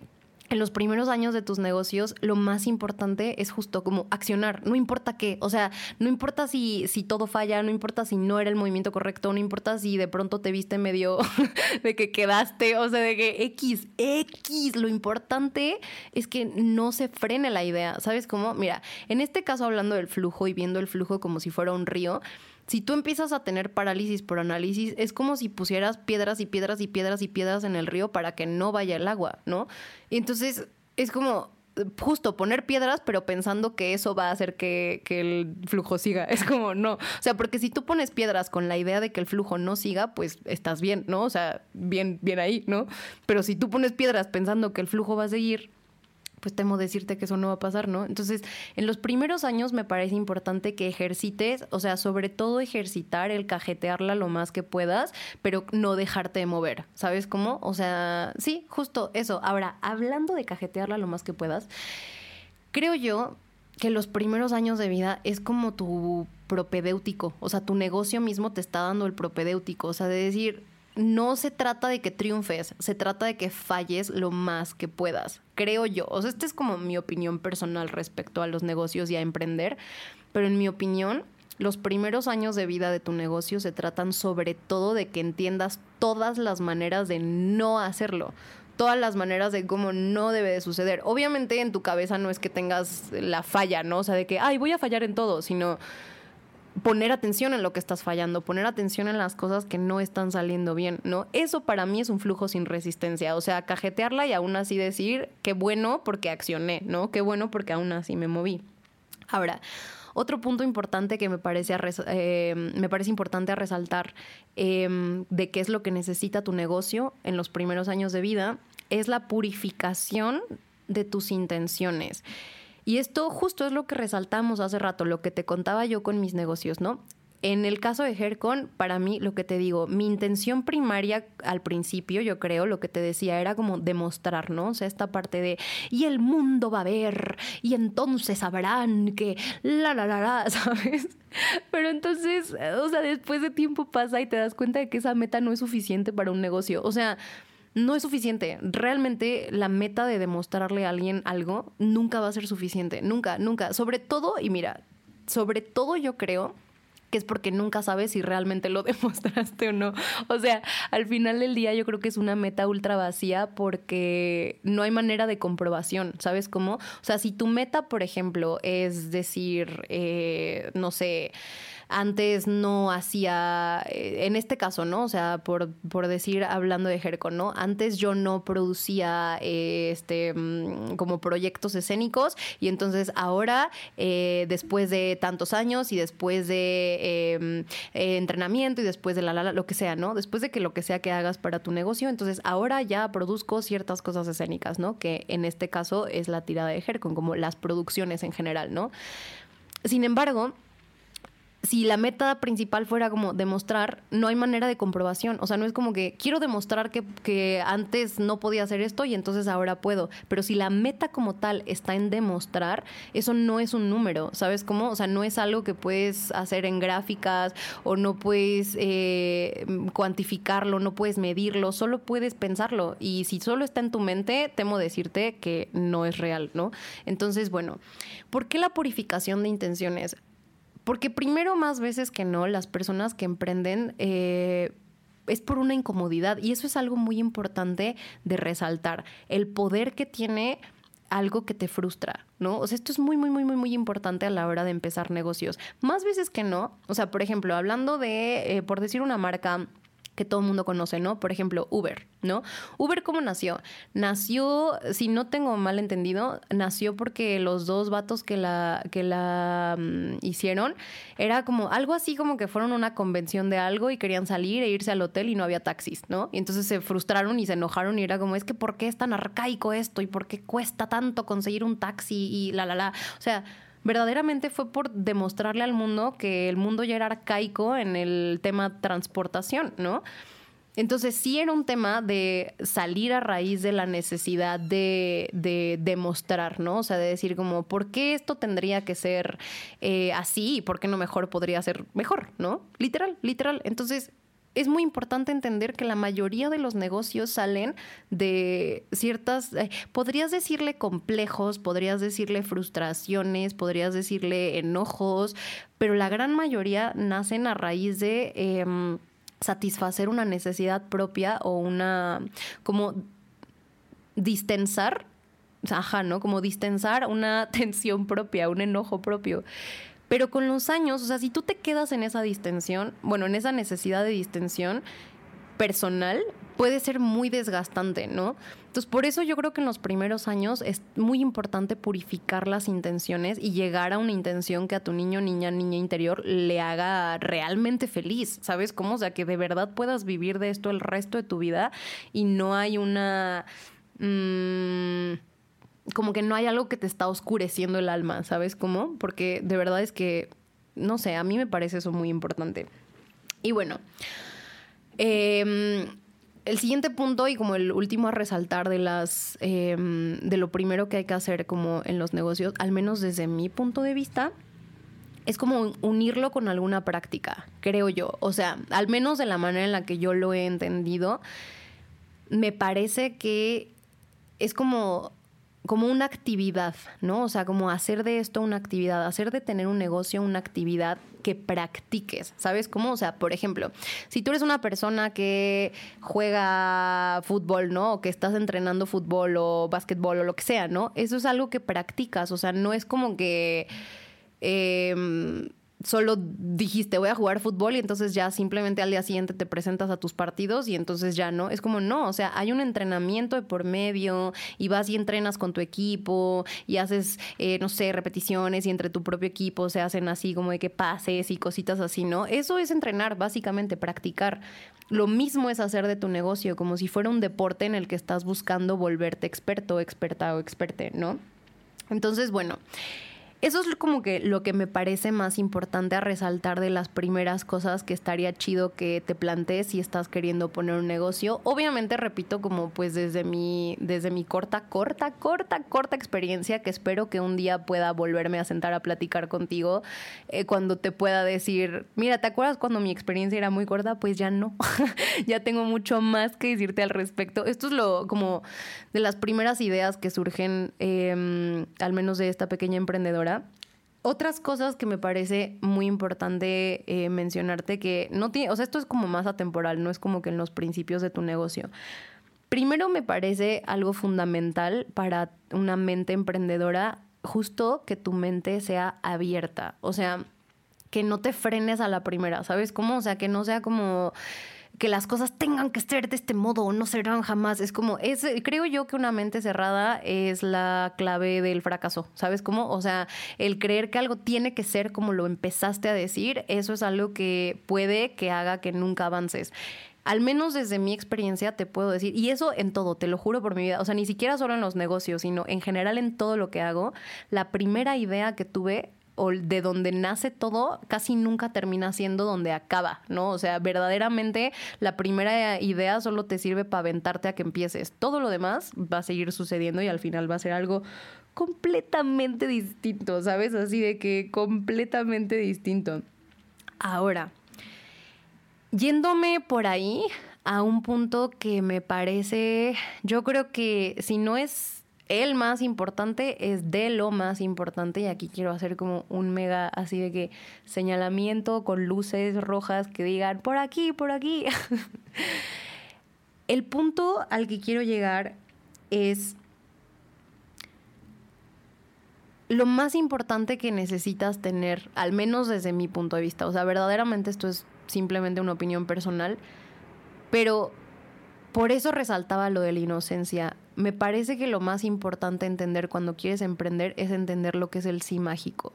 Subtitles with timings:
[0.49, 4.75] en los primeros años de tus negocios, lo más importante es justo como accionar, no
[4.75, 8.49] importa qué, o sea, no importa si, si todo falla, no importa si no era
[8.49, 11.17] el movimiento correcto, no importa si de pronto te viste medio
[11.83, 15.79] de que quedaste, o sea, de que X, X, lo importante
[16.11, 18.53] es que no se frene la idea, ¿sabes cómo?
[18.53, 21.85] Mira, en este caso hablando del flujo y viendo el flujo como si fuera un
[21.85, 22.21] río,
[22.67, 26.81] si tú empiezas a tener parálisis por análisis, es como si pusieras piedras y piedras
[26.81, 29.67] y piedras y piedras en el río para que no vaya el agua, ¿no?
[30.09, 31.51] Y entonces es como
[31.99, 36.23] justo poner piedras, pero pensando que eso va a hacer que, que, el flujo siga.
[36.33, 36.93] Es como, no.
[36.93, 39.75] O sea, porque si tú pones piedras con la idea de que el flujo no
[39.75, 41.23] siga, pues estás bien, ¿no?
[41.23, 42.87] O sea, bien, bien ahí, ¿no?
[43.25, 45.71] Pero si tú pones piedras pensando que el flujo va a seguir,
[46.43, 48.03] pues temo decirte que eso no va a pasar, ¿no?
[48.03, 48.41] Entonces,
[48.75, 53.47] en los primeros años me parece importante que ejercites, o sea, sobre todo ejercitar el
[53.47, 57.59] cajetearla lo más que puedas, pero no dejarte de mover, ¿sabes cómo?
[57.61, 59.39] O sea, sí, justo eso.
[59.41, 61.69] Ahora, hablando de cajetearla lo más que puedas,
[62.71, 63.37] creo yo
[63.79, 68.51] que los primeros años de vida es como tu propedéutico, o sea, tu negocio mismo
[68.51, 70.63] te está dando el propedéutico, o sea, de decir,
[70.95, 75.41] no se trata de que triunfes, se trata de que falles lo más que puedas,
[75.55, 76.05] creo yo.
[76.09, 79.77] O sea, esta es como mi opinión personal respecto a los negocios y a emprender,
[80.31, 81.23] pero en mi opinión,
[81.57, 85.79] los primeros años de vida de tu negocio se tratan sobre todo de que entiendas
[85.99, 88.33] todas las maneras de no hacerlo
[88.75, 91.01] todas las maneras de cómo no debe de suceder.
[91.03, 93.99] Obviamente en tu cabeza no es que tengas la falla, ¿no?
[93.99, 95.77] O sea, de que, ay, voy a fallar en todo, sino
[96.81, 100.31] poner atención en lo que estás fallando, poner atención en las cosas que no están
[100.31, 101.27] saliendo bien, ¿no?
[101.33, 105.29] Eso para mí es un flujo sin resistencia, o sea, cajetearla y aún así decir,
[105.43, 107.11] qué bueno porque accioné, ¿no?
[107.11, 108.61] Qué bueno porque aún así me moví.
[109.27, 109.61] Ahora,
[110.13, 111.75] otro punto importante que me parece,
[112.07, 114.13] eh, me parece importante resaltar
[114.55, 118.57] em, de qué es lo que necesita tu negocio en los primeros años de vida
[118.89, 120.41] es la purificación
[120.87, 122.23] de tus intenciones.
[122.85, 126.19] Y esto justo es lo que resaltamos hace rato, lo que te contaba yo con
[126.19, 127.01] mis negocios, ¿no?
[127.43, 131.61] En el caso de Hercon, para mí, lo que te digo, mi intención primaria al
[131.61, 134.69] principio, yo creo, lo que te decía, era como demostrar, ¿no?
[134.69, 135.59] O sea, esta parte de,
[135.89, 141.09] y el mundo va a ver, y entonces sabrán que, la, la, la, la, ¿sabes?
[141.69, 145.13] Pero entonces, o sea, después de tiempo pasa y te das cuenta de que esa
[145.13, 146.81] meta no es suficiente para un negocio.
[146.81, 147.17] O sea,
[147.73, 148.57] no es suficiente.
[148.61, 153.01] Realmente la meta de demostrarle a alguien algo nunca va a ser suficiente.
[153.01, 153.73] Nunca, nunca.
[153.73, 154.81] Sobre todo, y mira,
[155.27, 156.55] sobre todo yo creo
[157.13, 159.93] que es porque nunca sabes si realmente lo demostraste o no.
[160.29, 164.59] O sea, al final del día yo creo que es una meta ultra vacía porque
[164.63, 166.75] no hay manera de comprobación, ¿sabes cómo?
[166.75, 171.31] O sea, si tu meta, por ejemplo, es decir, eh, no sé,
[171.89, 175.03] antes no hacía, eh, en este caso, ¿no?
[175.03, 177.53] O sea, por, por decir, hablando de Jerko, ¿no?
[177.55, 184.89] Antes yo no producía eh, este mm, como proyectos escénicos y entonces ahora, eh, después
[184.89, 189.73] de tantos años y después de em, entrenamiento y después de la, la, lo que
[189.73, 190.13] sea, ¿no?
[190.13, 193.61] Después de que lo que sea que hagas para tu negocio, entonces ahora ya produzco
[193.61, 194.97] ciertas cosas escénicas, ¿no?
[194.99, 198.91] Que en este caso es la tirada de Jerko, como las producciones en general, ¿no?
[199.83, 200.53] Sin embargo,
[201.63, 205.37] si la meta principal fuera como demostrar, no hay manera de comprobación.
[205.39, 209.05] O sea, no es como que quiero demostrar que, que, antes no podía hacer esto
[209.05, 210.09] y entonces ahora puedo.
[210.27, 212.83] Pero si la meta como tal está en demostrar,
[213.13, 214.89] eso no es un número, ¿sabes cómo?
[214.89, 217.53] O sea, no es algo que puedes hacer en gráficas
[217.85, 222.97] o no puedes eh, cuantificarlo, no puedes medirlo, solo puedes pensarlo.
[222.99, 226.71] Y si solo está en tu mente, temo decirte que no es real, ¿no?
[227.05, 227.79] Entonces, bueno,
[228.29, 230.17] ¿por qué la purificación de intenciones?
[230.83, 234.73] Porque primero, más veces que no, las personas que emprenden eh,
[235.27, 240.05] es por una incomodidad y eso es algo muy importante de resaltar, el poder que
[240.05, 240.59] tiene
[241.09, 242.57] algo que te frustra, ¿no?
[242.57, 245.11] O sea, esto es muy, muy, muy, muy, muy importante a la hora de empezar
[245.11, 245.59] negocios.
[245.79, 249.67] Más veces que no, o sea, por ejemplo, hablando de, eh, por decir una marca
[250.15, 251.19] que todo el mundo conoce, ¿no?
[251.19, 252.43] Por ejemplo, Uber, ¿no?
[252.77, 253.61] Uber, ¿cómo nació?
[253.93, 259.75] Nació, si no tengo mal entendido, nació porque los dos vatos que la, que la
[259.77, 260.75] um, hicieron
[261.17, 264.63] era como algo así como que fueron a una convención de algo y querían salir
[264.63, 266.29] e irse al hotel y no había taxis, ¿no?
[266.31, 268.97] Y entonces se frustraron y se enojaron y era como, es que ¿por qué es
[268.97, 270.01] tan arcaico esto?
[270.01, 272.29] ¿Y por qué cuesta tanto conseguir un taxi?
[272.31, 272.93] Y la, la, la.
[273.17, 273.43] O sea,
[273.83, 278.81] verdaderamente fue por demostrarle al mundo que el mundo ya era arcaico en el tema
[278.81, 280.03] transportación, ¿no?
[280.75, 285.29] Entonces sí era un tema de salir a raíz de la necesidad de,
[285.79, 286.79] demostrar, ¿no?
[286.79, 289.37] O sea, de decir como, ¿por qué esto tendría que ser
[289.81, 292.61] eh, así y por qué no mejor podría ser mejor, ¿no?
[292.79, 293.61] Literal, literal.
[293.65, 294.11] Entonces
[294.55, 297.75] es muy importante entender que la mayoría de los negocios salen
[298.09, 305.35] de ciertas, eh, podrías decirle complejos, podrías decirle frustraciones, podrías decirle enojos,
[305.77, 308.99] pero la gran mayoría nacen a raíz de em,
[309.41, 312.21] satisfacer una necesidad propia o una,
[312.63, 312.93] como
[314.15, 315.05] distensar,
[315.69, 316.19] ajá, ¿no?
[316.19, 319.43] Como distensar una tensión propia, un enojo propio.
[320.13, 323.33] Pero con los años, o sea, si tú te quedas en esa distensión, bueno, en
[323.33, 324.83] esa necesidad de distensión
[325.57, 326.21] personal,
[326.55, 328.35] puede ser muy desgastante, ¿no?
[328.67, 332.67] Entonces, por eso yo creo que en los primeros años es muy importante purificar las
[332.67, 337.17] intenciones y llegar a una intención que a tu niño, niña, niña interior le haga
[337.17, 338.93] realmente feliz, ¿sabes cómo?
[338.93, 341.71] O sea, que de verdad puedas vivir de esto el resto de tu vida
[342.11, 343.45] y no hay una...
[343.97, 345.32] Mmm,
[345.93, 348.95] como que no hay algo que te está oscureciendo el alma, ¿sabes cómo?
[348.99, 350.29] Porque de verdad es que,
[350.75, 352.67] no sé, a mí me parece eso muy importante.
[353.41, 353.79] Y bueno,
[354.97, 355.85] em,
[356.45, 360.87] el siguiente punto y como el último a resaltar de las em, de lo primero
[360.87, 364.31] que hay que hacer como en los negocios, al menos desde mi punto de vista,
[365.25, 368.17] es como unirlo con alguna práctica, creo yo.
[368.19, 371.21] O sea, al menos de la manera en la que yo lo he entendido,
[372.29, 373.71] me parece que
[374.39, 375.13] es como
[375.65, 377.23] como una actividad, ¿no?
[377.23, 380.97] O sea, como hacer de esto una actividad, hacer de tener un negocio una actividad
[381.21, 382.91] que practiques, ¿sabes cómo?
[382.91, 383.71] O sea, por ejemplo,
[384.09, 387.93] si tú eres una persona que juega fútbol, ¿no?
[387.93, 390.91] O que estás entrenando fútbol o básquetbol o lo que sea, ¿no?
[390.95, 393.67] Eso es algo que practicas, o sea, no es como que...
[394.41, 395.49] Eh,
[395.83, 399.89] solo dijiste voy a jugar fútbol y entonces ya simplemente al día siguiente te presentas
[399.89, 401.49] a tus partidos y entonces ya no.
[401.49, 405.37] Es como no, o sea, hay un entrenamiento de por medio y vas y entrenas
[405.37, 409.81] con tu equipo y haces, eh, no sé, repeticiones y entre tu propio equipo se
[409.81, 412.25] hacen así como de que pases y cositas así, ¿no?
[412.25, 414.41] Eso es entrenar, básicamente, practicar.
[414.89, 417.95] Lo mismo es hacer de tu negocio, como si fuera un deporte en el que
[417.95, 421.19] estás buscando volverte experto, experta o experte, ¿no?
[421.89, 422.57] Entonces, bueno.
[423.43, 427.43] Eso es como que lo que me parece más importante a resaltar de las primeras
[427.43, 431.41] cosas que estaría chido que te plantees si estás queriendo poner un negocio.
[431.43, 437.09] Obviamente, repito, como pues desde mi, desde mi corta, corta, corta, corta experiencia, que espero
[437.09, 439.83] que un día pueda volverme a sentar a platicar contigo,
[440.29, 443.99] eh, cuando te pueda decir, mira, ¿te acuerdas cuando mi experiencia era muy corta?
[443.99, 444.55] Pues ya no.
[445.27, 447.43] ya tengo mucho más que decirte al respecto.
[447.43, 448.41] Esto es lo como
[448.93, 453.32] de las primeras ideas que surgen, em, al menos de esta pequeña emprendedora
[454.03, 458.77] otras cosas que me parece muy importante eh, mencionarte que no tiene, o sea, esto
[458.77, 461.69] es como más atemporal, no es como que en los principios de tu negocio.
[462.49, 469.75] Primero me parece algo fundamental para una mente emprendedora, justo que tu mente sea abierta,
[469.79, 470.25] o sea,
[470.89, 472.97] que no te frenes a la primera, ¿sabes cómo?
[472.97, 474.13] O sea, que no sea como
[474.83, 477.61] que las cosas tengan que ser de este modo o no serán jamás.
[477.61, 482.41] Es como, es, creo yo que una mente cerrada es la clave del fracaso, ¿sabes
[482.41, 482.67] cómo?
[482.67, 483.07] O sea,
[483.37, 487.13] el creer que algo tiene que ser como lo empezaste a decir, eso es algo
[487.13, 489.53] que puede que haga que nunca avances
[490.03, 493.41] al menos desde mi experiencia te puedo decir, y eso en todo, te lo juro
[493.41, 496.17] por mi vida, o sea, ni siquiera solo en los negocios, sino en general en
[496.17, 496.91] todo lo que hago,
[497.29, 502.51] la primera idea que tuve o de donde nace todo casi nunca termina siendo donde
[502.51, 503.29] acaba, ¿no?
[503.29, 507.91] O sea, verdaderamente la primera idea solo te sirve para aventarte a que empieces.
[507.91, 510.83] Todo lo demás va a seguir sucediendo y al final va a ser algo
[511.33, 513.53] completamente distinto, ¿sabes?
[513.55, 516.01] Así de que completamente distinto.
[516.79, 517.31] Ahora,
[518.71, 520.03] yéndome por ahí
[520.43, 524.82] a un punto que me parece, yo creo que si no es
[525.21, 529.67] el más importante es de lo más importante y aquí quiero hacer como un mega
[529.67, 530.31] así de que
[530.65, 534.45] señalamiento con luces rojas que digan por aquí, por aquí.
[536.47, 538.35] el punto al que quiero llegar
[538.89, 539.35] es
[542.49, 546.47] lo más importante que necesitas tener, al menos desde mi punto de vista.
[546.47, 549.37] O sea, verdaderamente esto es simplemente una opinión personal,
[550.31, 550.71] pero
[551.51, 556.15] por eso resaltaba lo de la inocencia me parece que lo más importante entender cuando
[556.15, 558.73] quieres emprender es entender lo que es el sí mágico.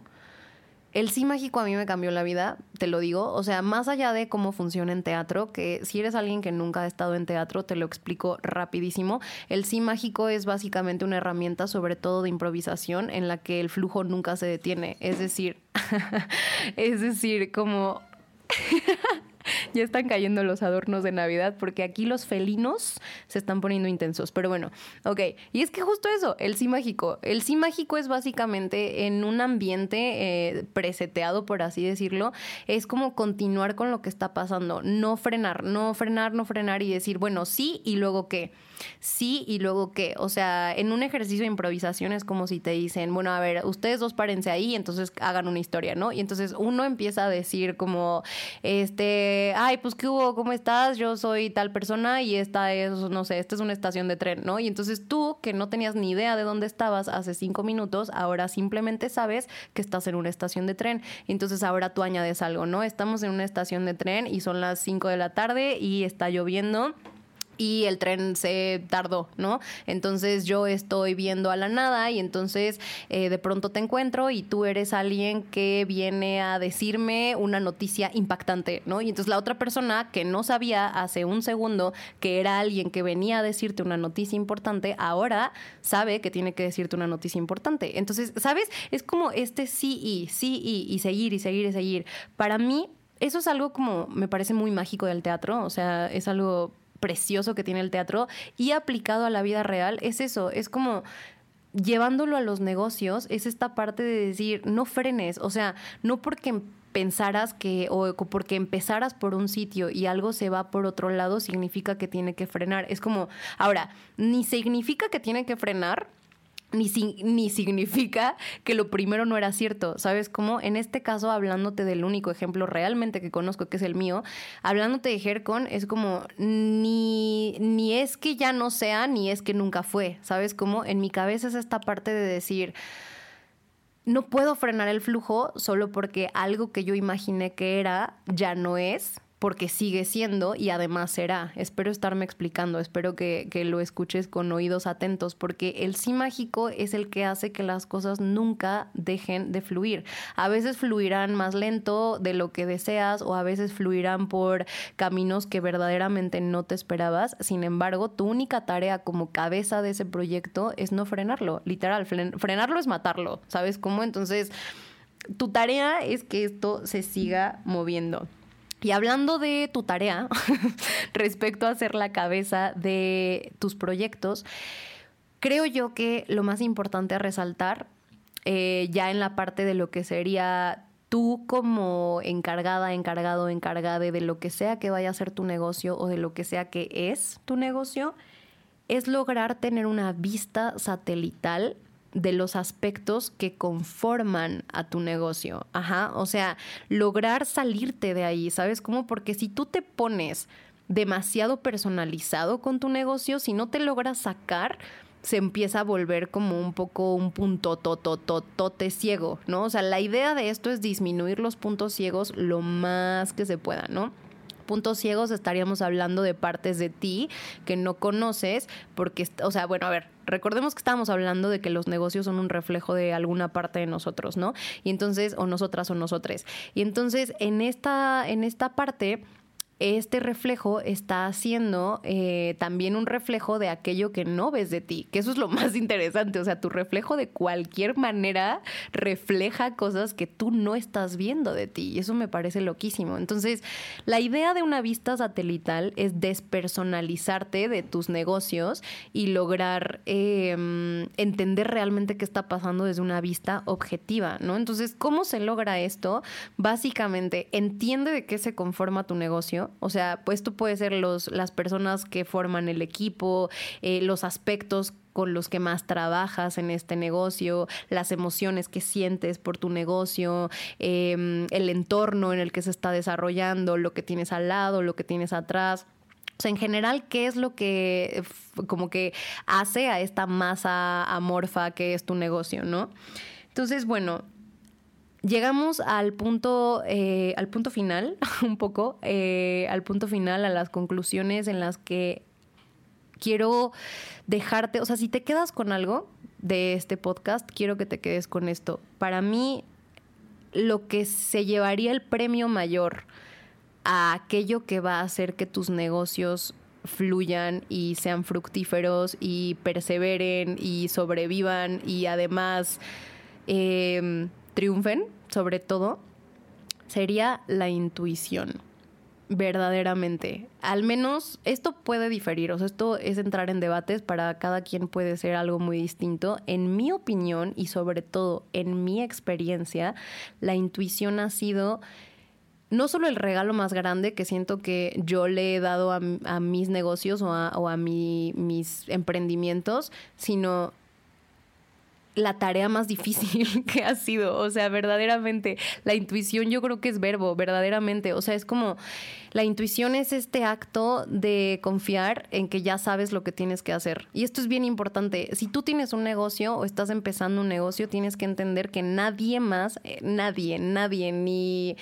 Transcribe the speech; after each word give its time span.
El 0.94 1.10
sí 1.10 1.26
mágico 1.26 1.60
a 1.60 1.64
mí 1.64 1.76
me 1.76 1.84
cambió 1.84 2.10
la 2.10 2.22
vida, 2.22 2.56
te 2.78 2.86
lo 2.86 2.98
digo. 2.98 3.32
O 3.32 3.42
sea, 3.42 3.60
más 3.60 3.88
allá 3.88 4.12
de 4.14 4.28
cómo 4.28 4.52
funciona 4.52 4.90
en 4.90 5.02
teatro, 5.02 5.52
que 5.52 5.80
si 5.84 6.00
eres 6.00 6.14
alguien 6.14 6.40
que 6.40 6.50
nunca 6.50 6.80
ha 6.80 6.86
estado 6.86 7.14
en 7.14 7.26
teatro, 7.26 7.64
te 7.64 7.76
lo 7.76 7.84
explico 7.84 8.38
rapidísimo. 8.42 9.20
El 9.50 9.66
sí 9.66 9.82
mágico 9.82 10.28
es 10.30 10.46
básicamente 10.46 11.04
una 11.04 11.18
herramienta, 11.18 11.66
sobre 11.66 11.94
todo 11.94 12.22
de 12.22 12.30
improvisación, 12.30 13.10
en 13.10 13.28
la 13.28 13.36
que 13.36 13.60
el 13.60 13.68
flujo 13.68 14.02
nunca 14.02 14.36
se 14.36 14.46
detiene. 14.46 14.96
Es 15.00 15.18
decir, 15.18 15.58
es 16.76 17.02
decir, 17.02 17.52
como 17.52 18.00
ya 19.74 19.82
están 19.82 20.08
cayendo 20.08 20.44
los 20.44 20.62
adornos 20.62 21.02
de 21.02 21.12
Navidad 21.12 21.56
porque 21.58 21.82
aquí 21.82 22.06
los 22.06 22.26
felinos 22.26 23.00
se 23.26 23.38
están 23.38 23.60
poniendo 23.60 23.88
intensos. 23.88 24.32
Pero 24.32 24.48
bueno, 24.48 24.70
ok. 25.04 25.20
Y 25.52 25.62
es 25.62 25.70
que 25.70 25.82
justo 25.82 26.08
eso, 26.08 26.36
el 26.38 26.56
sí 26.56 26.68
mágico. 26.68 27.18
El 27.22 27.42
sí 27.42 27.56
mágico 27.56 27.96
es 27.96 28.08
básicamente 28.08 29.06
en 29.06 29.24
un 29.24 29.40
ambiente 29.40 29.98
eh, 29.98 30.64
preseteado, 30.72 31.46
por 31.46 31.62
así 31.62 31.84
decirlo, 31.84 32.32
es 32.66 32.86
como 32.86 33.14
continuar 33.14 33.74
con 33.74 33.90
lo 33.90 34.02
que 34.02 34.08
está 34.08 34.34
pasando, 34.34 34.82
no 34.82 35.16
frenar, 35.16 35.64
no 35.64 35.94
frenar, 35.94 36.34
no 36.34 36.44
frenar 36.44 36.82
y 36.82 36.92
decir, 36.92 37.18
bueno, 37.18 37.44
sí 37.44 37.80
y 37.84 37.96
luego 37.96 38.28
qué 38.28 38.52
sí 39.00 39.44
y 39.46 39.58
luego 39.58 39.92
qué. 39.92 40.14
O 40.18 40.28
sea, 40.28 40.74
en 40.74 40.92
un 40.92 41.02
ejercicio 41.02 41.40
de 41.40 41.46
improvisación 41.46 42.12
es 42.12 42.24
como 42.24 42.46
si 42.46 42.60
te 42.60 42.70
dicen, 42.70 43.12
bueno, 43.12 43.30
a 43.30 43.40
ver, 43.40 43.64
ustedes 43.64 44.00
dos 44.00 44.14
párense 44.14 44.50
ahí, 44.50 44.74
entonces 44.74 45.12
hagan 45.20 45.48
una 45.48 45.58
historia, 45.58 45.94
¿no? 45.94 46.12
Y 46.12 46.20
entonces 46.20 46.54
uno 46.56 46.84
empieza 46.84 47.26
a 47.26 47.28
decir 47.28 47.76
como, 47.76 48.22
este, 48.62 49.52
ay, 49.56 49.78
pues 49.78 49.94
¿qué 49.94 50.08
hubo? 50.08 50.34
¿Cómo 50.34 50.52
estás? 50.52 50.98
Yo 50.98 51.16
soy 51.16 51.50
tal 51.50 51.72
persona 51.72 52.22
y 52.22 52.36
esta 52.36 52.72
es, 52.72 52.92
no 52.92 53.24
sé, 53.24 53.38
esta 53.38 53.54
es 53.54 53.60
una 53.60 53.72
estación 53.72 54.08
de 54.08 54.16
tren, 54.16 54.42
¿no? 54.44 54.58
Y 54.58 54.66
entonces 54.66 55.06
tú, 55.08 55.38
que 55.42 55.52
no 55.52 55.68
tenías 55.68 55.94
ni 55.94 56.10
idea 56.10 56.36
de 56.36 56.42
dónde 56.42 56.66
estabas 56.66 57.08
hace 57.08 57.34
cinco 57.34 57.62
minutos, 57.62 58.10
ahora 58.14 58.48
simplemente 58.48 59.08
sabes 59.08 59.48
que 59.74 59.82
estás 59.82 60.06
en 60.06 60.14
una 60.14 60.28
estación 60.28 60.66
de 60.66 60.74
tren. 60.74 61.02
Y 61.26 61.32
entonces 61.32 61.62
ahora 61.62 61.94
tú 61.94 62.02
añades 62.02 62.42
algo, 62.42 62.66
¿no? 62.66 62.82
Estamos 62.82 63.22
en 63.22 63.30
una 63.30 63.44
estación 63.44 63.84
de 63.84 63.94
tren 63.94 64.26
y 64.26 64.40
son 64.40 64.60
las 64.60 64.78
cinco 64.78 65.08
de 65.08 65.16
la 65.16 65.34
tarde 65.34 65.78
y 65.78 66.04
está 66.04 66.30
lloviendo 66.30 66.94
y 67.58 67.84
el 67.84 67.98
tren 67.98 68.36
se 68.36 68.82
tardó, 68.88 69.28
¿no? 69.36 69.60
Entonces 69.86 70.44
yo 70.44 70.66
estoy 70.66 71.14
viendo 71.14 71.50
a 71.50 71.56
la 71.56 71.68
nada 71.68 72.10
y 72.10 72.18
entonces 72.18 72.80
eh, 73.10 73.28
de 73.28 73.38
pronto 73.38 73.70
te 73.70 73.80
encuentro 73.80 74.30
y 74.30 74.42
tú 74.42 74.64
eres 74.64 74.92
alguien 74.92 75.42
que 75.42 75.84
viene 75.86 76.40
a 76.40 76.58
decirme 76.58 77.34
una 77.36 77.60
noticia 77.60 78.10
impactante, 78.14 78.82
¿no? 78.86 79.00
Y 79.00 79.08
entonces 79.10 79.28
la 79.28 79.38
otra 79.38 79.58
persona 79.58 80.10
que 80.12 80.24
no 80.24 80.42
sabía 80.42 80.86
hace 80.86 81.24
un 81.24 81.42
segundo 81.42 81.92
que 82.20 82.40
era 82.40 82.60
alguien 82.60 82.90
que 82.90 83.02
venía 83.02 83.40
a 83.40 83.42
decirte 83.42 83.82
una 83.82 83.96
noticia 83.96 84.36
importante, 84.36 84.94
ahora 84.98 85.52
sabe 85.80 86.20
que 86.20 86.30
tiene 86.30 86.54
que 86.54 86.62
decirte 86.62 86.96
una 86.96 87.06
noticia 87.06 87.38
importante. 87.38 87.98
Entonces, 87.98 88.32
¿sabes? 88.36 88.70
Es 88.90 89.02
como 89.02 89.32
este 89.32 89.66
sí 89.66 89.98
y, 90.02 90.28
sí 90.28 90.60
y, 90.64 90.92
y 90.92 91.00
seguir 91.00 91.32
y 91.32 91.38
seguir 91.40 91.66
y 91.66 91.72
seguir. 91.72 92.06
Para 92.36 92.58
mí, 92.58 92.88
eso 93.20 93.38
es 93.38 93.48
algo 93.48 93.72
como, 93.72 94.06
me 94.08 94.28
parece 94.28 94.54
muy 94.54 94.70
mágico 94.70 95.06
del 95.06 95.22
teatro, 95.22 95.64
o 95.64 95.70
sea, 95.70 96.06
es 96.06 96.28
algo 96.28 96.72
precioso 97.00 97.54
que 97.54 97.64
tiene 97.64 97.80
el 97.80 97.90
teatro 97.90 98.28
y 98.56 98.72
aplicado 98.72 99.24
a 99.24 99.30
la 99.30 99.42
vida 99.42 99.62
real 99.62 99.98
es 100.02 100.20
eso, 100.20 100.50
es 100.50 100.68
como 100.68 101.02
llevándolo 101.72 102.36
a 102.36 102.40
los 102.40 102.60
negocios, 102.60 103.26
es 103.30 103.46
esta 103.46 103.74
parte 103.74 104.02
de 104.02 104.26
decir, 104.26 104.66
no 104.66 104.84
frenes, 104.84 105.38
o 105.38 105.50
sea, 105.50 105.74
no 106.02 106.20
porque 106.22 106.60
pensaras 106.92 107.54
que 107.54 107.86
o 107.90 108.14
porque 108.14 108.56
empezaras 108.56 109.14
por 109.14 109.34
un 109.34 109.48
sitio 109.48 109.90
y 109.90 110.06
algo 110.06 110.32
se 110.32 110.48
va 110.48 110.70
por 110.70 110.86
otro 110.86 111.10
lado 111.10 111.38
significa 111.38 111.98
que 111.98 112.08
tiene 112.08 112.34
que 112.34 112.46
frenar. 112.46 112.86
Es 112.88 113.00
como, 113.00 113.28
ahora, 113.58 113.90
ni 114.16 114.42
significa 114.44 115.08
que 115.08 115.20
tiene 115.20 115.44
que 115.44 115.56
frenar, 115.56 116.08
ni, 116.72 116.88
ni 117.22 117.50
significa 117.50 118.36
que 118.64 118.74
lo 118.74 118.90
primero 118.90 119.24
no 119.24 119.36
era 119.36 119.52
cierto. 119.52 119.98
¿Sabes 119.98 120.28
cómo? 120.28 120.60
En 120.60 120.76
este 120.76 121.02
caso, 121.02 121.30
hablándote 121.30 121.84
del 121.84 122.04
único 122.04 122.30
ejemplo 122.30 122.66
realmente 122.66 123.20
que 123.20 123.30
conozco, 123.30 123.66
que 123.66 123.78
es 123.78 123.82
el 123.82 123.94
mío, 123.94 124.22
hablándote 124.62 125.08
de 125.08 125.20
Hercon, 125.22 125.66
es 125.70 125.86
como 125.86 126.24
ni, 126.36 127.56
ni 127.60 127.94
es 127.94 128.16
que 128.16 128.36
ya 128.36 128.52
no 128.52 128.70
sea, 128.70 129.06
ni 129.06 129.30
es 129.30 129.42
que 129.42 129.54
nunca 129.54 129.82
fue. 129.82 130.18
¿Sabes 130.22 130.54
cómo? 130.54 130.84
En 130.84 131.00
mi 131.00 131.10
cabeza 131.10 131.48
es 131.48 131.54
esta 131.54 131.80
parte 131.80 132.10
de 132.12 132.26
decir 132.26 132.74
no 134.08 134.22
puedo 134.22 134.54
frenar 134.54 134.88
el 134.88 135.02
flujo 135.02 135.52
solo 135.56 135.92
porque 135.92 136.30
algo 136.32 136.72
que 136.72 136.82
yo 136.82 136.94
imaginé 136.94 137.52
que 137.52 137.78
era 137.78 138.14
ya 138.26 138.54
no 138.54 138.78
es 138.78 139.20
porque 139.38 139.68
sigue 139.68 140.04
siendo 140.04 140.54
y 140.54 140.70
además 140.70 141.10
será. 141.10 141.52
Espero 141.54 141.90
estarme 141.90 142.24
explicando, 142.24 142.80
espero 142.80 143.14
que, 143.14 143.48
lo 143.64 143.80
escuches 143.80 144.28
con 144.28 144.50
oídos 144.52 144.86
atentos, 144.86 145.34
porque 145.34 145.76
el 145.80 145.94
sí 145.94 146.12
mágico 146.12 146.68
es 146.68 146.94
el 146.94 147.10
que 147.10 147.24
hace 147.24 147.52
que 147.52 147.62
las 147.62 147.86
cosas 147.86 148.20
nunca 148.20 148.88
dejen 148.94 149.52
de 149.52 149.60
fluir. 149.60 150.04
A 150.36 150.48
veces 150.48 150.76
fluirán 150.76 151.34
más 151.34 151.54
lento 151.54 152.18
de 152.18 152.34
lo 152.34 152.52
que 152.52 152.66
deseas 152.66 153.20
o 153.20 153.34
a 153.34 153.42
veces 153.42 153.72
fluirán 153.72 154.28
por 154.28 154.66
caminos 154.96 155.46
que 155.46 155.60
verdaderamente 155.60 156.40
no 156.40 156.62
te 156.62 156.74
esperabas. 156.74 157.36
Sin 157.40 157.64
embargo, 157.64 158.10
tu 158.10 158.26
única 158.26 158.64
tarea 158.64 159.00
como 159.00 159.30
cabeza 159.30 159.82
de 159.82 159.90
ese 159.90 160.04
proyecto 160.04 160.72
es 160.76 160.92
no 160.92 161.04
frenarlo, 161.04 161.62
literal, 161.64 162.06
frenarlo 162.06 162.78
es 162.78 162.86
matarlo, 162.86 163.40
¿sabes 163.48 163.78
cómo? 163.78 164.02
Entonces, 164.02 164.50
tu 165.36 165.48
tarea 165.48 166.00
es 166.00 166.24
que 166.24 166.44
esto 166.44 166.86
se 166.86 167.02
siga 167.02 167.60
moviendo. 167.64 168.26
Y 168.80 168.92
hablando 168.92 169.38
de 169.38 169.68
tu 169.72 169.82
tarea 169.82 170.28
respecto 171.12 171.66
a 171.66 171.74
ser 171.74 171.94
la 171.94 172.12
cabeza 172.12 172.72
de 172.76 173.52
tus 173.58 173.74
proyectos, 173.74 174.44
creo 175.40 175.66
yo 175.66 175.94
que 175.94 176.24
lo 176.28 176.42
más 176.42 176.60
importante 176.60 177.14
a 177.14 177.18
resaltar, 177.18 177.86
eh, 178.44 178.88
ya 178.90 179.10
en 179.10 179.18
la 179.20 179.34
parte 179.34 179.64
de 179.64 179.74
lo 179.74 179.90
que 179.90 180.04
sería 180.04 180.84
tú 181.08 181.44
como 181.46 182.20
encargada, 182.22 182.92
encargado, 182.92 183.48
encargada 183.48 183.98
de 183.98 184.20
lo 184.20 184.38
que 184.38 184.50
sea 184.50 184.78
que 184.78 184.90
vaya 184.90 185.10
a 185.10 185.14
ser 185.14 185.30
tu 185.30 185.44
negocio 185.44 185.98
o 185.98 186.06
de 186.06 186.18
lo 186.18 186.34
que 186.34 186.44
sea 186.44 186.66
que 186.66 186.88
es 186.92 187.40
tu 187.44 187.56
negocio, 187.56 188.14
es 188.88 189.08
lograr 189.08 189.54
tener 189.54 189.86
una 189.86 190.12
vista 190.12 190.78
satelital 190.78 191.76
de 192.12 192.32
los 192.32 192.56
aspectos 192.56 193.30
que 193.30 193.54
conforman 193.54 194.64
a 194.72 194.84
tu 194.84 195.00
negocio. 195.00 195.66
Ajá, 195.72 196.12
o 196.14 196.26
sea, 196.26 196.56
lograr 196.88 197.46
salirte 197.46 198.14
de 198.14 198.24
ahí, 198.24 198.50
¿sabes 198.50 198.80
cómo? 198.80 199.06
Porque 199.06 199.34
si 199.34 199.48
tú 199.48 199.66
te 199.66 199.82
pones 199.82 200.48
demasiado 200.88 201.58
personalizado 201.58 202.60
con 202.60 202.80
tu 202.80 202.88
negocio, 202.88 203.38
si 203.38 203.52
no 203.52 203.68
te 203.68 203.78
logras 203.78 204.18
sacar, 204.18 204.78
se 205.22 205.36
empieza 205.36 205.80
a 205.80 205.84
volver 205.84 206.30
como 206.30 206.60
un 206.60 206.72
poco 206.72 207.14
un 207.14 207.32
punto 207.32 207.76
totototote 207.76 208.90
ciego, 208.90 209.38
¿no? 209.46 209.64
O 209.64 209.70
sea, 209.70 209.82
la 209.82 210.00
idea 210.00 210.34
de 210.34 210.48
esto 210.48 210.70
es 210.70 210.80
disminuir 210.80 211.40
los 211.40 211.56
puntos 211.56 211.92
ciegos 211.92 212.32
lo 212.36 212.62
más 212.62 213.32
que 213.32 213.44
se 213.44 213.58
pueda, 213.58 213.86
¿no? 213.88 214.12
puntos 214.68 214.98
ciegos 214.98 215.32
estaríamos 215.32 215.80
hablando 215.80 216.22
de 216.22 216.34
partes 216.34 216.78
de 216.78 216.90
ti 216.90 217.30
que 217.64 217.74
no 217.74 217.94
conoces, 217.94 218.68
porque, 218.94 219.26
o 219.42 219.50
sea, 219.50 219.66
bueno, 219.66 219.86
a 219.86 219.90
ver, 219.90 220.08
recordemos 220.28 220.74
que 220.74 220.80
estábamos 220.80 221.10
hablando 221.10 221.48
de 221.48 221.60
que 221.60 221.70
los 221.70 221.88
negocios 221.88 222.26
son 222.26 222.38
un 222.38 222.48
reflejo 222.48 222.94
de 222.94 223.12
alguna 223.12 223.52
parte 223.52 223.80
de 223.80 223.86
nosotros, 223.86 224.36
¿no? 224.36 224.54
Y 224.84 224.90
entonces, 224.90 225.34
o 225.36 225.46
nosotras 225.46 225.90
o 225.90 225.94
nosotres. 225.94 226.46
Y 226.74 226.82
entonces, 226.82 227.32
en 227.40 227.60
esta, 227.60 228.28
en 228.28 228.44
esta 228.44 228.74
parte 228.74 229.24
este 229.80 230.20
reflejo 230.20 230.80
está 230.80 231.26
haciendo 231.26 232.00
eh, 232.02 232.56
también 232.58 232.96
un 232.96 233.06
reflejo 233.06 233.58
de 233.58 233.68
aquello 233.68 234.12
que 234.12 234.24
no 234.24 234.50
ves 234.50 234.70
de 234.70 234.80
ti, 234.80 235.08
que 235.12 235.20
eso 235.20 235.30
es 235.30 235.38
lo 235.38 235.48
más 235.48 235.76
interesante, 235.76 236.40
o 236.40 236.44
sea, 236.44 236.60
tu 236.60 236.68
reflejo 236.68 237.16
de 237.16 237.28
cualquier 237.28 237.96
manera 237.96 238.60
refleja 238.92 239.76
cosas 239.76 240.14
que 240.14 240.26
tú 240.26 240.50
no 240.50 240.74
estás 240.74 241.16
viendo 241.16 241.52
de 241.54 241.66
ti 241.66 241.90
y 241.90 241.98
eso 241.98 242.14
me 242.14 242.28
parece 242.28 242.60
loquísimo. 242.60 243.16
Entonces, 243.16 243.62
la 244.04 244.20
idea 244.20 244.54
de 244.54 244.62
una 244.62 244.80
vista 244.80 245.16
satelital 245.16 245.92
es 245.96 246.20
despersonalizarte 246.20 247.68
de 247.68 247.82
tus 247.82 248.08
negocios 248.08 248.82
y 249.12 249.28
lograr 249.28 250.00
em, 250.06 251.08
entender 251.16 251.68
realmente 251.68 252.16
qué 252.16 252.24
está 252.24 252.48
pasando 252.48 252.84
desde 252.84 253.02
una 253.02 253.20
vista 253.20 253.62
objetiva, 253.64 254.38
¿no? 254.40 254.56
Entonces, 254.56 254.94
¿cómo 254.98 255.24
se 255.24 255.40
logra 255.40 255.78
esto? 255.78 256.22
Básicamente, 256.56 257.48
entiende 257.52 258.10
de 258.10 258.26
qué 258.26 258.38
se 258.38 258.54
conforma 258.54 259.04
tu 259.04 259.14
negocio, 259.14 259.67
o 259.80 259.90
sea, 259.90 260.22
pues 260.24 260.40
esto 260.40 260.52
puede 260.52 260.76
ser 260.76 260.92
los, 260.92 261.28
las 261.28 261.50
personas 261.50 262.04
que 262.04 262.24
forman 262.24 262.68
el 262.68 262.82
equipo, 262.82 263.50
eh, 263.82 264.00
los 264.02 264.24
aspectos 264.24 264.92
con 265.12 265.34
los 265.34 265.48
que 265.48 265.58
más 265.58 265.86
trabajas 265.86 266.58
en 266.58 266.70
este 266.70 266.94
negocio, 266.94 267.66
las 267.88 268.12
emociones 268.12 268.68
que 268.68 268.80
sientes 268.80 269.38
por 269.38 269.58
tu 269.58 269.68
negocio, 269.68 270.48
em, 270.78 271.48
el 271.50 271.68
entorno 271.70 272.32
en 272.32 272.38
el 272.38 272.52
que 272.52 272.62
se 272.62 272.70
está 272.70 272.92
desarrollando, 272.92 273.76
lo 273.76 273.92
que 273.92 274.02
tienes 274.02 274.32
al 274.32 274.48
lado, 274.48 274.80
lo 274.80 274.94
que 274.94 275.02
tienes 275.02 275.32
atrás. 275.32 275.86
O 276.38 276.42
sea, 276.42 276.50
en 276.50 276.56
general, 276.56 277.08
¿qué 277.08 277.26
es 277.26 277.34
lo 277.34 277.56
que 277.56 278.22
como 278.68 278.90
que 278.90 279.12
hace 279.46 279.88
a 279.88 279.98
esta 280.00 280.26
masa 280.26 281.02
amorfa 281.04 281.72
que 281.72 281.94
es 281.94 282.04
tu 282.04 282.14
negocio, 282.14 282.62
no? 282.62 282.90
Entonces, 283.48 283.86
bueno, 283.86 284.22
llegamos 285.22 285.80
al 285.80 286.12
punto, 286.12 286.82
eh, 286.86 287.34
al 287.36 287.48
punto 287.48 287.70
final, 287.70 288.16
un 288.42 288.56
poco, 288.56 288.98
eh, 289.02 289.66
al 289.70 289.82
punto 289.82 290.08
final, 290.08 290.44
a 290.44 290.48
las 290.48 290.70
conclusiones 290.70 291.48
en 291.48 291.60
las 291.60 291.78
que 291.78 292.22
quiero 293.18 293.72
dejarte, 294.26 294.80
o 294.80 294.86
sea, 294.86 294.96
si 294.96 295.08
te 295.08 295.22
quedas 295.22 295.52
con 295.52 295.72
algo 295.72 296.08
de 296.38 296.74
este 296.74 296.96
podcast, 296.96 297.48
quiero 297.52 297.76
que 297.76 297.86
te 297.86 297.98
quedes 297.98 298.28
con 298.28 298.48
esto. 298.48 298.80
Para 298.98 299.22
mí, 299.22 299.64
lo 300.52 300.86
que 300.86 301.04
se 301.04 301.44
llevaría 301.44 301.90
el 301.90 302.00
premio 302.00 302.48
mayor 302.48 303.04
a 303.84 304.12
aquello 304.12 304.64
que 304.64 304.80
va 304.80 305.00
a 305.00 305.02
hacer 305.02 305.34
que 305.34 305.46
tus 305.46 305.70
negocios 305.70 306.54
fluyan 306.84 307.64
y 307.68 307.96
sean 307.96 308.24
fructíferos 308.24 309.16
y 309.20 309.56
perseveren 309.62 310.56
y 310.58 310.88
sobrevivan 310.88 311.82
y 311.86 312.06
además 312.06 312.80
eh, 313.46 314.28
triunfen, 314.58 315.04
sobre 315.28 315.60
todo, 315.60 316.00
sería 316.88 317.42
la 317.46 317.68
intuición 317.68 318.54
verdaderamente. 319.28 320.48
Al 320.62 320.82
menos 320.82 321.38
esto 321.44 321.76
puede 321.76 322.08
diferir, 322.08 322.50
o 322.50 322.58
sea, 322.58 322.66
esto 322.66 322.96
es 322.96 323.18
entrar 323.18 323.50
en 323.50 323.60
debates, 323.60 324.02
para 324.02 324.40
cada 324.40 324.62
quien 324.62 324.88
puede 324.88 325.16
ser 325.16 325.36
algo 325.36 325.60
muy 325.60 325.80
distinto. 325.80 326.38
En 326.48 326.74
mi 326.74 326.90
opinión 326.90 327.52
y 327.54 327.68
sobre 327.68 328.02
todo 328.02 328.46
en 328.52 328.82
mi 328.82 329.00
experiencia, 329.00 329.94
la 330.40 330.56
intuición 330.56 331.20
ha 331.20 331.30
sido 331.30 331.80
no 332.70 332.88
solo 332.88 333.06
el 333.06 333.14
regalo 333.14 333.54
más 333.54 333.72
grande 333.72 334.12
que 334.12 334.24
siento 334.24 334.58
que 334.58 335.00
yo 335.04 335.28
le 335.28 335.54
he 335.54 335.60
dado 335.60 335.92
a, 335.92 336.00
mis 336.40 336.68
negocios 336.68 337.22
o 337.22 337.30
a, 337.32 337.76
mis 337.76 338.88
emprendimientos, 338.88 339.92
sino 340.16 340.72
la 342.18 342.38
tarea 342.38 342.68
más 342.68 342.88
difícil 342.88 343.64
que 343.72 343.84
ha 343.84 343.94
sido. 343.94 344.36
O 344.36 344.50
sea, 344.50 344.68
verdaderamente, 344.68 345.56
la 345.84 345.94
intuición 345.94 346.50
yo 346.50 346.60
creo 346.60 346.80
que 346.80 346.88
es 346.88 347.00
verbo, 347.00 347.34
verdaderamente. 347.36 348.12
O 348.12 348.22
sea, 348.22 348.34
es 348.34 348.44
como, 348.44 348.76
la 349.32 349.44
intuición 349.44 349.94
es 349.94 350.12
este 350.12 350.44
acto 350.44 351.04
de 351.06 351.60
confiar 351.62 352.28
en 352.30 352.48
que 352.48 352.62
ya 352.62 352.78
sabes 352.78 353.12
lo 353.12 353.22
que 353.22 353.32
tienes 353.32 353.62
que 353.62 353.72
hacer. 353.72 354.08
Y 354.12 354.24
esto 354.24 354.40
es 354.40 354.48
bien 354.48 354.64
importante. 354.64 355.30
Si 355.34 355.46
tú 355.46 355.62
tienes 355.62 355.92
un 355.92 356.04
negocio 356.04 356.56
o 356.56 356.64
estás 356.64 356.90
empezando 356.90 357.40
un 357.40 357.48
negocio, 357.48 357.88
tienes 357.88 358.16
que 358.16 358.24
entender 358.24 358.70
que 358.70 358.82
nadie 358.82 359.40
más, 359.40 359.80
eh, 359.84 359.98
nadie, 360.02 360.58
nadie, 360.58 361.12
ni 361.12 361.76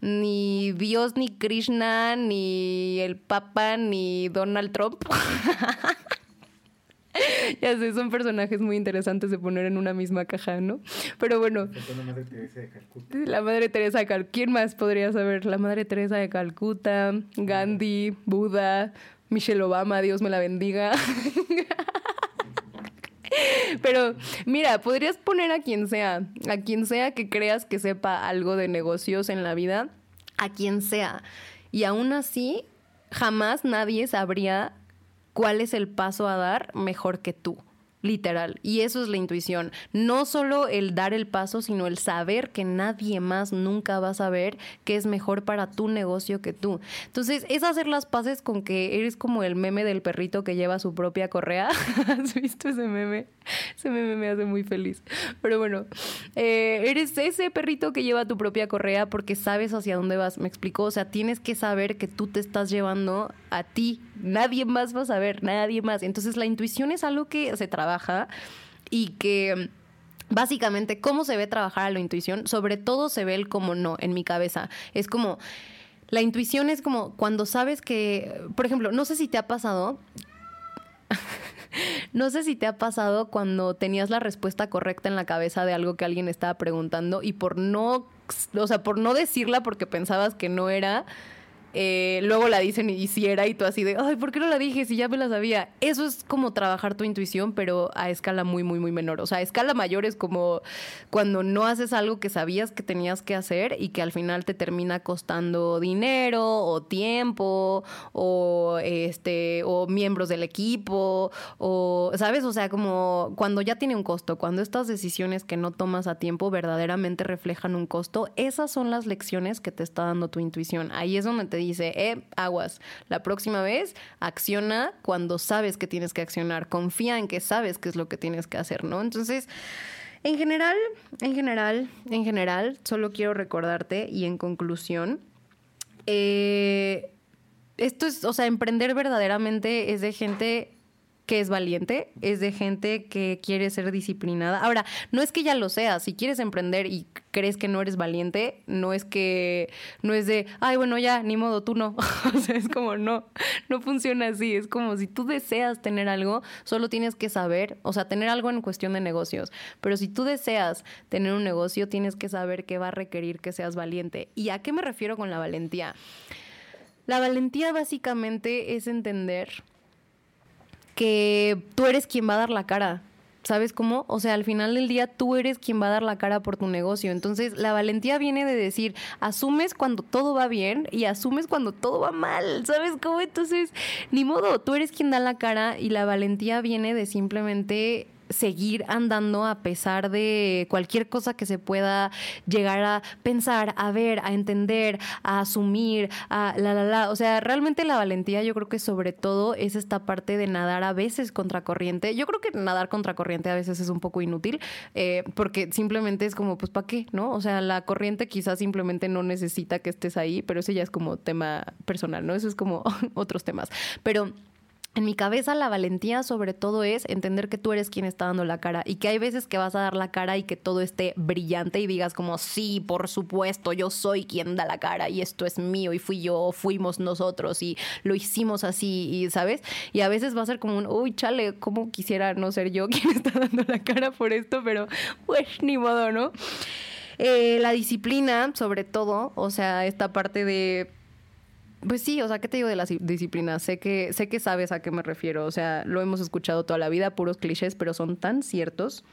ni 0.00 0.72
Dios, 0.72 1.16
ni 1.16 1.28
Krishna, 1.28 2.16
ni 2.16 3.00
el 3.00 3.16
Papa, 3.16 3.76
ni 3.76 4.28
Donald 4.28 4.70
Trump 4.72 5.02
ya 7.60 7.78
sé, 7.78 7.92
son 7.92 8.10
personajes 8.10 8.60
muy 8.60 8.76
interesantes 8.76 9.30
de 9.30 9.38
poner 9.38 9.66
en 9.66 9.76
una 9.76 9.94
misma 9.94 10.24
caja, 10.24 10.60
¿no? 10.60 10.80
Pero 11.18 11.38
bueno. 11.38 11.68
La 11.96 12.04
Madre 12.04 12.24
Teresa 12.24 12.60
de 12.60 12.68
Calcuta. 12.70 13.18
La 13.24 13.42
Madre 13.42 13.68
Teresa 13.68 13.98
de 13.98 14.06
Calcuta. 14.06 14.30
¿Quién 14.32 14.52
más 14.52 14.74
podría 14.74 15.12
saber? 15.12 15.46
La 15.46 15.58
Madre 15.58 15.84
Teresa 15.84 16.16
de 16.16 16.28
Calcuta, 16.28 17.12
Gandhi, 17.36 18.16
Buda, 18.24 18.92
Michelle 19.28 19.62
Obama, 19.62 20.00
Dios 20.02 20.22
me 20.22 20.30
la 20.30 20.38
bendiga. 20.38 20.92
Pero 23.82 24.14
mira, 24.46 24.80
podrías 24.80 25.18
poner 25.18 25.52
a 25.52 25.60
quien 25.60 25.88
sea, 25.88 26.26
a 26.48 26.56
quien 26.58 26.86
sea 26.86 27.12
que 27.12 27.28
creas 27.28 27.66
que 27.66 27.78
sepa 27.78 28.26
algo 28.28 28.56
de 28.56 28.68
negocios 28.68 29.28
en 29.28 29.42
la 29.42 29.54
vida, 29.54 29.88
a 30.38 30.48
quien 30.48 30.80
sea. 30.82 31.22
Y 31.70 31.84
aún 31.84 32.12
así, 32.12 32.64
jamás 33.10 33.64
nadie 33.64 34.06
sabría 34.06 34.72
cuál 35.36 35.60
es 35.60 35.74
el 35.74 35.86
paso 35.86 36.26
a 36.28 36.36
dar 36.36 36.74
mejor 36.74 37.18
que 37.18 37.34
tú 37.34 37.58
literal. 38.06 38.58
Y 38.62 38.80
eso 38.80 39.02
es 39.02 39.08
la 39.08 39.16
intuición. 39.16 39.72
No 39.92 40.24
solo 40.24 40.68
el 40.68 40.94
dar 40.94 41.12
el 41.12 41.26
paso, 41.26 41.60
sino 41.60 41.86
el 41.86 41.98
saber 41.98 42.50
que 42.50 42.64
nadie 42.64 43.20
más 43.20 43.52
nunca 43.52 44.00
va 44.00 44.10
a 44.10 44.14
saber 44.14 44.56
qué 44.84 44.96
es 44.96 45.06
mejor 45.06 45.42
para 45.42 45.70
tu 45.70 45.88
negocio 45.88 46.40
que 46.40 46.52
tú. 46.52 46.80
Entonces, 47.06 47.44
es 47.48 47.62
hacer 47.62 47.86
las 47.86 48.06
paces 48.06 48.42
con 48.42 48.62
que 48.62 48.98
eres 48.98 49.16
como 49.16 49.42
el 49.42 49.56
meme 49.56 49.84
del 49.84 50.02
perrito 50.02 50.44
que 50.44 50.56
lleva 50.56 50.78
su 50.78 50.94
propia 50.94 51.28
correa. 51.28 51.68
¿Has 52.06 52.34
visto 52.34 52.68
ese 52.68 52.86
meme? 52.86 53.26
Ese 53.76 53.90
meme 53.90 54.16
me 54.16 54.30
hace 54.30 54.44
muy 54.44 54.62
feliz. 54.62 55.02
Pero 55.42 55.58
bueno, 55.58 55.86
eh, 56.34 56.84
eres 56.86 57.16
ese 57.18 57.50
perrito 57.50 57.92
que 57.92 58.02
lleva 58.02 58.24
tu 58.24 58.36
propia 58.36 58.68
correa 58.68 59.06
porque 59.06 59.34
sabes 59.34 59.74
hacia 59.74 59.96
dónde 59.96 60.16
vas. 60.16 60.38
Me 60.38 60.48
explico. 60.48 60.84
O 60.84 60.90
sea, 60.90 61.10
tienes 61.10 61.40
que 61.40 61.54
saber 61.54 61.96
que 61.96 62.08
tú 62.08 62.26
te 62.26 62.40
estás 62.40 62.70
llevando 62.70 63.32
a 63.50 63.64
ti. 63.64 64.00
Nadie 64.20 64.64
más 64.64 64.96
va 64.96 65.02
a 65.02 65.06
saber, 65.06 65.42
nadie 65.42 65.82
más. 65.82 66.02
Entonces, 66.02 66.36
la 66.36 66.46
intuición 66.46 66.92
es 66.92 67.04
algo 67.04 67.26
que 67.26 67.56
se 67.56 67.68
trabaja 67.68 68.28
y 68.90 69.08
que 69.18 69.70
Básicamente, 70.28 71.00
¿cómo 71.00 71.24
se 71.24 71.36
ve 71.36 71.46
trabajar 71.46 71.86
a 71.86 71.90
la 71.90 72.00
intuición? 72.00 72.48
Sobre 72.48 72.76
todo 72.76 73.08
se 73.08 73.24
ve 73.24 73.36
el 73.36 73.48
como 73.48 73.74
no 73.74 73.96
en 74.00 74.12
mi 74.12 74.24
cabeza. 74.24 74.68
Es 74.92 75.06
como, 75.06 75.38
la 76.08 76.20
intuición 76.20 76.68
es 76.68 76.82
como 76.82 77.12
cuando 77.16 77.46
sabes 77.46 77.80
que, 77.80 78.42
por 78.56 78.66
ejemplo, 78.66 78.90
no 78.90 79.04
sé 79.04 79.14
si 79.14 79.28
te 79.28 79.38
ha 79.38 79.46
pasado, 79.46 80.00
no 82.12 82.30
sé 82.30 82.42
si 82.42 82.56
te 82.56 82.66
ha 82.66 82.76
pasado 82.76 83.28
cuando 83.28 83.74
tenías 83.74 84.10
la 84.10 84.18
respuesta 84.18 84.68
correcta 84.68 85.08
en 85.08 85.14
la 85.14 85.26
cabeza 85.26 85.64
de 85.64 85.74
algo 85.74 85.96
que 85.96 86.04
alguien 86.04 86.28
estaba 86.28 86.54
preguntando 86.54 87.22
y 87.22 87.32
por 87.32 87.56
no, 87.56 88.08
o 88.54 88.66
sea, 88.66 88.82
por 88.82 88.98
no 88.98 89.14
decirla 89.14 89.62
porque 89.62 89.86
pensabas 89.86 90.34
que 90.34 90.48
no 90.48 90.70
era, 90.70 91.06
eh, 91.78 92.20
luego 92.22 92.48
la 92.48 92.60
dicen 92.60 92.88
y 92.88 93.06
si 93.06 93.26
era 93.26 93.46
y 93.46 93.52
tú 93.52 93.66
así 93.66 93.84
de, 93.84 93.96
ay, 93.98 94.16
¿por 94.16 94.32
qué 94.32 94.40
no 94.40 94.46
la 94.46 94.58
dije 94.58 94.86
si 94.86 94.96
ya 94.96 95.08
me 95.08 95.18
la 95.18 95.28
sabía? 95.28 95.68
Eso 95.82 96.06
es 96.06 96.24
como 96.24 96.54
trabajar 96.54 96.94
tu 96.94 97.04
intuición, 97.04 97.52
pero 97.52 97.90
a 97.94 98.08
escala 98.08 98.44
muy, 98.44 98.62
muy, 98.62 98.80
muy 98.80 98.92
menor. 98.92 99.20
O 99.20 99.26
sea, 99.26 99.38
a 99.38 99.42
escala 99.42 99.74
mayor 99.74 100.06
es 100.06 100.16
como 100.16 100.62
cuando 101.10 101.42
no 101.42 101.66
haces 101.66 101.92
algo 101.92 102.18
que 102.18 102.30
sabías 102.30 102.72
que 102.72 102.82
tenías 102.82 103.20
que 103.20 103.34
hacer 103.34 103.76
y 103.78 103.90
que 103.90 104.00
al 104.00 104.10
final 104.10 104.46
te 104.46 104.54
termina 104.54 105.00
costando 105.00 105.78
dinero 105.78 106.64
o 106.64 106.82
tiempo 106.82 107.84
o, 108.14 108.78
este, 108.82 109.62
o 109.66 109.86
miembros 109.86 110.30
del 110.30 110.42
equipo 110.42 111.30
o, 111.58 112.12
¿sabes? 112.14 112.44
O 112.44 112.54
sea, 112.54 112.70
como 112.70 113.34
cuando 113.36 113.60
ya 113.60 113.76
tiene 113.76 113.96
un 113.96 114.02
costo, 114.02 114.38
cuando 114.38 114.62
estas 114.62 114.86
decisiones 114.86 115.44
que 115.44 115.58
no 115.58 115.72
tomas 115.72 116.06
a 116.06 116.14
tiempo 116.14 116.50
verdaderamente 116.50 117.22
reflejan 117.22 117.76
un 117.76 117.86
costo, 117.86 118.30
esas 118.36 118.70
son 118.70 118.90
las 118.90 119.04
lecciones 119.04 119.60
que 119.60 119.72
te 119.72 119.82
está 119.82 120.06
dando 120.06 120.28
tu 120.28 120.40
intuición. 120.40 120.90
Ahí 120.92 121.18
es 121.18 121.26
donde 121.26 121.44
te 121.44 121.65
dice, 121.68 121.92
eh, 121.96 122.22
aguas, 122.36 122.80
la 123.08 123.22
próxima 123.22 123.62
vez 123.62 123.94
acciona 124.20 124.92
cuando 125.02 125.38
sabes 125.38 125.76
que 125.76 125.86
tienes 125.86 126.12
que 126.12 126.22
accionar, 126.22 126.68
confía 126.68 127.18
en 127.18 127.28
que 127.28 127.40
sabes 127.40 127.78
qué 127.78 127.88
es 127.88 127.96
lo 127.96 128.08
que 128.08 128.16
tienes 128.16 128.46
que 128.46 128.58
hacer, 128.58 128.84
¿no? 128.84 129.00
Entonces, 129.00 129.48
en 130.22 130.38
general, 130.38 130.76
en 131.20 131.34
general, 131.34 131.88
en 132.10 132.24
general, 132.24 132.78
solo 132.84 133.12
quiero 133.12 133.34
recordarte 133.34 134.08
y 134.10 134.24
en 134.24 134.38
conclusión, 134.38 135.20
eh, 136.06 137.12
esto 137.76 138.06
es, 138.06 138.24
o 138.24 138.32
sea, 138.32 138.46
emprender 138.46 138.94
verdaderamente 138.94 139.92
es 139.92 140.00
de 140.00 140.12
gente 140.12 140.75
que 141.26 141.40
es 141.40 141.48
valiente, 141.48 142.12
es 142.22 142.40
de 142.40 142.52
gente 142.52 143.06
que 143.06 143.40
quiere 143.42 143.68
ser 143.70 143.90
disciplinada. 143.90 144.60
Ahora, 144.60 144.84
no 145.10 145.22
es 145.22 145.32
que 145.32 145.42
ya 145.42 145.56
lo 145.56 145.68
seas, 145.68 146.04
si 146.04 146.14
quieres 146.14 146.38
emprender 146.38 146.86
y 146.86 147.06
crees 147.32 147.56
que 147.56 147.68
no 147.68 147.82
eres 147.82 147.96
valiente, 147.96 148.62
no 148.66 148.92
es 148.92 149.04
que, 149.04 149.68
no 150.02 150.14
es 150.14 150.26
de, 150.26 150.46
ay, 150.60 150.76
bueno, 150.76 150.96
ya, 150.98 151.22
ni 151.22 151.36
modo, 151.36 151.62
tú 151.62 151.74
no. 151.74 151.96
o 152.34 152.38
sea, 152.38 152.56
es 152.56 152.68
como, 152.68 152.96
no, 152.96 153.26
no 153.68 153.80
funciona 153.80 154.28
así. 154.28 154.54
Es 154.54 154.68
como 154.68 154.96
si 154.96 155.08
tú 155.08 155.26
deseas 155.26 155.82
tener 155.82 156.08
algo, 156.08 156.42
solo 156.64 156.88
tienes 156.88 157.16
que 157.16 157.28
saber, 157.28 157.78
o 157.82 157.92
sea, 157.92 158.08
tener 158.08 158.28
algo 158.28 158.48
en 158.48 158.62
cuestión 158.62 158.92
de 158.92 159.00
negocios. 159.00 159.52
Pero 159.80 159.96
si 159.96 160.08
tú 160.08 160.24
deseas 160.24 160.84
tener 161.08 161.32
un 161.32 161.44
negocio, 161.44 161.88
tienes 161.88 162.14
que 162.16 162.28
saber 162.28 162.64
que 162.64 162.78
va 162.78 162.88
a 162.88 162.92
requerir 162.92 163.40
que 163.40 163.52
seas 163.52 163.74
valiente. 163.74 164.28
¿Y 164.34 164.50
a 164.50 164.62
qué 164.62 164.72
me 164.72 164.80
refiero 164.80 165.16
con 165.16 165.30
la 165.30 165.38
valentía? 165.38 165.94
La 167.06 167.20
valentía 167.20 167.72
básicamente 167.72 168.76
es 168.76 168.86
entender 168.86 169.62
que 170.96 171.62
tú 171.76 171.86
eres 171.86 172.08
quien 172.08 172.28
va 172.28 172.34
a 172.34 172.38
dar 172.38 172.50
la 172.50 172.66
cara. 172.66 173.02
¿Sabes 173.44 173.72
cómo? 173.72 174.04
O 174.08 174.18
sea, 174.18 174.34
al 174.34 174.42
final 174.42 174.74
del 174.74 174.88
día 174.88 175.06
tú 175.06 175.36
eres 175.36 175.60
quien 175.60 175.80
va 175.80 175.86
a 175.86 175.90
dar 175.90 176.02
la 176.02 176.18
cara 176.18 176.40
por 176.40 176.56
tu 176.56 176.66
negocio. 176.66 177.12
Entonces, 177.12 177.56
la 177.56 177.72
valentía 177.72 178.18
viene 178.18 178.44
de 178.44 178.56
decir, 178.56 178.96
asumes 179.20 179.72
cuando 179.72 180.02
todo 180.02 180.34
va 180.34 180.48
bien 180.48 180.88
y 180.90 181.04
asumes 181.04 181.46
cuando 181.46 181.70
todo 181.70 182.00
va 182.00 182.10
mal. 182.10 182.66
¿Sabes 182.66 182.94
cómo? 183.00 183.20
Entonces, 183.20 183.72
ni 184.10 184.24
modo, 184.24 184.58
tú 184.58 184.74
eres 184.74 184.90
quien 184.90 185.12
da 185.12 185.20
la 185.20 185.38
cara 185.38 185.78
y 185.78 185.90
la 185.90 186.04
valentía 186.04 186.60
viene 186.60 186.92
de 186.92 187.06
simplemente 187.06 188.08
seguir 188.30 188.84
andando 188.88 189.44
a 189.44 189.62
pesar 189.62 190.10
de 190.10 190.66
cualquier 190.70 191.08
cosa 191.08 191.34
que 191.34 191.46
se 191.46 191.58
pueda 191.58 192.10
llegar 192.46 192.82
a 192.82 193.02
pensar, 193.22 193.74
a 193.76 193.92
ver, 193.92 194.20
a 194.24 194.32
entender, 194.32 194.98
a 195.22 195.40
asumir, 195.40 196.10
a 196.28 196.54
la, 196.56 196.74
la, 196.74 196.84
la. 196.84 197.10
O 197.10 197.16
sea, 197.16 197.40
realmente 197.40 197.84
la 197.84 197.96
valentía 197.96 198.42
yo 198.42 198.54
creo 198.54 198.68
que 198.68 198.78
sobre 198.78 199.12
todo 199.12 199.54
es 199.54 199.76
esta 199.76 200.00
parte 200.00 200.36
de 200.36 200.46
nadar 200.46 200.82
a 200.84 200.92
veces 200.92 201.32
contracorriente. 201.32 202.14
Yo 202.14 202.26
creo 202.26 202.40
que 202.40 202.50
nadar 202.52 202.88
contracorriente 202.88 203.50
a 203.50 203.54
veces 203.54 203.80
es 203.80 203.88
un 203.88 204.00
poco 204.00 204.22
inútil 204.22 204.60
eh, 204.94 205.24
porque 205.34 205.70
simplemente 205.72 206.26
es 206.26 206.34
como, 206.34 206.58
pues, 206.58 206.70
¿para 206.70 206.86
qué? 206.86 207.06
¿No? 207.12 207.30
O 207.32 207.40
sea, 207.40 207.60
la 207.60 207.82
corriente 207.82 208.28
quizás 208.28 208.58
simplemente 208.58 209.08
no 209.08 209.22
necesita 209.22 209.78
que 209.78 209.90
estés 209.90 210.16
ahí, 210.16 210.42
pero 210.42 210.60
eso 210.60 210.72
ya 210.72 210.82
es 210.82 210.90
como 210.90 211.16
tema 211.16 211.64
personal, 211.84 212.26
¿no? 212.26 212.34
Eso 212.34 212.48
es 212.48 212.54
como 212.54 212.82
otros 213.14 213.44
temas. 213.44 213.70
Pero 214.02 214.32
en 214.96 215.04
mi 215.04 215.14
cabeza 215.14 215.54
la 215.54 215.68
valentía 215.68 216.22
sobre 216.22 216.54
todo 216.54 216.82
es 216.82 217.04
entender 217.06 217.50
que 217.50 217.58
tú 217.58 217.74
eres 217.74 217.90
quien 217.90 218.06
está 218.06 218.24
dando 218.24 218.46
la 218.46 218.60
cara 218.60 218.82
y 218.86 218.96
que 218.96 219.08
hay 219.08 219.18
veces 219.18 219.46
que 219.46 219.58
vas 219.58 219.74
a 219.74 219.80
dar 219.80 219.94
la 219.94 220.10
cara 220.10 220.38
y 220.38 220.44
que 220.44 220.56
todo 220.56 220.80
esté 220.80 221.12
brillante 221.16 221.80
y 221.80 221.86
digas 221.86 222.14
como 222.14 222.38
sí, 222.38 222.82
por 222.84 223.06
supuesto, 223.06 223.74
yo 223.74 223.90
soy 223.90 224.24
quien 224.24 224.56
da 224.56 224.64
la 224.64 224.78
cara 224.78 225.10
y 225.10 225.20
esto 225.20 225.44
es 225.44 225.58
mío 225.58 225.92
y 225.92 225.98
fui 225.98 226.22
yo, 226.22 226.50
fuimos 226.50 226.98
nosotros 226.98 227.62
y 227.62 227.76
lo 228.04 228.14
hicimos 228.14 228.64
así 228.64 229.10
y 229.12 229.30
sabes 229.30 229.60
y 229.92 230.00
a 230.00 230.08
veces 230.08 230.34
va 230.34 230.40
a 230.40 230.46
ser 230.46 230.58
como 230.58 230.78
un 230.78 230.86
uy 230.86 231.14
chale, 231.14 231.58
cómo 231.58 231.90
quisiera 231.90 232.32
no 232.32 232.50
ser 232.50 232.72
yo 232.72 232.88
quien 232.88 233.10
está 233.10 233.38
dando 233.38 233.64
la 233.68 233.84
cara 233.84 234.12
por 234.12 234.32
esto, 234.32 234.62
pero 234.64 234.88
pues 235.26 235.46
ni 235.60 235.76
modo, 235.76 236.10
¿no? 236.10 236.32
Eh, 237.18 237.58
la 237.60 237.72
disciplina, 237.72 238.50
sobre 238.54 238.84
todo, 238.84 239.32
o 239.36 239.50
sea, 239.50 239.84
esta 239.86 240.12
parte 240.12 240.46
de 240.46 240.95
pues 241.80 242.02
sí, 242.02 242.20
o 242.22 242.28
sea, 242.28 242.38
¿qué 242.40 242.48
te 242.48 242.56
digo 242.56 242.68
de 242.68 242.76
la 242.76 242.84
disciplina? 242.84 243.58
Sé 243.58 243.78
que, 243.78 244.12
sé 244.12 244.28
que 244.28 244.40
sabes 244.40 244.72
a 244.72 244.80
qué 244.80 244.90
me 244.90 245.02
refiero. 245.02 245.44
O 245.44 245.50
sea, 245.50 245.84
lo 245.84 246.00
hemos 246.00 246.20
escuchado 246.20 246.64
toda 246.64 246.78
la 246.78 246.88
vida, 246.88 247.14
puros 247.14 247.36
clichés, 247.36 247.74
pero 247.74 247.94
son 247.94 248.16
tan 248.16 248.42
ciertos. 248.42 249.04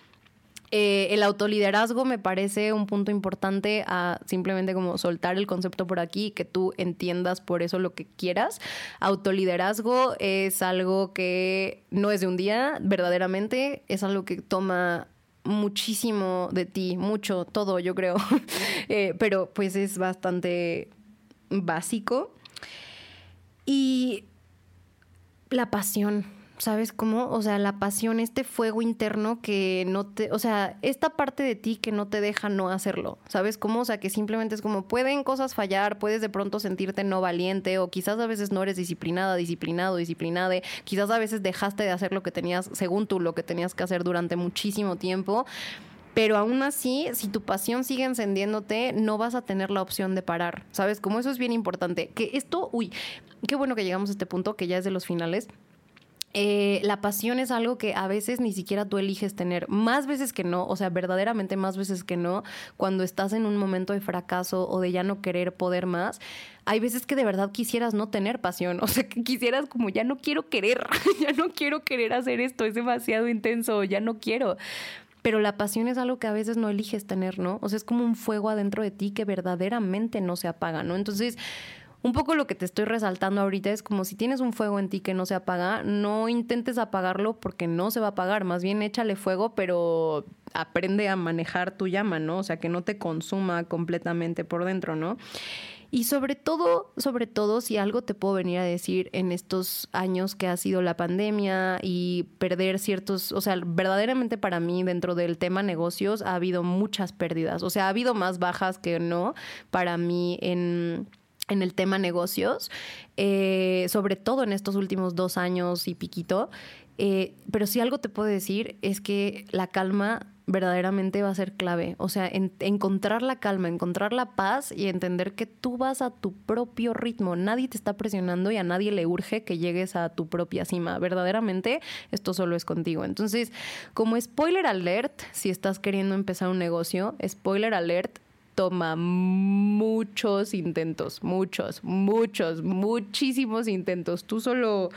Eh, 0.75 1.13
el 1.13 1.21
autoliderazgo 1.21 2.03
me 2.03 2.17
parece 2.17 2.73
un 2.73 2.87
punto 2.87 3.11
importante 3.11 3.83
a 3.85 4.19
simplemente 4.25 4.73
como 4.73 4.97
soltar 4.97 5.37
el 5.37 5.45
concepto 5.45 5.85
por 5.85 5.99
aquí 5.99 6.25
y 6.27 6.31
que 6.31 6.45
tú 6.45 6.73
entiendas 6.77 7.41
por 7.41 7.61
eso 7.61 7.77
lo 7.77 7.93
que 7.93 8.07
quieras. 8.07 8.59
Autoliderazgo 8.99 10.15
es 10.17 10.63
algo 10.63 11.13
que 11.13 11.83
no 11.91 12.09
es 12.09 12.21
de 12.21 12.27
un 12.27 12.37
día, 12.37 12.79
verdaderamente, 12.81 13.83
es 13.87 14.01
algo 14.01 14.25
que 14.25 14.41
toma 14.41 15.09
muchísimo 15.43 16.49
de 16.51 16.65
ti, 16.65 16.97
mucho, 16.97 17.45
todo, 17.45 17.77
yo 17.77 17.93
creo. 17.93 18.15
Eh, 18.89 19.15
pero 19.17 19.49
pues 19.53 19.75
es 19.75 19.97
bastante 19.97 20.89
básico. 21.49 22.33
Y 23.65 24.25
la 25.53 25.69
pasión, 25.71 26.25
¿sabes 26.57 26.93
cómo? 26.93 27.29
O 27.29 27.41
sea, 27.41 27.59
la 27.59 27.79
pasión, 27.79 28.19
este 28.19 28.43
fuego 28.43 28.81
interno 28.81 29.41
que 29.41 29.85
no 29.87 30.05
te, 30.05 30.31
o 30.31 30.39
sea, 30.39 30.77
esta 30.81 31.11
parte 31.11 31.43
de 31.43 31.55
ti 31.55 31.77
que 31.77 31.91
no 31.91 32.07
te 32.07 32.21
deja 32.21 32.49
no 32.49 32.69
hacerlo, 32.69 33.17
¿sabes 33.27 33.57
cómo? 33.57 33.81
O 33.81 33.85
sea, 33.85 33.99
que 33.99 34.09
simplemente 34.09 34.55
es 34.55 34.61
como, 34.61 34.87
pueden 34.87 35.23
cosas 35.23 35.55
fallar, 35.55 35.99
puedes 35.99 36.21
de 36.21 36.29
pronto 36.29 36.59
sentirte 36.59 37.03
no 37.03 37.21
valiente 37.21 37.79
o 37.79 37.89
quizás 37.89 38.19
a 38.19 38.27
veces 38.27 38.51
no 38.51 38.63
eres 38.63 38.77
disciplinada, 38.77 39.35
disciplinado, 39.35 39.97
disciplinada, 39.97 40.55
quizás 40.83 41.09
a 41.09 41.19
veces 41.19 41.43
dejaste 41.43 41.83
de 41.83 41.91
hacer 41.91 42.13
lo 42.13 42.23
que 42.23 42.31
tenías, 42.31 42.69
según 42.73 43.07
tú, 43.07 43.19
lo 43.19 43.35
que 43.35 43.43
tenías 43.43 43.75
que 43.75 43.83
hacer 43.83 44.03
durante 44.03 44.35
muchísimo 44.35 44.95
tiempo 44.95 45.45
pero 46.13 46.37
aún 46.37 46.61
así, 46.61 47.07
si 47.13 47.27
tu 47.27 47.41
pasión 47.41 47.83
sigue 47.83 48.03
encendiéndote, 48.03 48.93
no 48.93 49.17
vas 49.17 49.33
a 49.33 49.41
tener 49.41 49.71
la 49.71 49.81
opción 49.81 50.13
de 50.13 50.21
parar, 50.21 50.63
¿sabes? 50.71 50.99
Como 50.99 51.19
eso 51.19 51.31
es 51.31 51.39
bien 51.39 51.51
importante. 51.51 52.09
Que 52.09 52.31
esto, 52.33 52.69
uy, 52.71 52.91
qué 53.47 53.55
bueno 53.55 53.75
que 53.75 53.83
llegamos 53.83 54.09
a 54.09 54.13
este 54.13 54.25
punto, 54.25 54.55
que 54.55 54.67
ya 54.67 54.77
es 54.77 54.83
de 54.83 54.91
los 54.91 55.05
finales. 55.05 55.47
Eh, 56.35 56.81
la 56.83 56.99
pasión 56.99 57.37
es 57.37 57.51
algo 57.51 57.77
que 57.77 57.93
a 57.93 58.07
veces 58.07 58.39
ni 58.39 58.53
siquiera 58.53 58.85
tú 58.85 58.97
eliges 58.97 59.35
tener, 59.35 59.69
más 59.69 60.07
veces 60.07 60.33
que 60.33 60.43
no, 60.43 60.65
o 60.65 60.75
sea, 60.75 60.89
verdaderamente 60.89 61.57
más 61.57 61.77
veces 61.77 62.03
que 62.03 62.17
no, 62.17 62.41
cuando 62.75 63.03
estás 63.03 63.33
en 63.33 63.45
un 63.45 63.55
momento 63.55 63.93
de 63.93 64.01
fracaso 64.01 64.67
o 64.67 64.79
de 64.79 64.91
ya 64.91 65.03
no 65.03 65.21
querer 65.21 65.53
poder 65.53 65.85
más, 65.85 66.19
hay 66.65 66.79
veces 66.79 67.05
que 67.05 67.15
de 67.15 67.23
verdad 67.23 67.51
quisieras 67.51 67.93
no 67.93 68.09
tener 68.09 68.41
pasión, 68.41 68.79
o 68.81 68.87
sea, 68.87 69.07
que 69.07 69.23
quisieras 69.23 69.67
como 69.67 69.89
ya 69.89 70.03
no 70.03 70.17
quiero 70.17 70.49
querer, 70.49 70.87
ya 71.21 71.33
no 71.33 71.49
quiero 71.49 71.83
querer 71.83 72.13
hacer 72.13 72.41
esto, 72.41 72.65
es 72.65 72.73
demasiado 72.73 73.27
intenso, 73.27 73.83
ya 73.83 73.99
no 73.99 74.19
quiero 74.19 74.57
pero 75.21 75.39
la 75.39 75.55
pasión 75.55 75.87
es 75.87 75.97
algo 75.97 76.19
que 76.19 76.27
a 76.27 76.33
veces 76.33 76.57
no 76.57 76.67
eliges 76.67 77.07
tener, 77.07 77.39
¿no? 77.39 77.57
O 77.61 77.69
sea, 77.69 77.77
es 77.77 77.85
como 77.85 78.03
un 78.03 78.17
fuego 78.17 78.49
adentro 78.49 78.83
de 78.83 78.91
ti 78.91 79.11
que 79.11 79.23
verdaderamente 79.23 80.19
no 80.19 80.35
se 80.35 80.49
apaga, 80.49 80.83
¿no? 80.83 80.97
Entonces, 80.97 81.37
un 82.03 82.11
poco 82.11 82.35
lo 82.35 82.47
que 82.47 82.53
te 82.53 82.65
estoy 82.65 82.85
resaltando 82.85 83.41
ahorita 83.41 83.71
es 83.71 83.81
como 83.81 84.03
si 84.03 84.15
tienes 84.15 84.41
un 84.41 84.51
fuego 84.51 84.77
en 84.77 84.89
ti 84.89 84.99
que 84.99 85.13
no 85.13 85.25
se 85.25 85.35
apaga, 85.35 85.83
no 85.83 86.27
intentes 86.27 86.77
apagarlo 86.77 87.39
porque 87.39 87.65
no 87.65 87.91
se 87.91 88.01
va 88.01 88.07
a 88.07 88.09
apagar, 88.09 88.43
más 88.43 88.61
bien 88.61 88.81
échale 88.81 89.15
fuego, 89.15 89.55
pero 89.55 90.25
aprende 90.53 91.07
a 91.07 91.15
manejar 91.15 91.77
tu 91.77 91.87
llama, 91.87 92.19
¿no? 92.19 92.39
O 92.39 92.43
sea, 92.43 92.59
que 92.59 92.67
no 92.67 92.83
te 92.83 92.97
consuma 92.97 93.63
completamente 93.63 94.43
por 94.43 94.65
dentro, 94.65 94.97
¿no? 94.97 95.17
Y 95.91 96.05
sobre 96.05 96.35
todo, 96.35 96.91
sobre 96.97 97.27
todo, 97.27 97.61
si 97.61 97.77
algo 97.77 98.01
te 98.01 98.15
puedo 98.15 98.33
venir 98.33 98.57
a 98.57 98.63
decir 98.63 99.09
en 99.13 99.31
estos 99.31 99.87
años 99.91 100.35
que 100.35 100.47
ha 100.47 100.57
sido 100.57 100.81
la 100.81 100.97
pandemia 100.97 101.77
y 101.83 102.23
perder 102.39 102.79
ciertos, 102.79 103.31
o 103.31 103.41
sea, 103.41 103.55
verdaderamente 103.63 104.39
para 104.39 104.59
mí 104.59 104.83
dentro 104.83 105.13
del 105.13 105.37
tema 105.37 105.61
negocios 105.61 106.23
ha 106.23 106.33
habido 106.33 106.63
muchas 106.63 107.13
pérdidas, 107.13 107.61
o 107.61 107.69
sea, 107.69 107.85
ha 107.85 107.89
habido 107.89 108.15
más 108.15 108.39
bajas 108.39 108.79
que 108.79 108.99
no 108.99 109.35
para 109.69 109.97
mí 109.97 110.39
en 110.41 111.07
en 111.49 111.61
el 111.61 111.73
tema 111.73 111.97
negocios, 111.97 112.71
eh, 113.17 113.85
sobre 113.89 114.15
todo 114.15 114.43
en 114.43 114.53
estos 114.53 114.75
últimos 114.75 115.15
dos 115.15 115.37
años 115.37 115.87
y 115.87 115.95
piquito, 115.95 116.49
Eh, 116.99 117.33
pero 117.51 117.65
si 117.65 117.79
algo 117.79 117.97
te 117.97 118.07
puedo 118.07 118.27
decir 118.29 118.77
es 118.83 119.01
que 119.01 119.45
la 119.51 119.65
calma 119.65 120.27
verdaderamente 120.45 121.23
va 121.23 121.29
a 121.29 121.35
ser 121.35 121.53
clave. 121.53 121.95
O 121.97 122.09
sea, 122.09 122.29
encontrar 122.59 123.21
la 123.21 123.39
calma, 123.39 123.67
encontrar 123.67 124.13
la 124.13 124.35
paz 124.35 124.71
y 124.71 124.87
entender 124.87 125.33
que 125.33 125.45
tú 125.45 125.77
vas 125.77 126.01
a 126.01 126.11
tu 126.11 126.33
propio 126.33 126.93
ritmo. 126.93 127.35
Nadie 127.35 127.67
te 127.67 127.77
está 127.77 127.93
presionando 127.93 128.51
y 128.51 128.57
a 128.57 128.63
nadie 128.63 128.91
le 128.91 129.05
urge 129.05 129.43
que 129.43 129.57
llegues 129.57 129.95
a 129.95 130.09
tu 130.09 130.27
propia 130.27 130.65
cima. 130.65 130.99
Verdaderamente, 130.99 131.81
esto 132.11 132.33
solo 132.33 132.55
es 132.55 132.65
contigo. 132.65 133.05
Entonces, 133.05 133.51
como 133.93 134.19
spoiler 134.19 134.67
alert, 134.67 135.21
si 135.31 135.49
estás 135.49 135.79
queriendo 135.79 136.13
empezar 136.13 136.49
un 136.49 136.59
negocio, 136.59 137.15
spoiler 137.25 137.73
alert, 137.73 138.19
toma 138.55 138.95
muchos 138.95 140.53
intentos, 140.53 141.23
muchos, 141.23 141.83
muchos, 141.83 142.61
muchísimos 142.61 143.67
intentos. 143.67 144.23
Tú 144.23 144.39
solo 144.39 144.89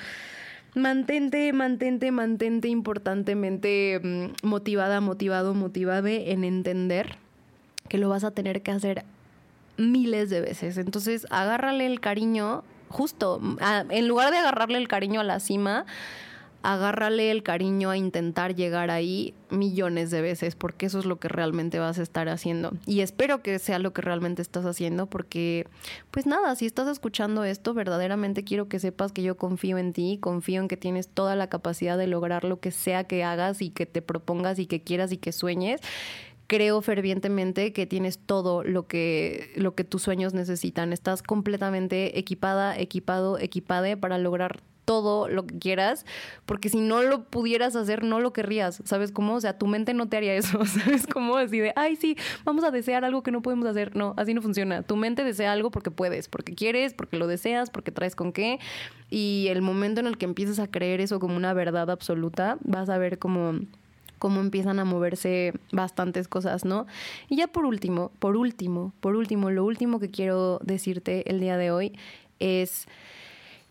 mantente, 0.75 1.53
mantente, 1.53 2.11
mantente 2.13 2.69
importantemente 2.69 4.01
mm, 4.03 4.47
motivada, 4.47 5.01
motivado, 5.01 5.55
motivade 5.55 6.33
en 6.33 6.45
entender 6.45 7.17
que 7.89 7.99
lo 7.99 8.09
vas 8.09 8.25
a 8.25 8.31
tener 8.31 8.63
que 8.63 8.73
hacer 8.73 9.05
miles 9.79 10.31
de 10.31 10.41
veces. 10.41 10.77
Entonces, 10.79 11.27
agárrale 11.31 11.87
el 11.87 12.01
cariño, 12.01 12.63
justo, 12.89 13.41
en 13.91 14.09
lugar 14.09 14.31
de 14.31 14.39
agarrarle 14.39 14.79
el 14.79 14.89
cariño 14.89 15.21
a 15.21 15.25
la 15.25 15.41
cima, 15.41 15.87
agárrale 16.63 17.31
el 17.31 17.43
cariño 17.43 17.91
a 17.91 17.97
intentar 17.97 18.55
llegar 18.55 18.91
ahí 18.91 19.35
millones 19.51 20.11
de 20.11 20.21
veces, 20.21 20.57
porque 20.57 20.87
eso 20.87 20.99
es 20.99 21.05
lo 21.05 21.21
que 21.21 21.29
realmente 21.29 21.79
vas 21.79 21.99
a 21.99 22.03
estar 22.03 22.29
haciendo. 22.29 22.73
Y 22.87 23.01
espero 23.01 23.43
que 23.43 23.59
sea 23.59 23.79
lo 23.79 23.93
que 23.93 24.03
realmente 24.03 24.43
estás 24.43 24.65
haciendo, 24.65 25.07
porque, 25.07 25.67
pues 26.11 26.27
nada, 26.27 26.55
si 26.57 26.67
estás 26.67 26.89
escuchando 26.89 27.45
esto, 27.45 27.75
verdaderamente 27.75 28.45
quiero 28.45 28.69
que 28.69 28.79
sepas 28.79 29.13
que 29.13 29.23
yo 29.23 29.37
confío 29.37 29.79
en 29.79 29.93
ti, 29.93 30.19
confío 30.21 30.61
en 30.61 30.69
que 30.69 30.77
tienes 30.77 31.09
toda 31.09 31.37
la 31.37 31.49
capacidad 31.49 31.97
de 31.97 32.07
lograr 32.07 32.45
lo 32.45 32.61
que 32.61 32.71
sea 32.71 33.05
que 33.05 33.23
hagas 33.23 33.63
y 33.63 33.71
que 33.71 33.87
te 33.87 34.03
propongas 34.03 34.59
y 34.59 34.67
que 34.67 34.83
quieras 34.83 35.13
y 35.13 35.19
que 35.19 35.33
sueñes 35.33 35.81
creo 36.47 36.81
fervientemente 36.81 37.73
que 37.73 37.87
tienes 37.87 38.19
todo 38.19 38.63
lo 38.63 38.87
que, 38.87 39.53
lo 39.57 39.75
que 39.75 39.85
tus 39.85 40.03
sueños 40.03 40.33
necesitan. 40.33 40.93
Estás 40.93 41.23
completamente 41.23 42.19
equipada, 42.19 42.79
equipado, 42.79 43.39
equipade 43.39 43.97
para 43.97 44.19
lograr 44.19 44.63
todo 44.87 45.29
lo 45.29 45.47
que 45.47 45.59
quieras, 45.59 46.07
porque 46.47 46.71
si 46.71 46.81
no 46.81 47.03
lo 47.03 47.25
pudieras 47.25 47.77
hacer, 47.77 48.05
no 48.05 48.21
lo 48.21 48.33
querrías, 48.33 48.81
¿sabes 48.85 49.13
cómo? 49.13 49.35
O 49.35 49.41
sea, 49.41 49.59
tu 49.59 49.67
mente 49.67 49.93
no 49.93 50.09
te 50.09 50.17
haría 50.17 50.35
eso, 50.35 50.65
¿sabes 50.65 51.07
cómo? 51.07 51.37
Así 51.37 51.59
de, 51.59 51.73
ay, 51.77 51.97
sí, 51.97 52.17
vamos 52.45 52.65
a 52.65 52.71
desear 52.71 53.05
algo 53.05 53.23
que 53.23 53.33
no 53.33 53.43
podemos 53.43 53.67
hacer. 53.67 53.95
No, 53.97 54.15
así 54.17 54.33
no 54.33 54.41
funciona. 54.41 54.83
Tu 54.83 54.97
mente 54.97 55.25
desea 55.25 55.53
algo 55.53 55.71
porque 55.71 55.91
puedes, 55.91 56.29
porque 56.29 56.55
quieres, 56.55 56.95
porque 56.95 57.19
lo 57.19 57.27
deseas, 57.27 57.69
porque 57.69 57.91
traes 57.91 58.15
con 58.15 58.33
qué. 58.33 58.61
Y 59.11 59.49
el 59.51 59.61
momento 59.61 60.01
en 60.01 60.07
el 60.07 60.17
que 60.17 60.25
empiezas 60.25 60.61
a 60.61 60.69
creer 60.69 61.01
eso 61.01 61.19
como 61.19 61.37
una 61.37 61.53
verdad 61.53 61.91
absoluta, 61.91 62.57
vas 62.63 62.89
a 62.89 62.97
ver 62.97 63.19
cómo 63.19 63.61
cómo 64.19 64.41
empiezan 64.41 64.79
a 64.79 64.87
moverse 64.87 65.53
bastantes 65.73 66.27
cosas, 66.27 66.65
¿no? 66.65 66.87
Y 67.29 67.37
ya 67.37 67.49
por 67.49 67.67
último, 67.67 68.13
por 68.19 68.37
último, 68.37 68.95
por 69.01 69.15
último, 69.15 69.51
lo 69.51 69.63
último 69.63 70.01
que 70.01 70.11
quiero 70.11 70.59
decirte 70.63 71.29
el 71.31 71.39
día 71.39 71.59
de 71.59 71.71
hoy 71.71 71.93
es 72.39 72.87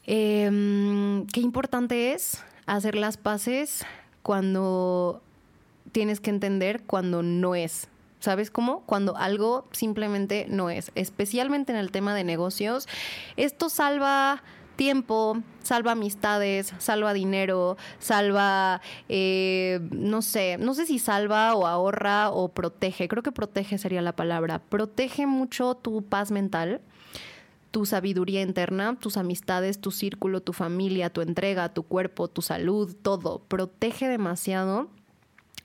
Em, 0.07 1.25
qué 1.27 1.39
importante 1.39 2.13
es 2.13 2.43
hacer 2.65 2.95
las 2.95 3.17
paces 3.17 3.85
cuando 4.21 5.21
tienes 5.91 6.19
que 6.19 6.29
entender 6.29 6.83
cuando 6.83 7.23
no 7.23 7.55
es. 7.55 7.87
¿Sabes 8.19 8.49
cómo? 8.49 8.81
Cuando 8.85 9.17
algo 9.17 9.67
simplemente 9.71 10.45
no 10.49 10.69
es. 10.69 10.91
Especialmente 10.95 11.71
en 11.71 11.77
el 11.77 11.91
tema 11.91 12.15
de 12.15 12.23
negocios. 12.23 12.87
Esto 13.37 13.69
salva 13.69 14.41
tiempo, 14.75 15.37
salva 15.63 15.91
amistades, 15.91 16.73
salva 16.79 17.13
dinero, 17.13 17.77
salva, 17.99 18.81
eh, 19.09 19.79
no 19.91 20.21
sé, 20.21 20.57
no 20.57 20.73
sé 20.73 20.85
si 20.85 20.99
salva 20.99 21.55
o 21.55 21.65
ahorra 21.65 22.29
o 22.29 22.49
protege. 22.49 23.07
Creo 23.07 23.23
que 23.23 23.31
protege 23.31 23.77
sería 23.77 24.01
la 24.01 24.15
palabra. 24.15 24.59
Protege 24.59 25.27
mucho 25.27 25.75
tu 25.75 26.03
paz 26.03 26.31
mental 26.31 26.81
tu 27.75 27.85
sabiduría 27.85 28.41
interna, 28.41 28.97
tus 28.97 29.17
amistades, 29.17 29.81
tu 29.81 29.91
círculo, 29.91 30.41
tu 30.41 30.53
familia, 30.53 31.09
tu 31.09 31.19
entrega, 31.19 31.73
tu 31.73 31.83
cuerpo, 31.83 32.29
tu 32.29 32.41
salud, 32.41 32.95
todo. 33.01 33.39
Protege 33.49 34.07
demasiado 34.07 34.87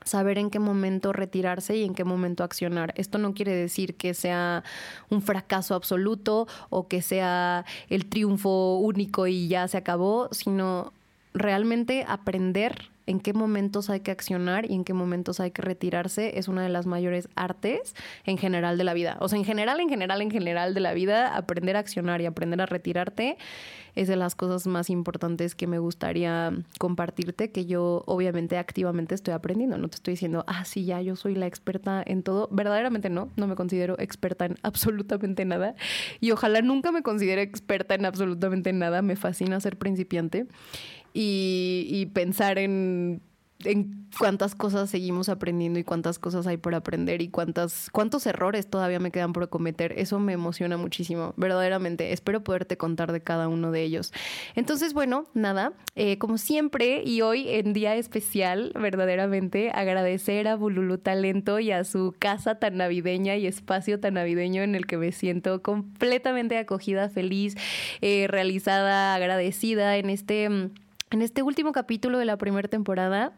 saber 0.03 0.37
en 0.37 0.49
qué 0.49 0.59
momento 0.59 1.13
retirarse 1.13 1.77
y 1.77 1.85
en 1.85 1.93
qué 1.95 2.03
momento 2.03 2.43
accionar. 2.43 2.93
Esto 2.97 3.17
no 3.17 3.33
quiere 3.33 3.53
decir 3.53 3.95
que 3.95 4.13
sea 4.13 4.65
un 5.09 5.21
fracaso 5.21 5.73
absoluto 5.73 6.49
o 6.69 6.89
que 6.89 7.01
sea 7.01 7.63
el 7.87 8.05
triunfo 8.07 8.79
único 8.79 9.25
y 9.27 9.47
ya 9.47 9.69
se 9.69 9.77
acabó, 9.77 10.27
sino 10.33 10.91
realmente 11.33 12.03
aprender 12.05 12.90
en 13.07 13.19
qué 13.19 13.33
momentos 13.33 13.89
hay 13.89 14.01
que 14.01 14.11
accionar 14.11 14.69
y 14.69 14.73
en 14.73 14.83
qué 14.83 14.93
momentos 14.93 15.39
hay 15.39 15.51
que 15.51 15.61
retirarse 15.61 16.37
es 16.37 16.47
una 16.47 16.63
de 16.63 16.69
las 16.69 16.85
mayores 16.85 17.27
artes 17.35 17.95
en 18.25 18.37
general 18.37 18.77
de 18.77 18.83
la 18.83 18.93
vida. 18.93 19.17
O 19.19 19.27
sea, 19.27 19.37
en 19.37 19.45
general, 19.45 19.79
en 19.79 19.89
general, 19.89 20.21
en 20.21 20.31
general 20.31 20.73
de 20.73 20.79
la 20.79 20.93
vida, 20.93 21.35
aprender 21.35 21.75
a 21.75 21.79
accionar 21.79 22.21
y 22.21 22.25
aprender 22.25 22.61
a 22.61 22.65
retirarte 22.65 23.37
es 23.95 24.07
de 24.07 24.15
las 24.15 24.35
cosas 24.35 24.67
más 24.67 24.89
importantes 24.89 25.55
que 25.55 25.67
me 25.67 25.79
gustaría 25.79 26.53
compartirte, 26.79 27.51
que 27.51 27.65
yo 27.65 28.03
obviamente 28.07 28.57
activamente 28.57 29.15
estoy 29.15 29.33
aprendiendo. 29.33 29.77
No 29.77 29.89
te 29.89 29.95
estoy 29.95 30.13
diciendo, 30.13 30.43
ah, 30.47 30.65
sí, 30.65 30.85
ya 30.85 31.01
yo 31.01 31.15
soy 31.15 31.35
la 31.35 31.47
experta 31.47 32.01
en 32.05 32.23
todo. 32.23 32.47
Verdaderamente 32.51 33.09
no, 33.09 33.29
no 33.35 33.47
me 33.47 33.55
considero 33.55 33.99
experta 33.99 34.45
en 34.45 34.57
absolutamente 34.63 35.45
nada. 35.45 35.75
Y 36.19 36.31
ojalá 36.31 36.61
nunca 36.61 36.91
me 36.91 37.03
considere 37.03 37.41
experta 37.41 37.95
en 37.95 38.05
absolutamente 38.05 38.71
nada. 38.73 39.01
Me 39.01 39.15
fascina 39.15 39.59
ser 39.59 39.77
principiante 39.77 40.47
y, 41.13 42.07
pensar 42.13 42.57
en, 42.57 43.21
cuántas 44.17 44.55
cosas 44.55 44.89
seguimos 44.89 45.29
aprendiendo 45.29 45.77
y 45.77 45.83
cuántas 45.83 46.17
cosas 46.17 46.47
hay 46.47 46.57
por 46.57 46.73
aprender 46.73 47.21
y 47.21 47.29
cuántas, 47.29 47.89
cuántos 47.91 48.25
errores 48.25 48.67
todavía 48.67 48.99
me 48.99 49.11
quedan 49.11 49.33
por 49.33 49.47
cometer. 49.49 49.93
Eso 49.97 50.19
me 50.19 50.33
emociona 50.33 50.77
muchísimo, 50.77 51.33
verdaderamente. 51.37 52.11
Espero 52.11 52.43
poderte 52.43 52.75
contar 52.77 53.11
de 53.11 53.21
cada 53.21 53.47
uno 53.47 53.71
de 53.71 53.83
ellos. 53.83 54.13
Entonces, 54.55 54.93
bueno, 54.93 55.25
nada, 55.33 55.73
eh, 55.95 56.17
como 56.17 56.39
siempre 56.39 57.03
y 57.05 57.21
hoy 57.21 57.47
en 57.49 57.73
día 57.73 57.95
especial, 57.95 58.71
verdaderamente 58.73 59.71
agradecer 59.71 60.47
a 60.47 60.55
Bululu 60.55 60.97
Talento 60.97 61.59
y 61.59 61.71
a 61.71 61.83
su 61.83 62.15
casa 62.17 62.55
tan 62.55 62.77
navideña 62.77 63.37
y 63.37 63.45
espacio 63.45 63.99
tan 63.99 64.15
navideño 64.15 64.63
en 64.63 64.75
el 64.75 64.87
que 64.87 64.97
me 64.97 65.11
siento 65.11 65.61
completamente 65.61 66.57
acogida, 66.57 67.09
feliz, 67.09 67.55
eh, 68.01 68.25
realizada, 68.27 69.13
agradecida 69.13 69.97
en 69.97 70.09
este 70.09 70.49
mm, 70.49 70.71
en 71.11 71.21
este 71.21 71.43
último 71.43 71.73
capítulo 71.73 72.17
de 72.17 72.25
la 72.25 72.37
primera 72.37 72.67
temporada. 72.67 73.33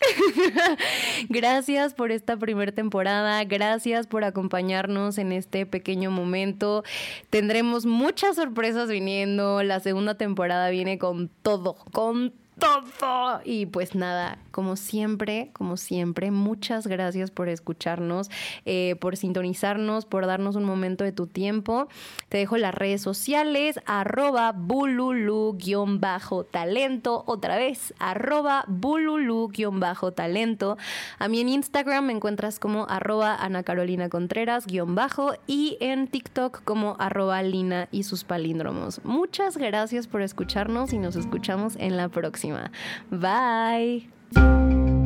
gracias 1.28 1.94
por 1.94 2.10
esta 2.10 2.36
primera 2.36 2.72
temporada, 2.72 3.42
gracias 3.44 4.06
por 4.06 4.24
acompañarnos 4.24 5.18
en 5.18 5.32
este 5.32 5.66
pequeño 5.66 6.10
momento. 6.10 6.82
Tendremos 7.30 7.86
muchas 7.86 8.36
sorpresas 8.36 8.88
viniendo, 8.88 9.62
la 9.62 9.80
segunda 9.80 10.16
temporada 10.16 10.70
viene 10.70 10.98
con 10.98 11.28
todo, 11.28 11.76
con 11.92 12.30
todo. 12.30 12.43
Y 13.44 13.66
pues 13.66 13.94
nada, 13.94 14.38
como 14.50 14.76
siempre, 14.76 15.50
como 15.52 15.76
siempre, 15.76 16.30
muchas 16.30 16.86
gracias 16.86 17.30
por 17.30 17.48
escucharnos, 17.48 18.30
eh, 18.64 18.96
por 19.00 19.16
sintonizarnos, 19.16 20.06
por 20.06 20.26
darnos 20.26 20.56
un 20.56 20.64
momento 20.64 21.04
de 21.04 21.12
tu 21.12 21.26
tiempo. 21.26 21.88
Te 22.28 22.38
dejo 22.38 22.56
las 22.56 22.74
redes 22.74 23.02
sociales, 23.02 23.78
arroba 23.86 24.52
bululu-talento, 24.52 27.24
otra 27.26 27.56
vez, 27.56 27.94
arroba 27.98 28.64
bululu-talento. 28.68 30.76
A 31.18 31.28
mí 31.28 31.40
en 31.40 31.48
Instagram 31.48 32.06
me 32.06 32.12
encuentras 32.12 32.58
como 32.58 32.86
arroba 32.88 33.36
Ana 33.36 33.62
Carolina 33.62 34.08
Contreras-bajo 34.08 35.34
y 35.46 35.76
en 35.80 36.08
TikTok 36.08 36.62
como 36.64 36.96
arroba 36.98 37.42
Lina 37.42 37.88
y 37.90 38.04
sus 38.04 38.24
palíndromos. 38.24 39.00
Muchas 39.04 39.56
gracias 39.56 40.06
por 40.06 40.22
escucharnos 40.22 40.92
y 40.92 40.98
nos 40.98 41.16
escuchamos 41.16 41.76
en 41.76 41.96
la 41.96 42.08
próxima. 42.44 42.70
Bye. 43.10 45.03